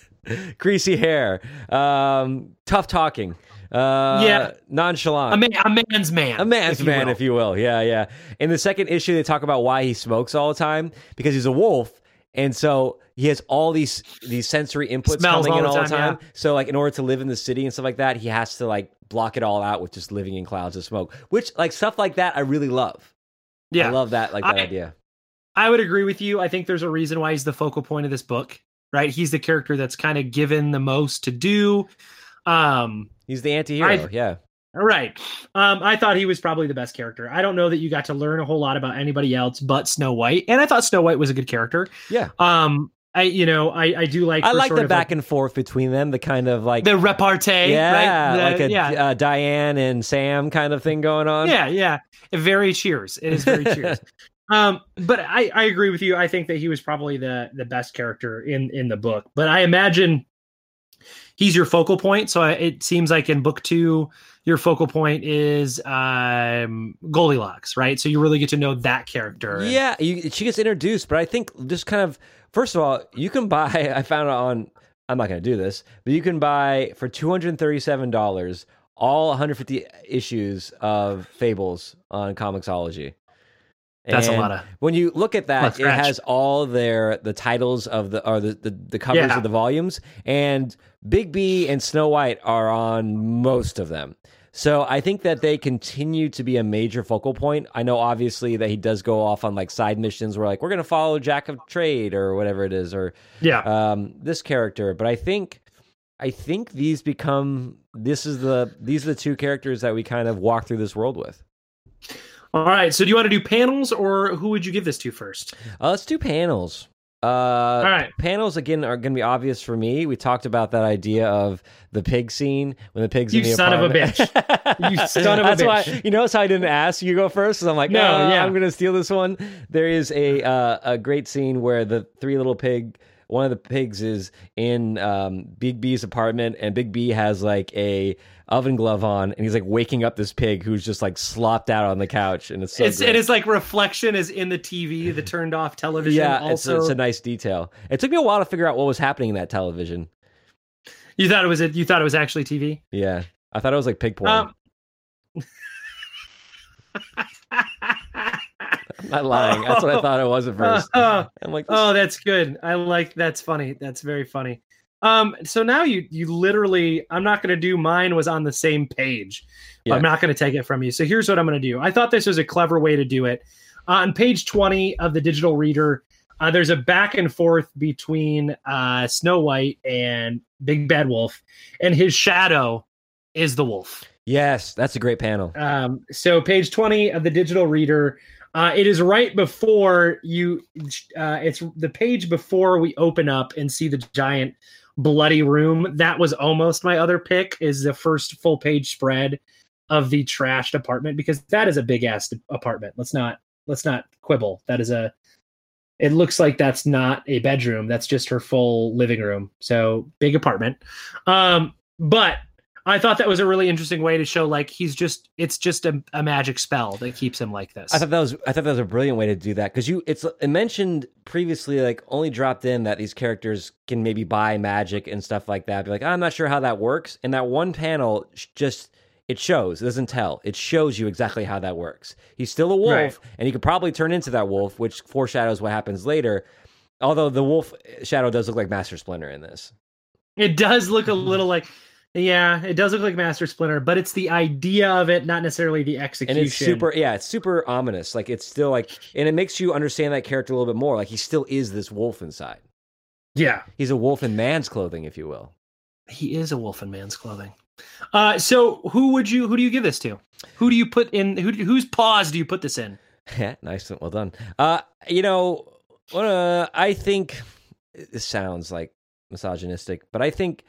greasy 0.58 0.98
hair, 0.98 1.40
um, 1.70 2.56
tough 2.66 2.88
talking, 2.88 3.36
uh, 3.72 4.24
Yeah. 4.26 4.52
nonchalant. 4.70 5.36
A, 5.36 5.38
man, 5.38 5.62
a 5.64 5.70
man's 5.92 6.12
man. 6.12 6.40
A 6.40 6.46
man's 6.46 6.80
if 6.80 6.86
man, 6.88 7.06
will. 7.06 7.12
if 7.12 7.22
you 7.22 7.34
will. 7.34 7.56
Yeah, 7.58 7.82
yeah. 7.82 8.06
In 8.40 8.50
the 8.50 8.58
second 8.58 8.88
issue, 8.88 9.14
they 9.14 9.22
talk 9.24 9.44
about 9.44 9.62
why 9.64 9.84
he 9.84 9.94
smokes 9.94 10.34
all 10.34 10.50
the 10.50 10.58
time 10.58 10.92
because 11.16 11.36
he's 11.36 11.46
a 11.46 11.52
wolf, 11.52 12.02
and 12.36 12.56
so 12.56 13.00
he 13.16 13.28
has 13.28 13.42
all 13.48 13.72
these 13.72 14.04
these 14.28 14.48
sensory 14.48 14.88
inputs 14.90 15.20
Smells 15.20 15.46
coming 15.46 15.60
in 15.60 15.66
all 15.66 15.78
all 15.78 15.84
the 15.84 15.90
time, 15.90 16.18
time. 16.18 16.28
So, 16.34 16.54
like, 16.54 16.68
in 16.68 16.76
order 16.76 16.94
to 16.96 17.02
live 17.02 17.22
in 17.22 17.28
the 17.28 17.36
city 17.36 17.64
and 17.66 17.74
stuff 17.74 17.84
like 17.86 17.98
that, 17.98 18.18
he 18.18 18.28
has 18.28 18.58
to 18.58 18.68
like 18.68 18.92
block 19.10 19.38
it 19.38 19.44
all 19.44 19.62
out 19.62 19.82
with 19.82 19.92
just 19.92 20.12
living 20.12 20.36
in 20.36 20.46
clouds 20.46 20.76
of 20.76 20.84
smoke. 20.84 21.14
Which, 21.30 21.52
like, 21.58 21.72
stuff 21.72 21.98
like 21.98 22.16
that, 22.16 22.36
I 22.38 22.42
really 22.42 22.70
love. 22.70 23.14
Yeah, 23.72 23.88
I 23.88 23.92
love 23.92 24.12
that, 24.12 24.34
like 24.34 24.44
that 24.44 24.56
I- 24.58 24.62
idea. 24.62 24.96
I 25.58 25.70
would 25.70 25.80
agree 25.80 26.04
with 26.04 26.20
you. 26.20 26.42
I 26.42 26.50
think 26.50 26.68
there's 26.68 26.84
a 26.84 26.90
reason 26.90 27.20
why 27.22 27.32
he's 27.32 27.46
the 27.46 27.54
focal 27.54 27.82
point 27.82 28.06
of 28.06 28.12
this 28.12 28.22
book, 28.22 28.60
right? 28.92 29.10
He's 29.10 29.32
the 29.32 29.40
character 29.40 29.78
that's 29.78 29.96
kind 29.96 30.18
of 30.18 30.30
given 30.32 30.72
the 30.72 30.82
most 30.82 31.24
to 31.24 31.32
do. 31.32 31.88
Um, 32.46 33.10
He's 33.26 33.42
the 33.42 33.54
anti-hero. 33.54 33.88
I- 33.90 34.08
yeah. 34.12 34.36
Right. 34.84 35.18
Um, 35.54 35.82
I 35.82 35.96
thought 35.96 36.18
he 36.18 36.26
was 36.26 36.40
probably 36.40 36.68
the 36.68 36.74
best 36.74 36.96
character. 36.96 37.30
I 37.30 37.42
don't 37.42 37.56
know 37.56 37.70
that 37.70 37.78
you 37.78 37.90
got 37.90 38.06
to 38.06 38.14
learn 38.14 38.40
a 38.40 38.46
whole 38.46 38.60
lot 38.60 38.78
about 38.78 38.98
anybody 38.98 39.34
else 39.34 39.60
but 39.60 39.88
Snow 39.88 40.14
White, 40.14 40.46
and 40.48 40.60
I 40.60 40.66
thought 40.66 40.84
Snow 40.84 41.02
White 41.02 41.20
was 41.20 41.30
a 41.30 41.34
good 41.34 41.48
character. 41.48 41.88
Yeah. 42.10 42.30
Um, 42.40 42.92
I 43.16 43.22
you 43.24 43.46
know 43.46 43.70
I 43.70 44.02
I 44.02 44.06
do 44.06 44.26
like 44.26 44.44
I 44.44 44.52
like 44.52 44.76
the 44.76 44.88
back 44.88 45.12
and 45.12 45.24
forth 45.24 45.54
between 45.54 45.92
them, 45.92 46.12
the 46.12 46.20
kind 46.20 46.50
of 46.50 46.66
like 46.66 46.84
the 46.84 46.98
repartee, 46.98 47.72
yeah, 47.72 47.94
right? 47.94 48.36
The- 48.36 48.44
like 48.44 48.60
a 48.60 48.70
yeah. 48.70 49.06
uh, 49.06 49.14
Diane 49.14 49.78
and 49.78 50.06
Sam 50.06 50.50
kind 50.50 50.74
of 50.74 50.84
thing 50.84 51.00
going 51.00 51.30
on. 51.30 51.48
yeah, 51.48 51.68
yeah. 51.68 52.00
Very 52.34 52.74
cheers. 52.74 53.18
It 53.22 53.32
is 53.32 53.44
very 53.44 53.64
cheers. 53.64 54.00
Um, 54.52 54.82
but 54.96 55.20
I, 55.20 55.50
I 55.56 55.64
agree 55.64 55.90
with 55.90 56.04
you. 56.04 56.16
I 56.16 56.28
think 56.28 56.48
that 56.50 56.58
he 56.58 56.68
was 56.68 56.80
probably 56.80 57.18
the 57.18 57.50
the 57.56 57.66
best 57.66 57.96
character 57.96 58.42
in 58.42 58.70
in 58.74 58.88
the 58.88 58.96
book. 58.96 59.26
But 59.34 59.48
I 59.48 59.62
imagine 59.62 60.24
he's 61.36 61.56
your 61.56 61.66
focal 61.66 61.98
point. 61.98 62.30
So 62.30 62.42
I, 62.42 62.52
it 62.52 62.84
seems 62.84 63.10
like 63.10 63.30
in 63.30 63.42
book 63.42 63.64
two, 63.64 64.10
your 64.46 64.58
focal 64.58 64.88
point 64.88 65.24
is 65.24 65.82
um 65.86 66.96
Goldilocks, 67.12 67.76
right? 67.78 68.00
So 68.00 68.10
you 68.10 68.20
really 68.20 68.40
get 68.40 68.50
to 68.50 68.58
know 68.58 68.76
that 68.76 69.06
character. 69.08 69.58
And- 69.60 69.72
Yeah, 69.72 69.96
you, 70.00 70.30
she 70.30 70.46
gets 70.46 70.60
introduced, 70.60 71.08
but 71.08 71.18
I 71.18 71.26
think 71.26 71.52
just 71.68 71.86
kind 71.86 72.02
of 72.04 72.18
first 72.54 72.76
of 72.76 72.82
all, 72.82 73.02
you 73.16 73.30
can 73.30 73.48
buy. 73.48 73.92
I 73.96 74.02
found 74.04 74.30
it 74.30 74.34
on. 74.34 74.72
I'm 75.08 75.18
not 75.20 75.30
going 75.30 75.42
to 75.44 75.50
do 75.50 75.56
this, 75.56 75.84
but 76.04 76.14
you 76.14 76.22
can 76.22 76.40
buy 76.40 76.94
for 76.96 77.08
two 77.08 77.30
hundred 77.30 77.58
thirty-seven 77.60 78.10
dollars 78.12 78.66
all 78.98 79.28
150 79.28 79.86
issues 80.08 80.70
of 80.80 81.28
Fables 81.28 81.98
on 82.10 82.34
Comixology. 82.34 83.14
That's 84.08 84.28
a 84.30 84.32
lot 84.32 84.52
of- 84.52 84.62
When 84.80 84.94
you 84.94 85.12
look 85.14 85.36
at 85.36 85.48
that, 85.48 85.80
it 85.80 85.86
has 85.88 86.20
all 86.20 86.66
their 86.66 87.18
the 87.18 87.34
titles 87.34 87.88
of 87.88 88.12
the 88.12 88.26
or 88.28 88.40
the 88.40 88.54
the, 88.54 88.70
the 88.70 89.00
covers 89.00 89.18
Yeah. 89.30 89.36
of 89.38 89.44
the 89.44 89.50
volumes, 89.50 90.00
and 90.26 90.76
Big 91.10 91.32
B 91.32 91.68
and 91.68 91.82
Snow 91.84 92.08
White 92.08 92.40
are 92.44 92.70
on 92.70 93.42
most 93.42 93.80
of 93.80 93.90
them. 93.90 94.16
So 94.58 94.86
I 94.88 95.02
think 95.02 95.24
that 95.24 95.42
they 95.42 95.58
continue 95.58 96.30
to 96.30 96.42
be 96.42 96.56
a 96.56 96.64
major 96.64 97.04
focal 97.04 97.34
point. 97.34 97.68
I 97.76 97.84
know 97.84 97.98
obviously 97.98 98.56
that 98.56 98.70
he 98.70 98.78
does 98.78 99.02
go 99.02 99.22
off 99.22 99.44
on 99.44 99.54
like 99.54 99.70
side 99.70 100.00
missions 100.00 100.38
where 100.38 100.48
like 100.48 100.62
we're 100.62 100.70
gonna 100.70 100.82
follow 100.82 101.20
Jack 101.20 101.50
of 101.50 101.60
Trade 101.68 102.14
or 102.14 102.36
whatever 102.36 102.64
it 102.64 102.72
is, 102.72 102.94
or 102.94 103.14
yeah. 103.42 103.60
um, 103.64 104.14
this 104.18 104.42
character. 104.42 104.94
But 104.94 105.08
I 105.08 105.18
think 105.18 105.62
I 106.22 106.30
think 106.30 106.72
these 106.72 107.02
become 107.02 107.80
this 107.94 108.26
is 108.26 108.40
the 108.40 108.74
these 108.80 109.04
are 109.04 109.14
the 109.14 109.20
two 109.20 109.36
characters 109.36 109.82
that 109.82 109.94
we 109.94 110.04
kind 110.04 110.30
of 110.30 110.38
walk 110.38 110.68
through 110.68 110.78
this 110.78 110.96
world 110.96 111.18
with. 111.18 111.44
All 112.54 112.64
right. 112.64 112.94
So 112.94 113.04
do 113.04 113.10
you 113.10 113.16
want 113.16 113.26
to 113.26 113.38
do 113.38 113.42
panels 113.42 113.92
or 113.92 114.38
who 114.38 114.48
would 114.48 114.66
you 114.66 114.72
give 114.72 114.86
this 114.86 114.98
to 115.00 115.12
first? 115.12 115.54
Uh, 115.82 115.90
let's 115.90 116.06
do 116.06 116.18
panels. 116.18 116.88
Uh, 117.26 117.84
All 117.86 117.92
right. 117.92 118.12
Panels 118.20 118.58
again 118.58 118.84
are 118.84 118.98
going 118.98 119.14
to 119.14 119.18
be 119.18 119.22
obvious 119.22 119.62
for 119.62 119.76
me. 119.76 120.06
We 120.06 120.16
talked 120.16 120.46
about 120.46 120.72
that 120.72 120.84
idea 120.84 121.28
of 121.28 121.64
the 121.92 122.04
pig 122.04 122.30
scene 122.32 122.76
when 122.94 123.02
the 123.02 123.10
pigs 123.10 123.34
You 123.34 123.42
in 123.42 123.48
the 123.50 123.56
son 123.56 123.74
of 123.74 123.82
a 123.82 123.86
apartment. 123.86 124.18
You 124.92 125.08
son 125.08 125.40
of 125.40 125.46
a 125.46 125.50
That's 125.50 125.64
why 125.64 125.84
bitch. 125.84 126.04
you 126.06 126.12
notice 126.12 126.34
how 126.34 126.42
I 126.42 126.48
didn't 126.48 126.68
ask 126.68 127.02
you 127.02 127.16
go 127.16 127.30
first. 127.30 127.60
'Cause 127.62 127.68
I'm 127.68 127.76
like, 127.78 127.92
No, 127.92 128.00
no, 128.28 128.34
yeah. 128.34 128.44
I'm 128.44 128.52
going 128.52 128.64
to 128.64 128.72
steal 128.72 128.94
this 128.94 129.10
one. 129.10 129.38
There 129.70 129.88
is 129.88 130.12
a 130.12 130.42
uh, 130.44 130.80
a 130.84 130.98
great 130.98 131.28
scene 131.28 131.62
where 131.62 131.86
the 131.86 132.06
three 132.20 132.38
little 132.38 132.56
pig 132.56 132.98
one 133.28 133.44
of 133.44 133.50
the 133.50 133.56
pigs 133.56 134.02
is 134.02 134.32
in 134.56 134.98
um, 134.98 135.46
Big 135.58 135.82
B's 135.82 136.04
apartment, 136.04 136.56
and 136.60 136.76
Big 136.76 136.92
B 136.92 137.10
has 137.10 137.42
like 137.42 137.74
a 137.76 138.16
oven 138.48 138.76
glove 138.76 139.04
on, 139.04 139.34
and 139.34 139.44
he's 139.44 139.54
like 139.54 139.64
waking 139.66 140.04
up 140.04 140.16
this 140.16 140.32
pig 140.32 140.64
who's 140.64 140.86
just 140.86 141.02
like 141.02 141.18
slopped 141.18 141.70
out 141.70 141.86
on 141.86 141.98
the 141.98 142.08
couch, 142.08 142.52
and 142.52 142.64
it's 142.64 142.76
so 142.76 142.86
it's 142.86 142.98
great. 143.00 143.10
it 143.10 143.16
is 143.16 143.30
like 143.30 143.46
reflection 143.46 144.16
is 144.16 144.30
in 144.30 144.50
the 144.50 144.60
TV, 144.60 145.14
the 145.14 145.22
turned 145.24 145.54
off 145.54 145.76
television. 145.76 146.20
yeah, 146.20 146.40
also, 146.40 146.78
it's, 146.78 146.86
it's 146.86 146.92
a 146.92 146.96
nice 146.96 147.20
detail. 147.20 147.72
It 147.90 148.00
took 148.00 148.12
me 148.12 148.18
a 148.18 148.22
while 148.22 148.40
to 148.40 148.46
figure 148.46 148.68
out 148.68 148.78
what 148.78 148.86
was 148.86 148.98
happening 148.98 149.30
in 149.30 149.36
that 149.36 149.50
television. 149.50 150.08
you 151.18 151.28
thought 151.30 151.44
it 151.44 151.48
was 151.48 151.62
a, 151.62 151.70
you 151.70 151.86
thought 151.86 152.02
it 152.02 152.06
was 152.06 152.16
actually 152.16 152.44
TV. 152.44 152.82
Yeah, 152.92 153.24
I 153.54 153.60
thought 153.60 153.74
it 153.74 153.78
was 153.78 153.86
like 153.86 154.00
pig 154.00 154.16
porn. 154.16 154.30
Um, 154.30 154.54
not 159.10 159.26
lying. 159.26 159.62
That's 159.62 159.84
what 159.84 159.96
I 159.96 160.02
thought 160.02 160.20
it 160.20 160.28
was 160.28 160.48
at 160.48 160.58
first. 160.58 160.90
oh, 160.94 161.28
I'm 161.42 161.52
like, 161.52 161.66
oh, 161.70 161.94
that's 161.94 162.20
good. 162.20 162.58
I 162.64 162.76
like 162.76 163.14
that's 163.14 163.42
funny. 163.42 163.74
That's 163.80 164.02
very 164.02 164.26
funny. 164.26 164.62
Um, 165.02 165.36
so 165.44 165.62
now 165.62 165.84
you 165.84 166.08
you 166.10 166.34
literally, 166.34 167.06
I'm 167.12 167.24
not 167.24 167.42
going 167.44 167.50
to 167.50 167.56
do 167.60 167.78
mine 167.78 168.16
was 168.16 168.28
on 168.28 168.44
the 168.44 168.54
same 168.54 168.88
page. 168.88 169.46
Yeah. 169.84 169.96
I'm 169.96 170.02
not 170.02 170.20
going 170.22 170.34
to 170.34 170.38
take 170.38 170.56
it 170.56 170.64
from 170.64 170.82
you. 170.82 170.92
So 170.92 171.06
here's 171.06 171.30
what 171.30 171.38
I'm 171.38 171.46
going 171.46 171.62
to 171.62 171.68
do. 171.68 171.80
I 171.80 171.92
thought 171.92 172.10
this 172.12 172.26
was 172.26 172.38
a 172.38 172.44
clever 172.44 172.80
way 172.80 172.96
to 172.96 173.06
do 173.06 173.26
it. 173.26 173.44
on 173.88 174.14
page 174.14 174.46
20 174.46 174.98
of 174.98 175.14
the 175.14 175.22
digital 175.22 175.58
reader, 175.58 176.04
uh, 176.40 176.50
there's 176.50 176.70
a 176.72 176.76
back 176.76 177.14
and 177.16 177.32
forth 177.32 177.70
between 177.78 178.56
uh, 178.66 179.08
Snow 179.08 179.40
White 179.40 179.78
and 179.86 180.42
Big 180.64 180.88
Bad 180.90 181.08
Wolf, 181.08 181.42
and 181.82 181.94
his 181.94 182.14
shadow 182.14 182.86
is 183.36 183.56
the 183.56 183.66
wolf. 183.66 184.04
yes, 184.26 184.74
that's 184.74 184.96
a 184.96 185.00
great 185.00 185.20
panel. 185.20 185.52
Um, 185.56 186.04
so 186.12 186.42
page 186.42 186.72
20 186.72 187.12
of 187.12 187.24
the 187.24 187.30
digital 187.30 187.68
reader. 187.68 188.18
Uh, 188.56 188.72
it 188.74 188.88
is 188.88 189.02
right 189.02 189.36
before 189.36 190.20
you. 190.24 190.66
Uh, 191.18 191.40
it's 191.44 191.62
the 191.76 191.90
page 191.90 192.30
before 192.30 192.80
we 192.80 192.96
open 192.96 193.28
up 193.28 193.52
and 193.58 193.70
see 193.70 193.90
the 193.90 193.98
giant 194.14 194.56
bloody 194.98 195.42
room. 195.42 195.96
That 195.98 196.18
was 196.18 196.32
almost 196.32 196.86
my 196.86 196.98
other 196.98 197.20
pick. 197.20 197.58
Is 197.60 197.84
the 197.84 197.94
first 197.94 198.42
full 198.42 198.58
page 198.58 198.92
spread 198.92 199.38
of 199.90 200.10
the 200.10 200.24
trashed 200.24 200.74
apartment 200.74 201.18
because 201.18 201.42
that 201.50 201.68
is 201.68 201.76
a 201.76 201.84
big 201.84 202.06
ass 202.06 202.32
apartment. 202.50 202.94
Let's 202.96 203.14
not 203.14 203.40
let's 203.68 203.84
not 203.84 204.06
quibble. 204.22 204.62
That 204.68 204.80
is 204.80 204.90
a. 204.90 205.14
It 206.00 206.14
looks 206.14 206.40
like 206.40 206.58
that's 206.58 206.86
not 206.86 207.24
a 207.28 207.40
bedroom. 207.40 207.88
That's 207.88 208.08
just 208.08 208.30
her 208.30 208.40
full 208.40 208.96
living 208.96 209.20
room. 209.20 209.52
So 209.60 210.10
big 210.20 210.34
apartment. 210.34 210.78
Um, 211.28 211.74
but 212.00 212.38
I 212.88 213.00
thought 213.00 213.18
that 213.18 213.28
was 213.28 213.40
a 213.40 213.48
really 213.48 213.68
interesting 213.68 214.04
way 214.04 214.18
to 214.18 214.26
show 214.26 214.46
like 214.48 214.70
he's 214.70 214.94
just 214.94 215.30
it's 215.38 215.58
just 215.58 215.86
a, 215.88 216.04
a 216.14 216.22
magic 216.22 216.60
spell 216.60 216.98
that 216.98 217.16
keeps 217.16 217.42
him 217.42 217.52
like 217.52 217.74
this. 217.74 217.94
I 217.94 217.98
thought 217.98 218.12
that 218.12 218.20
was 218.20 218.36
I 218.46 218.52
thought 218.52 218.64
that 218.64 218.70
was 218.70 218.80
a 218.80 218.86
brilliant 218.86 219.18
way 219.18 219.26
to 219.26 219.36
do 219.36 219.54
that 219.56 219.74
because 219.74 219.88
you 219.88 220.04
it's 220.06 220.24
it 220.40 220.48
mentioned 220.50 221.08
previously 221.26 221.80
like 221.82 222.04
only 222.10 222.30
dropped 222.30 222.64
in 222.66 222.84
that 222.84 222.98
these 223.00 223.14
characters 223.14 223.72
can 223.88 224.04
maybe 224.04 224.24
buy 224.24 224.58
magic 224.60 225.08
and 225.08 225.24
stuff 225.24 225.50
like 225.50 225.66
that. 225.66 225.86
Be 225.86 225.92
like 225.92 226.04
I'm 226.04 226.20
not 226.20 226.34
sure 226.34 226.48
how 226.48 226.60
that 226.60 226.78
works. 226.78 227.18
And 227.24 227.34
that 227.34 227.48
one 227.48 227.74
panel 227.74 228.28
just 228.56 228.92
it 229.28 229.40
shows 229.40 229.82
it 229.82 229.86
doesn't 229.86 230.08
tell 230.10 230.40
it 230.44 230.56
shows 230.56 231.00
you 231.00 231.08
exactly 231.08 231.44
how 231.44 231.58
that 231.58 231.76
works. 231.78 232.16
He's 232.38 232.52
still 232.52 232.72
a 232.72 232.76
wolf 232.78 232.92
Right. 232.92 233.18
and 233.40 233.48
he 233.48 233.52
could 233.52 233.64
probably 233.64 233.92
turn 233.92 234.12
into 234.12 234.30
that 234.30 234.48
wolf, 234.48 234.78
which 234.78 235.02
foreshadows 235.02 235.60
what 235.60 235.72
happens 235.72 236.06
later. 236.06 236.46
Although 237.02 237.30
the 237.32 237.44
wolf 237.44 237.74
shadow 238.04 238.30
does 238.30 238.48
look 238.48 238.56
like 238.58 238.70
Master 238.70 238.96
Splinter 238.98 239.32
in 239.32 239.42
this. 239.42 239.74
it 240.38 240.56
does 240.56 240.88
look 240.90 241.08
a 241.08 241.14
little 241.14 241.48
like 241.48 241.66
yeah, 242.16 242.64
it 242.64 242.76
does 242.76 242.94
look 242.94 243.02
like 243.02 243.16
Master 243.16 243.46
Splinter, 243.46 243.80
but 243.80 243.98
it's 243.98 244.14
the 244.14 244.30
idea 244.30 244.90
of 244.90 245.10
it, 245.10 245.26
not 245.26 245.44
necessarily 245.44 245.84
the 245.84 245.98
execution. 245.98 246.38
and 246.38 246.48
it's 246.48 246.56
super 246.56 246.94
yeah 246.96 247.14
it's 247.14 247.26
super 247.26 247.68
ominous 247.68 248.16
like 248.16 248.30
it's 248.30 248.46
still 248.46 248.70
like 248.70 248.90
and 249.14 249.28
it 249.28 249.34
makes 249.34 249.60
you 249.60 249.74
understand 249.74 250.14
that 250.14 250.24
character 250.24 250.54
a 250.54 250.58
little 250.58 250.74
bit 250.74 250.80
more 250.80 250.96
like 250.96 251.10
he 251.10 251.18
still 251.18 251.46
is 251.50 251.74
this 251.74 251.92
wolf 251.92 252.22
inside 252.22 252.60
yeah. 253.36 253.64
he's 253.78 253.90
a 253.90 253.96
wolf 253.96 254.24
in 254.24 254.36
man's 254.36 254.70
clothing 254.70 255.04
if 255.04 255.18
you 255.18 255.28
will 255.28 255.52
He 256.08 256.36
is 256.36 256.52
a 256.52 256.58
wolf 256.58 256.82
in 256.82 256.90
man's 256.90 257.18
clothing. 257.18 257.52
Uh, 258.14 258.40
so 258.40 258.76
who 258.92 259.12
would 259.12 259.30
you 259.30 259.48
who 259.48 259.58
do 259.58 259.64
you 259.64 259.70
give 259.70 259.84
this 259.84 260.00
to? 260.00 260.20
Who 260.56 260.70
do 260.70 260.76
you 260.76 260.86
put 260.86 261.14
in? 261.14 261.36
Who 261.36 261.52
whose 261.52 261.84
paws 261.86 262.32
do 262.32 262.38
you 262.38 262.46
put 262.46 262.62
this 262.62 262.78
in? 262.78 262.98
yeah 263.38 263.56
nice 263.62 263.92
well 264.02 264.12
done 264.12 264.32
uh 264.60 264.82
you 265.08 265.22
know 265.22 265.68
uh, 266.14 266.68
i 266.74 266.94
think 266.94 267.42
this 268.12 268.24
sounds 268.24 268.72
like 268.72 268.94
misogynistic 269.32 270.04
but 270.12 270.22
i 270.22 270.30
think 270.30 270.64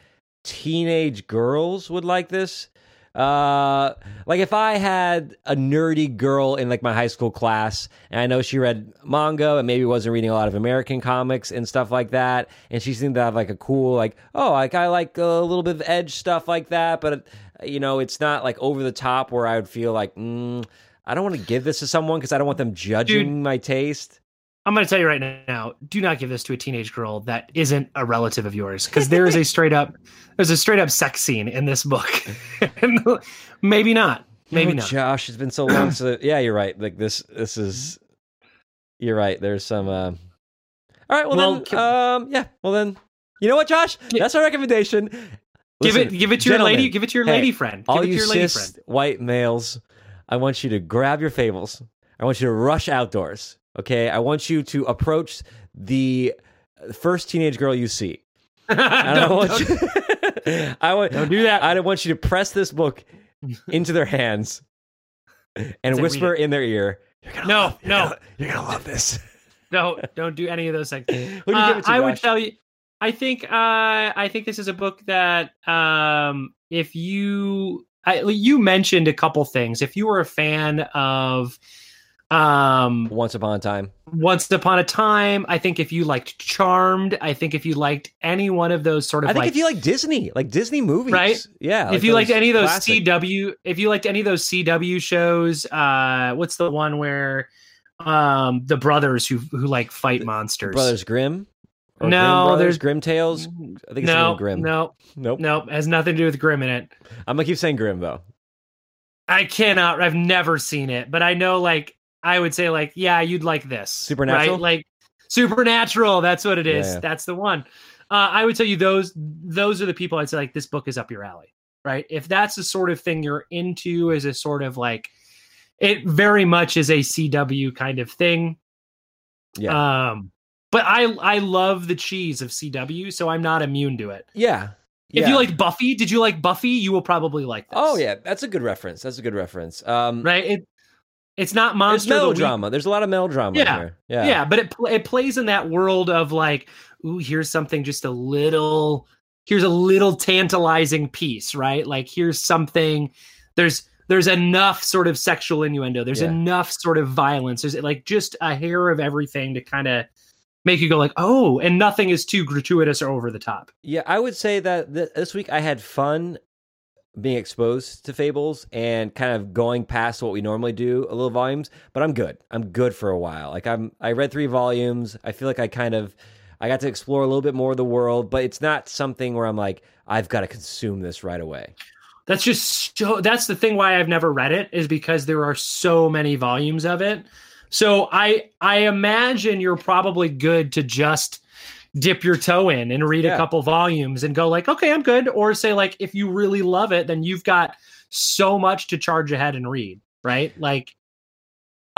teenage 0.47 1.27
girls 1.27 1.91
would 1.91 2.05
like 2.05 2.29
this 2.29 2.69
uh 3.17 3.95
like 4.27 4.41
if 4.41 4.53
i 4.53 4.77
had 4.77 5.37
a 5.47 5.57
nerdy 5.57 6.15
girl 6.15 6.55
in 6.55 6.69
like 6.69 6.83
my 6.83 6.93
high 6.93 7.07
school 7.07 7.31
class 7.31 7.89
and 8.11 8.21
i 8.21 8.27
know 8.27 8.43
she 8.43 8.59
read 8.59 8.93
manga 9.03 9.57
and 9.57 9.67
maybe 9.67 9.87
wasn't 9.87 10.13
reading 10.13 10.29
a 10.29 10.35
lot 10.35 10.47
of 10.49 10.55
american 10.55 11.01
comics 11.01 11.51
and 11.51 11.67
stuff 11.67 11.91
like 11.91 12.11
that 12.11 12.49
and 12.71 12.83
she 12.83 12.93
seemed 12.93 13.15
to 13.15 13.21
have 13.23 13.35
like 13.35 13.49
a 13.49 13.57
cool 13.57 13.97
like 13.97 14.17
oh 14.35 14.53
like 14.53 14.75
i 14.75 14.87
like 14.87 15.17
a 15.17 15.25
little 15.25 15.63
bit 15.63 15.77
of 15.77 15.83
edge 15.87 16.15
stuff 16.15 16.47
like 16.47 16.69
that 16.69 17.01
but 17.01 17.27
you 17.65 17.81
know 17.81 18.01
it's 18.01 18.21
not 18.21 18.45
like 18.45 18.59
over 18.59 18.83
the 18.83 18.93
top 18.93 19.33
where 19.33 19.47
i 19.47 19.57
would 19.57 19.69
feel 19.69 19.95
like 19.95 20.15
mm, 20.15 20.63
i 21.07 21.15
don't 21.15 21.25
want 21.25 21.35
to 21.35 21.43
give 21.47 21.65
this 21.65 21.79
to 21.79 21.87
someone 21.87 22.21
because 22.21 22.33
i 22.33 22.39
don't 22.39 22.47
want 22.47 22.59
them 22.59 22.75
judging 22.75 23.37
Dude. 23.37 23.45
my 23.45 23.57
taste 23.57 24.21
I'm 24.67 24.75
going 24.75 24.85
to 24.85 24.91
tell 24.91 24.99
you 24.99 25.07
right 25.07 25.45
now, 25.47 25.75
do 25.89 26.01
not 26.01 26.19
give 26.19 26.29
this 26.29 26.43
to 26.45 26.53
a 26.53 26.57
teenage 26.57 26.93
girl 26.93 27.21
that 27.21 27.51
isn't 27.55 27.89
a 27.95 28.05
relative 28.05 28.47
of 28.47 28.55
yours 28.55 28.87
because 28.87 29.09
there 29.09 29.25
is 29.27 29.37
a 29.37 29.45
straight 29.45 29.73
up 29.73 29.97
there's 30.37 30.51
a 30.51 30.57
straight 30.57 30.81
up 30.81 30.91
sex 30.91 31.23
scene 31.23 31.49
in 31.49 31.65
this 31.67 31.85
book. 31.85 32.09
Maybe 33.63 33.95
not. 33.95 34.25
Maybe 34.51 34.73
Oh, 34.73 34.75
not. 34.75 34.89
Josh, 34.89 35.29
it's 35.29 35.39
been 35.39 35.51
so 35.51 35.67
long. 35.67 35.91
So 35.93 36.19
yeah, 36.23 36.41
you're 36.41 36.53
right. 36.55 36.79
Like 36.79 36.99
this, 36.99 37.23
this 37.29 37.57
is. 37.57 37.99
You're 38.99 39.17
right. 39.17 39.41
There's 39.41 39.65
some. 39.65 39.89
Uh... 39.89 40.13
All 41.11 41.19
right. 41.19 41.27
Well, 41.29 41.37
Well, 41.37 41.55
then. 41.55 41.65
can- 41.65 41.79
um. 41.79 42.29
Yeah. 42.33 42.45
Well 42.63 42.73
then. 42.73 42.97
You 43.41 43.49
know 43.49 43.57
what, 43.57 43.69
Josh? 43.69 43.99
That's 44.11 44.35
our 44.35 44.43
recommendation. 44.43 45.11
Give 45.83 45.97
it 45.97 46.11
give 46.11 46.33
it 46.33 46.41
to 46.41 46.49
your 46.51 46.63
lady 46.63 46.89
give 46.89 47.03
it 47.03 47.11
to 47.11 47.19
your 47.19 47.27
hey, 47.27 47.33
lady 47.33 47.53
friend. 47.53 47.85
Give 47.85 47.89
All 47.89 47.99
it 48.01 48.07
to 48.07 48.09
you 48.09 48.17
your 48.17 48.29
lady 48.29 48.49
cis 48.49 48.71
friend. 48.73 48.85
white 48.87 49.21
males, 49.21 49.79
I 50.29 50.37
want 50.37 50.65
you 50.65 50.71
to 50.71 50.79
grab 50.81 51.21
your 51.21 51.29
fables. 51.31 51.83
I 52.19 52.25
want 52.25 52.41
you 52.41 52.47
to 52.47 52.53
rush 52.53 52.89
outdoors. 52.89 53.59
Okay. 53.79 54.09
I 54.09 54.19
want 54.19 54.49
you 54.51 54.63
to 54.65 54.85
approach 54.85 55.43
the 55.75 56.35
first 56.93 57.29
teenage 57.31 57.59
girl 57.59 57.75
you 57.75 57.89
see. 57.89 58.23
I 58.69 59.15
don't, 59.15 59.37
want 59.37 59.51
don't- 59.51 59.71
you. 60.47 60.75
I 60.81 60.95
want. 60.95 61.13
don't 61.13 61.29
do 61.31 61.43
that. 61.45 61.63
I 61.63 61.79
want 61.81 62.05
you 62.05 62.15
to 62.15 62.17
press 62.21 62.51
this 62.53 62.73
book 62.73 63.05
into 63.69 63.93
their 63.93 64.05
hands 64.05 64.63
and 65.85 65.97
Say, 65.97 66.03
whisper 66.03 66.35
in 66.35 66.51
their 66.51 66.63
ear. 66.63 66.99
You're 67.23 67.33
gonna 67.35 67.47
No, 67.47 67.59
love, 67.61 67.79
you're 67.83 67.89
no. 67.89 68.05
gonna- 68.05 68.19
you're 68.39 68.53
gonna 68.53 68.69
love 68.69 68.85
this. 68.85 69.19
don't 69.71 70.15
don't 70.15 70.35
do 70.37 70.49
any 70.49 70.69
of 70.69 70.75
those 70.75 70.91
things. 70.91 71.05
Who 71.09 71.15
do 71.17 71.53
you 71.53 71.57
Uh, 71.57 71.69
give 71.69 71.77
it 71.79 71.85
to? 71.85 71.91
I 71.91 72.01
would 72.01 72.17
tell 72.17 72.39
you. 72.39 72.53
I 73.01 73.11
think. 73.11 73.45
Uh, 73.45 73.49
I 74.17 74.29
think 74.33 74.47
this 74.47 74.59
is 74.59 74.69
a 74.69 74.73
book 74.73 75.03
that, 75.07 75.51
um, 75.69 76.55
if 76.71 76.95
you, 76.95 77.87
I, 78.07 78.21
you 78.23 78.59
mentioned 78.59 79.07
a 79.07 79.13
couple 79.13 79.45
things. 79.45 79.83
If 79.83 79.97
you 79.97 80.07
were 80.07 80.19
a 80.19 80.25
fan 80.25 80.81
of, 80.95 81.59
um, 82.31 83.09
Once 83.11 83.35
upon 83.35 83.57
a 83.57 83.59
time. 83.61 83.91
Once 84.13 84.51
Upon 84.51 84.79
a 84.79 84.85
Time, 84.85 85.45
I 85.49 85.59
think 85.59 85.79
if 85.81 85.91
you 85.93 86.05
liked 86.05 86.39
Charmed, 86.39 87.19
I 87.21 87.33
think 87.35 87.55
if 87.55 87.67
you 87.67 87.75
liked 87.75 88.13
any 88.23 88.51
one 88.51 88.71
of 88.73 88.85
those 88.85 89.09
sort 89.09 89.25
of 89.25 89.31
I 89.31 89.33
think 89.33 89.43
like, 89.45 89.49
if 89.51 89.57
you 89.57 89.65
like 89.65 89.81
Disney, 89.81 90.31
like 90.35 90.49
Disney 90.49 90.81
movies, 90.81 91.13
Right? 91.13 91.45
Yeah. 91.61 91.93
if 91.93 92.05
you 92.05 92.15
liked 92.15 92.31
any 92.31 92.51
of 92.51 92.55
those 92.55 92.69
classic- 92.69 93.05
CW, 93.05 93.55
if 93.65 93.79
you 93.79 93.89
liked 93.89 94.07
any 94.07 94.21
of 94.21 94.25
those 94.25 94.45
CW 94.49 95.01
shows, 95.03 95.67
uh, 95.67 96.35
what's 96.37 96.57
the 96.57 96.71
one 96.71 96.99
where, 96.99 97.49
um, 98.01 98.63
the 98.67 98.77
brothers 98.77 99.27
who 99.27 99.39
who 99.51 99.67
like 99.67 99.91
fight 99.91 100.23
monsters? 100.25 100.73
Brothers 100.75 101.03
Grimm, 101.03 101.47
or 102.01 102.09
No, 102.09 102.19
Grimm 102.21 102.47
Brothers, 102.47 102.59
there's- 102.61 102.79
Grimm 102.79 103.01
Tales. 103.01 103.47
I 103.49 103.51
think 103.95 104.05
it's 104.05 104.07
the 104.07 104.15
no, 104.15 104.35
Grimm. 104.37 104.61
no, 104.63 104.95
nope. 105.17 105.41
no, 105.41 105.63
has 105.71 105.89
nothing 105.89 106.15
to 106.15 106.19
do 106.19 106.27
with 106.27 106.39
Grimm 106.39 106.63
in 106.63 106.69
it. 106.69 106.93
I'm 107.27 107.37
gonna 107.37 107.45
keep 107.47 107.59
saying 107.59 107.77
Grimm 107.77 107.99
though. 108.01 108.21
I 109.29 109.45
cannot. 109.45 110.01
I've 110.01 110.15
never 110.15 110.59
seen 110.59 110.91
it, 110.91 111.11
but 111.11 111.23
I 111.23 111.35
know 111.35 111.61
like 111.61 111.96
I 112.27 112.39
would 112.41 112.55
say 112.55 112.71
like 112.71 112.93
yeah, 112.97 113.21
you'd 113.21 113.45
like 113.45 113.69
this 113.69 113.91
Supernatural? 113.91 114.57
right? 114.57 114.61
Like 114.61 114.87
Supernatural. 115.29 116.21
That's 116.21 116.45
what 116.45 116.59
it 116.59 116.67
is. 116.67 116.87
Yeah, 116.87 116.93
yeah. 116.95 117.01
That's 117.01 117.25
the 117.25 117.35
one. 117.35 117.61
Uh, 118.11 118.29
I 118.31 118.45
would 118.45 118.57
tell 118.57 118.67
you 118.67 118.77
those. 118.77 119.13
Those 119.17 119.83
are 119.83 119.87
the 119.87 119.95
people 119.95 120.19
I'd 120.19 120.29
say 120.29 120.37
like 120.37 120.53
this 120.55 120.67
book 120.67 120.87
is 120.89 120.97
up 120.99 121.11
your 121.11 121.25
alley, 121.25 121.53
right? 121.85 122.07
If 122.11 122.29
that's 122.29 122.55
the 122.55 122.63
sort 122.63 122.91
of 122.91 123.01
thing 123.01 123.23
you're 123.23 123.45
into, 123.51 124.13
as 124.13 124.25
a 124.25 124.33
sort 124.35 124.63
of 124.63 124.77
like 124.77 125.09
it 125.79 126.07
very 126.07 126.45
much 126.45 126.77
is 126.77 126.91
a 126.91 126.99
CW 127.01 127.75
kind 127.75 127.99
of 127.99 128.11
thing. 128.11 128.57
Yeah. 129.59 130.11
Um, 130.11 130.31
but 130.71 130.85
I 130.85 131.05
I 131.21 131.39
love 131.39 131.89
the 131.89 131.95
cheese 131.97 132.43
of 132.43 132.51
CW, 132.51 133.13
so 133.13 133.29
I'm 133.29 133.43
not 133.43 133.63
immune 133.63 133.99
to 133.99 134.11
it. 134.11 134.27
yeah. 134.35 134.71
If 135.13 135.21
Yeah. 135.23 135.29
you 135.29 135.35
like 135.37 135.57
Buffy, 135.57 135.95
did 135.95 136.11
you 136.11 136.19
like 136.19 136.43
Buffy? 136.43 136.69
You 136.71 136.91
will 136.91 137.01
probably 137.01 137.45
like 137.45 137.69
this. 137.71 137.79
Oh 137.81 137.97
yeah, 137.97 138.17
that's 138.25 138.43
a 138.43 138.49
good 138.49 138.63
reference. 138.63 139.03
That's 139.03 139.19
a 139.19 139.23
good 139.23 139.35
reference. 139.35 139.87
Um, 139.87 140.23
right? 140.23 140.45
It 140.45 140.69
it's 141.37 141.55
not 141.55 141.73
There's 141.73 141.79
monster 141.79 142.15
the 142.15 142.21
melodrama. 142.21 142.71
There's 142.71 142.87
a 142.87 142.91
lot 142.91 143.03
of 143.03 143.09
melodrama 143.09 143.59
Yeah. 143.59 143.77
here. 143.79 143.97
Yeah. 144.09 144.27
Yeah. 144.27 144.45
but 144.45 144.59
it 144.59 144.75
it 144.89 145.05
plays 145.05 145.37
in 145.39 145.47
that 145.47 145.69
world 145.69 146.09
of 146.11 146.33
like, 146.33 146.69
ooh, 147.05 147.19
here's 147.19 147.51
something 147.51 147.85
just 147.85 148.05
a 148.05 148.11
little, 148.11 149.07
here's 149.45 149.63
a 149.63 149.69
little 149.69 150.17
tantalizing 150.17 151.09
piece, 151.09 151.55
right? 151.55 151.87
Like 151.87 152.09
here's 152.09 152.43
something. 152.43 153.11
There's 153.57 153.89
there's 154.09 154.29
enough 154.29 154.83
sort 154.85 155.09
of 155.09 155.19
sexual 155.19 155.63
innuendo. 155.65 156.05
There's 156.05 156.21
Yeah. 156.23 156.29
enough 156.31 156.71
sort 156.71 156.97
of 156.97 157.09
violence. 157.09 157.63
There's 157.63 157.75
like 157.83 158.05
just 158.05 158.37
a 158.41 158.55
hair 158.55 158.89
of 158.89 159.01
everything 159.01 159.55
to 159.55 159.61
kind 159.61 159.89
of 159.89 160.07
make 160.65 160.81
you 160.81 160.89
go 160.89 160.97
like, 160.97 161.13
oh, 161.17 161.59
and 161.61 161.79
nothing 161.79 162.11
is 162.11 162.25
too 162.25 162.45
gratuitous 162.45 163.03
or 163.03 163.09
over 163.11 163.31
the 163.31 163.39
top. 163.39 163.71
Yeah, 163.83 164.03
I 164.07 164.19
would 164.19 164.37
say 164.37 164.59
that 164.61 164.93
th- 164.95 165.11
this 165.15 165.35
week 165.35 165.51
I 165.51 165.61
had 165.61 165.81
fun 165.83 166.39
being 167.21 167.37
exposed 167.37 168.05
to 168.05 168.13
fables 168.13 168.67
and 168.73 169.15
kind 169.15 169.33
of 169.33 169.55
going 169.55 169.85
past 169.85 170.23
what 170.23 170.33
we 170.33 170.41
normally 170.41 170.73
do 170.73 171.07
a 171.09 171.15
little 171.15 171.31
volumes 171.31 171.71
but 171.93 172.03
i'm 172.03 172.13
good. 172.13 172.39
I'm 172.51 172.67
good 172.69 172.95
for 172.95 173.11
a 173.11 173.19
while. 173.19 173.51
Like 173.51 173.67
i'm 173.67 173.93
i 174.01 174.13
read 174.13 174.31
three 174.31 174.47
volumes. 174.47 175.17
I 175.25 175.33
feel 175.33 175.49
like 175.49 175.59
i 175.59 175.69
kind 175.69 175.95
of 175.95 176.15
i 176.61 176.69
got 176.69 176.81
to 176.81 176.89
explore 176.89 177.23
a 177.23 177.27
little 177.27 177.43
bit 177.43 177.55
more 177.55 177.71
of 177.73 177.77
the 177.77 177.85
world 177.85 178.31
but 178.31 178.45
it's 178.45 178.61
not 178.61 178.89
something 178.89 179.35
where 179.35 179.47
i'm 179.47 179.57
like 179.57 179.83
i've 180.07 180.29
got 180.29 180.41
to 180.41 180.47
consume 180.47 181.01
this 181.01 181.25
right 181.25 181.41
away. 181.41 181.75
That's 182.27 182.43
just 182.43 182.99
so 182.99 183.21
that's 183.21 183.47
the 183.47 183.55
thing 183.55 183.77
why 183.77 183.99
I've 183.99 184.09
never 184.09 184.33
read 184.33 184.53
it 184.53 184.69
is 184.73 184.89
because 184.89 185.27
there 185.27 185.45
are 185.45 185.55
so 185.55 186.11
many 186.11 186.35
volumes 186.35 186.85
of 186.85 187.01
it. 187.01 187.25
So 187.71 188.09
I 188.11 188.51
I 188.61 188.79
imagine 188.79 189.61
you're 189.61 189.77
probably 189.77 190.29
good 190.29 190.73
to 190.73 190.83
just 190.83 191.41
dip 191.99 192.23
your 192.25 192.37
toe 192.37 192.69
in 192.69 192.91
and 192.91 193.09
read 193.09 193.25
Yeah. 193.25 193.35
a 193.35 193.37
couple 193.37 193.63
volumes 193.63 194.23
and 194.25 194.35
go 194.35 194.49
like, 194.49 194.69
okay, 194.69 194.93
I'm 194.93 195.03
good. 195.03 195.29
Or 195.29 195.55
say 195.55 195.73
like, 195.73 195.97
if 195.99 196.15
you 196.15 196.31
really 196.31 196.63
love 196.63 196.93
it, 196.93 197.07
then 197.07 197.23
you've 197.23 197.45
got 197.45 197.75
so 198.11 198.59
much 198.59 198.87
to 198.89 198.99
charge 198.99 199.33
ahead 199.33 199.57
and 199.57 199.69
read, 199.71 200.01
right? 200.23 200.53
Like, 200.61 200.95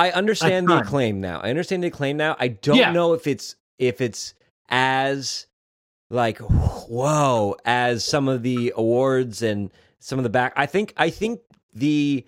i 0.01 0.13
understand 0.13 0.69
the 0.69 0.81
claim 0.83 1.21
now 1.21 1.41
i 1.41 1.51
understand 1.51 1.83
the 1.83 1.91
claim 1.91 2.17
now 2.17 2.37
i 2.39 2.47
don't 2.47 2.77
Yeah. 2.77 2.93
know 2.93 3.15
if 3.15 3.27
it's 3.27 3.57
if 3.81 4.01
it's 4.01 4.33
as 4.69 5.47
like 6.09 6.39
whoa 6.39 7.57
as 7.65 8.05
some 8.05 8.29
of 8.29 8.45
the 8.45 8.73
awards 8.77 9.43
and 9.43 9.73
some 9.99 10.21
of 10.21 10.23
the 10.23 10.29
back 10.31 10.53
i 10.57 10.67
think 10.67 10.95
i 10.99 11.11
think 11.11 11.41
the 11.75 12.25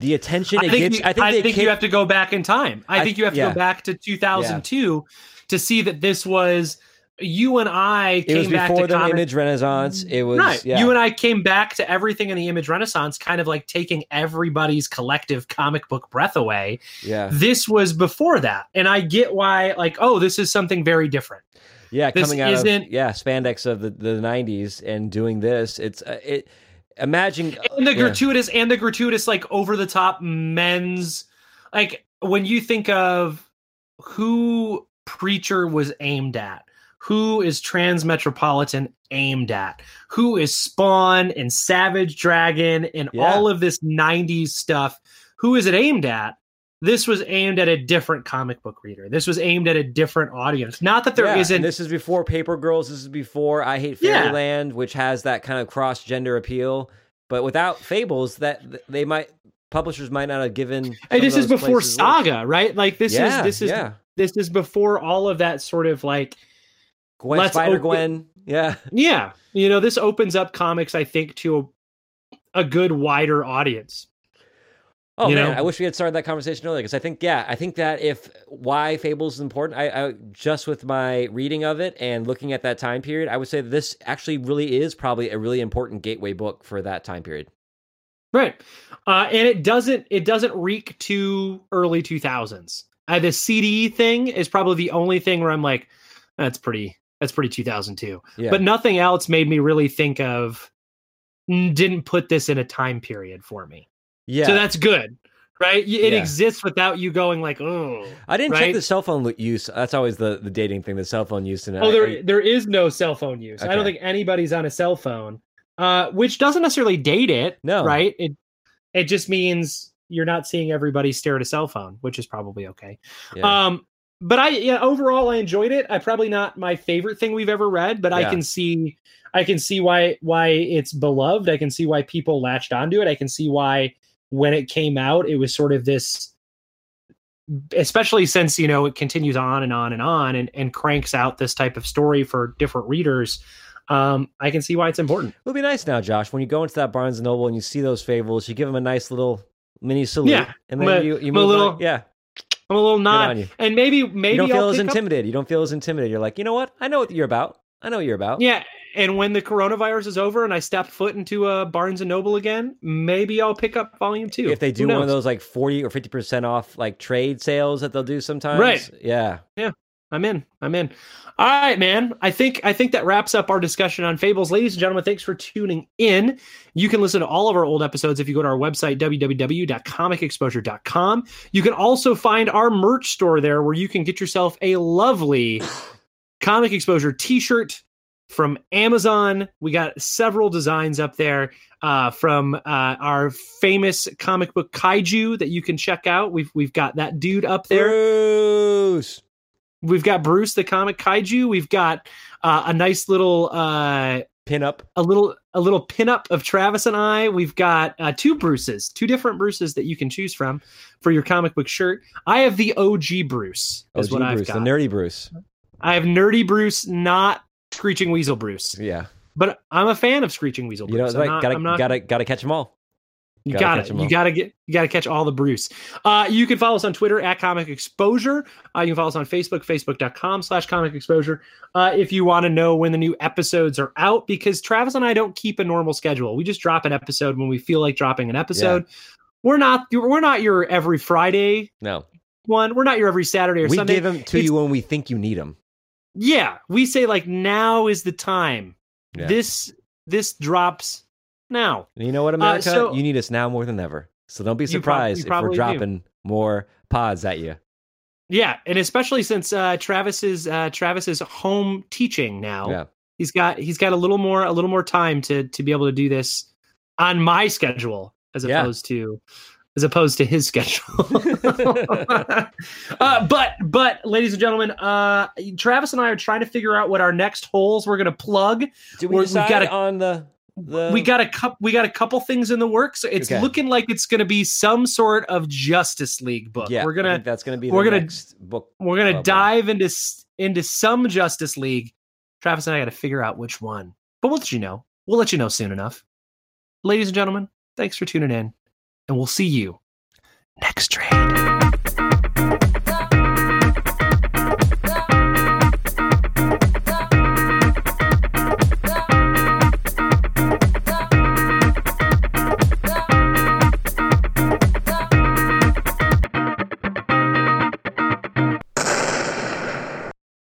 the 0.00 0.12
attention 0.12 0.58
I 0.58 0.66
it 0.66 0.70
think, 0.70 0.80
gets 0.82 0.98
you, 0.98 1.02
i 1.06 1.12
think, 1.14 1.24
I 1.24 1.32
think 1.32 1.44
kick- 1.54 1.62
you 1.62 1.68
have 1.70 1.80
to 1.80 1.88
go 1.88 2.04
back 2.04 2.34
in 2.34 2.42
time. 2.42 2.84
I, 2.88 3.00
I- 3.00 3.04
think 3.04 3.16
you 3.16 3.24
have 3.24 3.32
to 3.34 3.38
yeah. 3.40 3.48
go 3.48 3.54
back 3.54 3.82
to 3.84 3.94
2002 3.94 5.02
to 5.50 5.58
see 5.58 5.82
that 5.82 6.00
this 6.00 6.24
was 6.26 6.78
you 7.22 7.58
and 7.58 7.68
I 7.68 8.12
it 8.12 8.26
came 8.28 8.38
was 8.38 8.48
back 8.48 8.70
before 8.70 8.86
to 8.86 8.92
the 8.94 8.98
comic- 8.98 9.12
image 9.12 9.34
renaissance 9.34 10.04
it 10.04 10.22
was 10.22 10.38
right. 10.38 10.64
yeah 10.64 10.78
You 10.80 10.88
and 10.88 10.98
I 10.98 11.10
came 11.10 11.42
back 11.42 11.74
to 11.74 11.90
everything 11.90 12.30
in 12.30 12.36
the 12.36 12.48
image 12.48 12.66
renaissance, 12.68 13.18
kind 13.18 13.42
of 13.42 13.46
like 13.46 13.66
taking 13.66 14.04
everybody's 14.10 14.88
collective 14.88 15.48
comic 15.48 15.86
book 15.88 16.08
breath 16.10 16.34
away. 16.34 16.78
yeah 17.02 17.28
This 17.30 17.68
was 17.68 17.92
before 17.92 18.40
that. 18.40 18.66
And 18.74 18.88
I 18.88 19.00
get 19.02 19.34
why, 19.34 19.72
like, 19.76 19.98
oh, 20.00 20.18
this 20.18 20.38
is 20.38 20.50
something 20.50 20.82
very 20.82 21.08
different. 21.08 21.44
yeah 21.90 22.10
this 22.10 22.24
coming 22.26 22.40
out 22.40 22.54
isn't- 22.54 22.84
of 22.84 22.88
yeah 22.90 23.10
spandex 23.10 23.66
of 23.66 23.80
the, 23.80 23.90
the 23.90 24.18
90s 24.20 24.82
and 24.82 25.10
doing 25.12 25.40
this 25.40 25.78
it's 25.78 26.00
uh, 26.02 26.18
it 26.24 26.48
imagine 26.96 27.54
And 27.76 27.86
the 27.86 27.92
yeah. 27.94 28.00
gratuitous 28.02 28.48
and 28.48 28.70
the 28.70 28.76
gratuitous, 28.78 29.26
like 29.28 29.44
over 29.50 29.76
the 29.76 29.86
top 29.86 30.22
men's 30.22 31.26
like 31.74 32.06
when 32.20 32.46
you 32.46 32.60
think 32.62 32.88
of 32.88 33.46
who 34.02 34.86
preacher 35.18 35.66
was 35.66 35.92
aimed 36.00 36.36
at, 36.36 36.64
who 36.98 37.40
is 37.42 37.60
Transmetropolitan 37.60 38.92
aimed 39.10 39.50
at, 39.50 39.82
who 40.08 40.36
is 40.36 40.56
Spawn 40.56 41.32
and 41.32 41.52
Savage 41.52 42.16
Dragon 42.16 42.84
and 42.94 43.08
Yeah. 43.12 43.22
all 43.22 43.48
of 43.48 43.58
this 43.60 43.80
90s 43.80 44.50
stuff, 44.50 44.98
who 45.36 45.56
is 45.56 45.66
it 45.66 45.74
aimed 45.74 46.04
at? 46.04 46.36
This 46.80 47.06
was 47.06 47.22
aimed 47.26 47.58
at 47.58 47.68
a 47.68 47.76
different 47.76 48.24
comic 48.24 48.62
book 48.62 48.76
reader. 48.84 49.08
This 49.10 49.26
was 49.26 49.38
aimed 49.38 49.68
at 49.68 49.76
a 49.76 49.82
different 49.82 50.32
audience. 50.32 50.80
Not 50.80 51.04
that 51.04 51.16
there 51.16 51.26
yeah, 51.26 51.34
not 51.34 51.50
and 51.50 51.64
this 51.64 51.80
is 51.80 51.88
before 51.88 52.24
paper 52.24 52.56
girls 52.56 52.88
this 52.88 53.00
is 53.00 53.08
before 53.08 53.62
i 53.62 53.78
hate 53.78 53.98
Yeah. 54.00 54.22
fairyland 54.22 54.72
which 54.72 54.92
has 54.94 55.24
that 55.24 55.42
kind 55.42 55.60
of 55.60 55.66
cross 55.66 56.02
gender 56.04 56.36
appeal 56.36 56.90
but 57.28 57.42
without 57.42 57.78
fables 57.80 58.36
that 58.36 58.62
they 58.88 59.04
might 59.04 59.28
publishers 59.70 60.10
might 60.10 60.26
not 60.26 60.42
have 60.42 60.54
given 60.54 60.96
of 61.10 61.20
this 61.20 61.36
is 61.36 61.46
before 61.46 61.68
places 61.80 61.98
work. 61.98 62.24
Saga, 62.24 62.46
right? 62.46 62.74
Like 62.74 62.96
this 62.98 63.12
yeah, 63.12 63.38
is 63.38 63.44
this 63.44 63.62
is 63.62 63.70
yeah 63.70 63.92
this 64.20 64.36
is 64.36 64.50
before 64.50 65.00
all 65.00 65.28
of 65.28 65.38
that 65.38 65.62
sort 65.62 65.86
of 65.86 66.04
like 66.04 66.36
gwen 67.18 67.38
let's 67.38 67.54
spider 67.54 67.72
open- 67.76 67.80
gwen. 67.82 68.26
Yeah. 68.46 68.74
Yeah. 68.92 69.32
You 69.54 69.68
know 69.68 69.80
this 69.80 69.96
opens 69.98 70.36
up 70.36 70.52
comics 70.52 70.94
i 70.94 71.04
think 71.04 71.34
to 71.36 71.70
a, 72.54 72.60
a 72.60 72.64
good 72.64 72.92
wider 72.92 73.44
audience. 73.44 74.06
Oh 75.18 75.28
You 75.28 75.34
man, 75.34 75.50
know? 75.52 75.58
I 75.58 75.60
wish 75.62 75.78
we 75.78 75.84
had 75.84 75.94
started 75.94 76.14
that 76.14 76.24
conversation 76.24 76.66
earlier 76.66 76.80
because 76.80 76.94
I 76.94 76.98
think, 76.98 77.22
yeah, 77.22 77.44
I 77.46 77.54
think 77.54 77.74
that 77.74 78.00
if 78.00 78.30
why 78.46 78.96
Fables 78.96 79.34
is 79.34 79.40
important, 79.40 79.78
I, 79.78 79.88
I 80.08 80.14
just 80.32 80.66
with 80.66 80.82
my 80.84 81.24
reading 81.26 81.62
of 81.62 81.78
it 81.78 81.94
and 82.00 82.26
looking 82.26 82.54
at 82.54 82.62
that 82.62 82.78
time 82.78 83.02
period, 83.02 83.28
I 83.28 83.36
would 83.36 83.48
say 83.48 83.60
that 83.60 83.68
this 83.68 83.96
actually 84.06 84.38
really 84.38 84.80
is 84.80 84.94
probably 84.94 85.28
a 85.30 85.36
really 85.36 85.60
important 85.60 86.00
gateway 86.02 86.32
book 86.32 86.64
for 86.64 86.80
that 86.82 87.04
time 87.04 87.22
period. 87.22 87.48
right. 88.32 88.58
Uh 89.06 89.28
and 89.30 89.46
it 89.46 89.62
doesn't 89.62 90.06
it 90.10 90.24
doesn't 90.24 90.54
reek 90.54 90.98
to 91.00 91.60
early 91.72 92.02
2000s 92.02 92.84
uh, 93.08 93.18
the 93.18 93.32
cd 93.32 93.88
thing 93.88 94.28
is 94.28 94.48
probably 94.48 94.74
the 94.76 94.90
only 94.90 95.18
thing 95.18 95.40
where 95.40 95.50
i'm 95.50 95.62
like 95.62 95.88
that's 96.38 96.58
pretty 96.58 96.96
that's 97.20 97.32
pretty 97.32 97.48
2002 97.48 98.22
Yeah, 98.36 98.50
but 98.50 98.62
nothing 98.62 98.98
else 98.98 99.28
made 99.28 99.48
me 99.48 99.58
really 99.58 99.88
think 99.88 100.20
of 100.20 100.70
mm, 101.50 101.74
didn't 101.74 102.02
put 102.02 102.28
this 102.28 102.48
in 102.48 102.58
a 102.58 102.64
time 102.64 103.00
period 103.00 103.44
for 103.44 103.66
me 103.66 103.88
yeah. 104.26 104.46
so 104.46 104.54
that's 104.54 104.76
good 104.76 105.16
right 105.60 105.82
it 105.84 106.12
Yeah. 106.12 106.18
exists 106.18 106.64
without 106.64 106.98
you 106.98 107.10
going 107.10 107.42
like 107.42 107.60
oh 107.60 108.06
I 108.28 108.36
didn't 108.36 108.56
check 108.56 108.72
the 108.72 108.80
cell 108.80 109.02
phone 109.02 109.30
use. 109.36 109.68
That's 109.74 109.92
always 109.92 110.16
the, 110.16 110.38
the 110.42 110.48
dating 110.50 110.84
thing, 110.84 110.96
the 110.96 111.04
cell 111.04 111.24
phone 111.26 111.44
use. 111.44 111.68
And 111.68 111.76
Oh, 111.76 111.88
I- 111.88 111.90
there 111.92 112.06
I- 112.06 112.22
there 112.22 112.40
is 112.40 112.66
no 112.66 112.88
cell 112.88 113.14
phone 113.14 113.42
use. 113.42 113.62
I 113.62 113.74
don't 113.74 113.84
think 113.84 113.98
anybody's 114.00 114.52
on 114.54 114.64
a 114.64 114.70
cell 114.70 114.96
phone, 114.96 115.42
uh, 115.76 116.10
which 116.12 116.38
doesn't 116.38 116.62
necessarily 116.62 116.96
date 116.96 117.28
it. 117.28 117.58
No. 117.62 117.84
right? 117.84 118.14
It 118.18 118.32
it 118.94 119.04
just 119.04 119.28
means 119.28 119.89
you're 120.10 120.24
not 120.24 120.46
seeing 120.46 120.72
everybody 120.72 121.12
stare 121.12 121.36
at 121.36 121.42
a 121.42 121.44
cell 121.44 121.68
phone, 121.68 121.98
which 122.00 122.18
is 122.18 122.26
probably 122.26 122.66
okay. 122.68 122.98
yeah. 123.34 123.66
Um, 123.66 123.86
but 124.20 124.38
I 124.38 124.48
yeah, 124.50 124.80
overall 124.80 125.30
I 125.30 125.36
enjoyed 125.36 125.72
it. 125.72 125.86
I 125.88 125.98
probably 125.98 126.28
not 126.28 126.58
my 126.58 126.76
favorite 126.76 127.18
thing 127.18 127.32
we've 127.32 127.48
ever 127.48 127.70
read, 127.70 128.02
but 128.02 128.12
I 128.12 128.28
can 128.28 128.42
see 128.42 128.98
I 129.32 129.44
can 129.44 129.58
see 129.58 129.80
why 129.80 130.18
why 130.20 130.48
it's 130.48 130.92
beloved. 130.92 131.48
I 131.48 131.56
can 131.56 131.70
see 131.70 131.86
why 131.86 132.02
people 132.02 132.42
latched 132.42 132.72
onto 132.72 133.00
it. 133.00 133.08
I 133.08 133.14
can 133.14 133.28
see 133.28 133.48
why 133.48 133.94
when 134.28 134.52
it 134.52 134.68
came 134.68 134.98
out, 134.98 135.28
it 135.28 135.36
was 135.36 135.54
sort 135.54 135.72
of 135.72 135.86
this 135.86 136.34
especially 137.76 138.26
since 138.26 138.58
you 138.58 138.68
know 138.68 138.86
it 138.86 138.94
continues 138.94 139.36
on 139.36 139.62
and 139.62 139.72
on 139.72 139.92
and 139.92 140.02
on 140.02 140.36
and, 140.36 140.50
and 140.54 140.72
cranks 140.72 141.14
out 141.14 141.38
this 141.38 141.54
type 141.54 141.76
of 141.76 141.84
story 141.86 142.22
for 142.22 142.54
different 142.58 142.88
readers 142.88 143.40
um 143.88 144.28
i 144.38 144.52
can 144.52 144.62
see 144.62 144.76
why 144.76 144.88
it's 144.88 145.00
important 145.00 145.34
It'll 145.44 145.54
be 145.54 145.60
nice 145.60 145.84
now, 145.84 146.00
Josh, 146.00 146.32
when 146.32 146.42
you 146.42 146.46
go 146.46 146.62
into 146.62 146.76
that 146.76 146.92
Barnes 146.92 147.18
and 147.18 147.24
Noble 147.24 147.46
and 147.48 147.56
you 147.56 147.60
see 147.60 147.80
those 147.80 148.02
Fables, 148.02 148.48
you 148.48 148.54
give 148.54 148.68
them 148.68 148.76
a 148.76 148.80
nice 148.80 149.10
little 149.10 149.42
mini 149.80 150.04
salute, 150.04 150.30
Yeah. 150.30 150.52
and 150.68 150.80
then 150.80 151.04
you 151.04 151.18
you 151.18 151.28
I'm 151.32 151.36
a 151.36 151.40
move 151.40 151.48
little- 151.48 151.68
on. 151.70 151.76
Yeah, 151.80 152.02
i'm 152.68 152.76
a 152.76 152.80
little 152.80 152.94
on 152.96 153.02
nod 153.02 153.38
you. 153.38 153.48
and 153.58 153.74
maybe 153.74 154.06
maybe 154.06 154.32
you 154.34 154.38
don't 154.38 154.48
feel 154.50 154.56
I'll 154.64 154.68
as 154.70 154.76
pick 154.76 154.86
up- 154.86 154.90
intimidated. 154.90 155.26
You 155.26 155.32
don't 155.32 155.48
feel 155.48 155.62
as 155.62 155.72
intimidated. 155.72 156.10
You're 156.10 156.20
like, 156.20 156.38
you 156.38 156.44
know 156.44 156.54
what? 156.54 156.72
I 156.80 156.88
know 156.88 156.98
what 157.00 157.10
you're 157.10 157.24
about. 157.24 157.58
I 157.82 157.88
know 157.88 157.96
what 157.96 158.04
you're 158.06 158.14
about. 158.14 158.40
yeah 158.40 158.62
and 158.96 159.16
when 159.16 159.32
the 159.32 159.40
coronavirus 159.40 160.08
is 160.08 160.18
over 160.18 160.44
and 160.44 160.52
i 160.52 160.58
step 160.58 160.88
foot 160.88 161.14
into 161.14 161.46
a 161.46 161.64
barnes 161.64 162.00
and 162.00 162.08
noble 162.08 162.34
again 162.34 162.74
maybe 162.82 163.40
i'll 163.40 163.54
pick 163.54 163.76
up 163.76 163.96
volume 164.00 164.28
two 164.28 164.50
if 164.50 164.58
they 164.58 164.72
do 164.72 164.88
one 164.88 165.00
of 165.00 165.06
those 165.06 165.24
like 165.24 165.40
40 165.40 165.84
or 165.84 165.90
50% 165.90 166.44
off 166.44 166.76
like 166.76 166.98
trade 166.98 167.40
sales 167.40 167.80
that 167.82 167.92
they'll 167.92 168.02
do 168.02 168.20
sometimes 168.20 168.58
Right. 168.60 168.90
Yeah, 169.00 169.38
yeah 169.56 169.70
I'm 170.12 170.24
in. 170.24 170.44
I'm 170.60 170.74
in. 170.74 170.90
All 171.38 171.46
right, 171.46 171.78
man. 171.78 172.12
I 172.20 172.32
think 172.32 172.60
I 172.64 172.72
think 172.72 172.90
that 172.92 173.04
wraps 173.04 173.34
up 173.34 173.50
our 173.50 173.60
discussion 173.60 174.04
on 174.04 174.16
Fables. 174.16 174.50
Ladies 174.50 174.72
and 174.74 174.80
gentlemen, 174.80 175.04
thanks 175.04 175.22
for 175.22 175.34
tuning 175.34 175.86
in. 175.98 176.40
You 176.74 176.88
can 176.88 177.00
listen 177.00 177.20
to 177.20 177.26
all 177.26 177.48
of 177.48 177.56
our 177.56 177.64
old 177.64 177.82
episodes 177.82 178.20
if 178.20 178.28
you 178.28 178.34
go 178.34 178.42
to 178.42 178.48
our 178.48 178.58
website, 178.58 178.98
www.comicexposure.com. 178.98 181.24
You 181.52 181.62
can 181.62 181.72
also 181.72 182.14
find 182.14 182.50
our 182.50 182.70
merch 182.70 183.08
store 183.10 183.40
there 183.40 183.62
where 183.62 183.74
you 183.74 183.88
can 183.88 184.04
get 184.04 184.20
yourself 184.20 184.58
a 184.62 184.76
lovely 184.76 185.62
comic 186.40 186.72
exposure 186.72 187.12
t-shirt 187.12 187.82
from 188.28 188.58
Amazon. 188.72 189.48
We 189.60 189.70
got 189.70 190.00
several 190.00 190.50
designs 190.50 190.98
up 190.98 191.16
there 191.16 191.52
uh, 191.82 192.10
from 192.10 192.54
uh, 192.54 192.60
our 192.64 193.30
famous 193.30 194.08
comic 194.18 194.54
book 194.54 194.72
kaiju 194.72 195.38
that 195.38 195.48
you 195.48 195.62
can 195.62 195.76
check 195.76 196.06
out. 196.06 196.32
We've 196.32 196.50
we've 196.54 196.72
got 196.72 196.96
that 196.96 197.20
dude 197.20 197.44
up 197.44 197.68
there. 197.68 197.88
Bruce. 197.88 199.22
We've 199.82 200.02
got 200.04 200.22
Bruce 200.22 200.54
the 200.54 200.64
comic 200.64 200.98
kaiju. 200.98 201.48
We've 201.48 201.68
got 201.68 202.08
uh, 202.42 202.64
a 202.66 202.72
nice 202.72 203.08
little 203.08 203.48
uh, 203.52 204.22
pin 204.46 204.62
up 204.62 204.82
a 204.96 205.02
little 205.02 205.34
a 205.54 205.60
little 205.60 205.86
pinup 205.86 206.24
of 206.30 206.42
Travis 206.42 206.86
and 206.86 206.96
I. 206.96 207.28
We've 207.28 207.54
got 207.54 207.94
uh, 207.98 208.12
two 208.16 208.36
Bruces, 208.36 208.88
two 208.88 209.06
different 209.06 209.38
Bruces 209.38 209.74
that 209.74 209.84
you 209.84 209.96
can 209.96 210.10
choose 210.10 210.34
from 210.34 210.60
for 211.02 211.10
your 211.10 211.22
comic 211.22 211.54
book 211.54 211.66
shirt. 211.68 212.02
I 212.26 212.40
have 212.40 212.56
the 212.56 212.74
OG 212.76 213.28
Bruce. 213.28 213.86
Is 213.96 214.08
OG 214.08 214.12
what 214.12 214.22
I've 214.22 214.46
got. 214.46 214.54
the 214.54 214.60
nerdy 214.60 214.88
Bruce. 214.90 215.30
I 215.80 215.94
have 215.94 216.04
nerdy 216.04 216.46
Bruce, 216.46 216.86
not 216.86 217.42
Screeching 217.72 218.10
Weasel 218.10 218.36
Bruce. 218.36 218.76
Yeah, 218.78 219.06
But 219.36 219.60
I'm 219.70 219.88
a 219.88 219.94
fan 219.94 220.24
of 220.24 220.32
Screeching 220.32 220.68
Weasel 220.68 220.90
you 220.90 220.98
know, 220.98 221.04
Bruce. 221.04 221.14
like, 221.14 221.28
I'm 221.28 221.34
not- 221.36 221.42
gotta 221.42 221.54
I'm 221.54 221.62
not- 221.62 221.78
gotta 221.78 222.00
gotta 222.00 222.24
catch 222.24 222.42
them 222.42 222.52
all. 222.52 222.76
You 223.44 223.58
got 223.58 223.78
it. 223.78 223.88
You 223.88 224.08
got 224.08 224.24
to 224.24 224.32
get. 224.32 224.52
You 224.66 224.74
got 224.74 224.82
to 224.82 224.88
catch 224.88 225.06
all 225.06 225.24
the 225.24 225.32
Bruce. 225.32 225.68
Uh, 226.04 226.26
you 226.30 226.46
can 226.46 226.58
follow 226.58 226.76
us 226.76 226.84
on 226.84 226.92
Twitter 226.92 227.20
at 227.20 227.38
Comic 227.38 227.68
Exposure. 227.68 228.44
Uh, 228.76 228.80
you 228.82 228.88
can 228.88 228.96
follow 228.96 229.08
us 229.08 229.16
on 229.16 229.24
Facebook, 229.24 229.64
Facebook.com/slash 229.64 230.66
Comic 230.66 230.94
Exposure. 230.94 231.40
Uh, 231.74 231.92
if 231.96 232.12
you 232.12 232.24
want 232.24 232.44
to 232.44 232.50
know 232.50 232.76
when 232.76 232.92
the 232.92 232.98
new 232.98 233.16
episodes 233.20 233.78
are 233.78 233.92
out, 233.96 234.26
because 234.26 234.60
Travis 234.60 234.94
and 234.94 235.04
I 235.04 235.14
don't 235.14 235.34
keep 235.34 235.58
a 235.58 235.64
normal 235.64 235.94
schedule. 235.94 236.36
We 236.36 236.44
just 236.44 236.60
drop 236.60 236.84
an 236.84 236.92
episode 236.92 237.38
when 237.38 237.48
we 237.48 237.58
feel 237.58 237.80
like 237.80 237.96
dropping 237.96 238.28
an 238.28 238.36
episode. 238.36 238.84
We're 239.42 239.56
not. 239.56 239.86
We're 239.90 240.20
not 240.20 240.42
your 240.42 240.66
every 240.66 240.98
Friday 240.98 241.70
No, 241.80 242.04
one. 242.44 242.74
We're 242.74 242.84
not 242.84 242.98
your 242.98 243.08
every 243.08 243.24
Saturday 243.24 243.62
or 243.62 243.68
we 243.68 243.76
Sunday. 243.76 243.94
We 243.94 243.96
give 243.96 244.04
them 244.04 244.14
to 244.16 244.38
It's- 244.38 244.44
you 244.44 244.54
when 244.54 244.68
we 244.70 244.82
think 244.82 245.08
you 245.08 245.18
need 245.18 245.38
them. 245.38 245.56
Yeah, 246.14 246.58
we 246.68 246.84
say 246.86 247.06
like 247.06 247.26
now 247.26 247.86
is 247.86 248.02
the 248.02 248.12
time. 248.12 248.74
Yeah. 249.16 249.28
This 249.28 249.72
this 250.06 250.34
drops 250.34 251.04
now. 251.50 251.88
And 251.96 252.06
you 252.06 252.12
know 252.12 252.22
what, 252.22 252.34
America? 252.34 252.62
so- 252.62 252.94
you 252.94 253.02
need 253.02 253.16
us 253.16 253.30
now 253.30 253.48
more 253.48 253.64
than 253.64 253.78
ever. 253.80 254.08
So 254.28 254.44
don't 254.44 254.56
be 254.56 254.64
prob- 254.66 254.70
surprised 254.70 255.18
you 255.18 255.22
if 255.22 255.26
we're 255.26 255.28
probably 255.30 255.50
do. 255.50 255.56
dropping 255.56 256.04
more 256.24 256.68
pods 256.88 257.24
at 257.24 257.38
you. 257.40 257.56
Yeah, 258.28 258.58
and 258.64 258.78
especially 258.78 259.24
since 259.24 259.52
uh, 259.52 259.76
Travis's 259.78 260.46
uh, 260.46 260.70
Travis's 260.70 261.18
home 261.18 261.82
teaching 261.90 262.40
now. 262.40 262.70
Yeah. 262.70 262.84
He's 263.18 263.32
got 263.32 263.58
he's 263.58 263.76
got 263.76 263.92
a 263.92 263.96
little 263.96 264.18
more 264.18 264.44
a 264.44 264.52
little 264.52 264.70
more 264.70 264.84
time 264.84 265.20
to 265.22 265.48
to 265.48 265.62
be 265.64 265.72
able 265.72 265.86
to 265.86 265.92
do 265.92 266.08
this 266.08 266.44
on 266.98 267.20
my 267.20 267.48
schedule 267.48 268.14
as 268.36 268.44
Yeah. 268.44 268.60
opposed 268.60 268.86
to 268.86 269.20
as 269.76 269.82
opposed 269.82 270.16
to 270.18 270.24
his 270.24 270.46
schedule. 270.46 270.84
uh, 273.00 273.26
but 273.26 273.50
but 273.64 274.00
ladies 274.04 274.32
and 274.32 274.40
gentlemen, 274.40 274.70
uh, 274.72 275.28
Travis 275.58 275.92
and 275.92 276.00
I 276.00 276.08
are 276.10 276.16
trying 276.16 276.40
to 276.40 276.46
figure 276.46 276.76
out 276.76 276.88
what 276.88 277.00
our 277.00 277.12
next 277.12 277.46
holes 277.46 277.86
we're 277.86 277.96
going 277.96 278.04
to 278.06 278.12
plug. 278.12 278.60
We're- 278.60 278.70
we 279.02 279.06
we've 279.16 279.26
decide 279.26 279.48
gotta- 279.48 279.70
on 279.70 279.98
the 279.98 280.26
the 280.66 280.90
we 280.92 281.02
got 281.02 281.20
a 281.20 281.28
cup 281.28 281.56
we 281.60 281.72
got 281.72 281.84
a 281.84 281.90
couple 281.90 282.20
things 282.20 282.50
in 282.50 282.58
the 282.58 282.66
works. 282.68 283.04
It's 283.04 283.30
Okay. 283.30 283.40
looking 283.40 283.68
like 283.68 283.86
it's 283.88 284.06
going 284.06 284.18
to 284.20 284.24
be 284.24 284.44
some 284.44 284.86
sort 284.86 285.24
of 285.26 285.48
Justice 285.48 286.20
League 286.20 286.52
book. 286.52 286.70
Yeah, 286.70 286.84
we're 286.84 286.92
gonna 286.94 287.20
that's 287.24 287.42
gonna 287.42 287.56
be 287.58 287.70
we're 287.70 287.84
gonna- 287.84 288.06
book. 288.40 288.70
we're 288.78 288.96
gonna 288.96 289.22
dive 289.22 289.68
into 289.68 289.88
into 290.38 290.62
some 290.62 291.08
Justice 291.08 291.56
League. 291.56 291.92
Travis 292.42 292.66
and 292.66 292.74
I 292.74 292.78
got 292.78 292.86
to 292.86 292.90
figure 292.90 293.22
out 293.22 293.36
which 293.36 293.60
one, 293.60 293.94
but 294.22 294.28
we'll 294.28 294.38
let 294.38 294.50
you 294.52 294.58
know. 294.58 294.84
We'll 295.06 295.18
let 295.18 295.30
you 295.32 295.36
know 295.38 295.48
soon 295.48 295.72
enough. 295.72 296.02
Ladies 296.84 297.08
and 297.08 297.14
gentlemen, 297.14 297.48
thanks 297.76 297.96
for 297.98 298.06
tuning 298.06 298.30
in, 298.30 298.54
and 299.08 299.16
we'll 299.16 299.26
see 299.26 299.46
you 299.46 299.78
next 300.62 300.88
trade. 300.92 301.49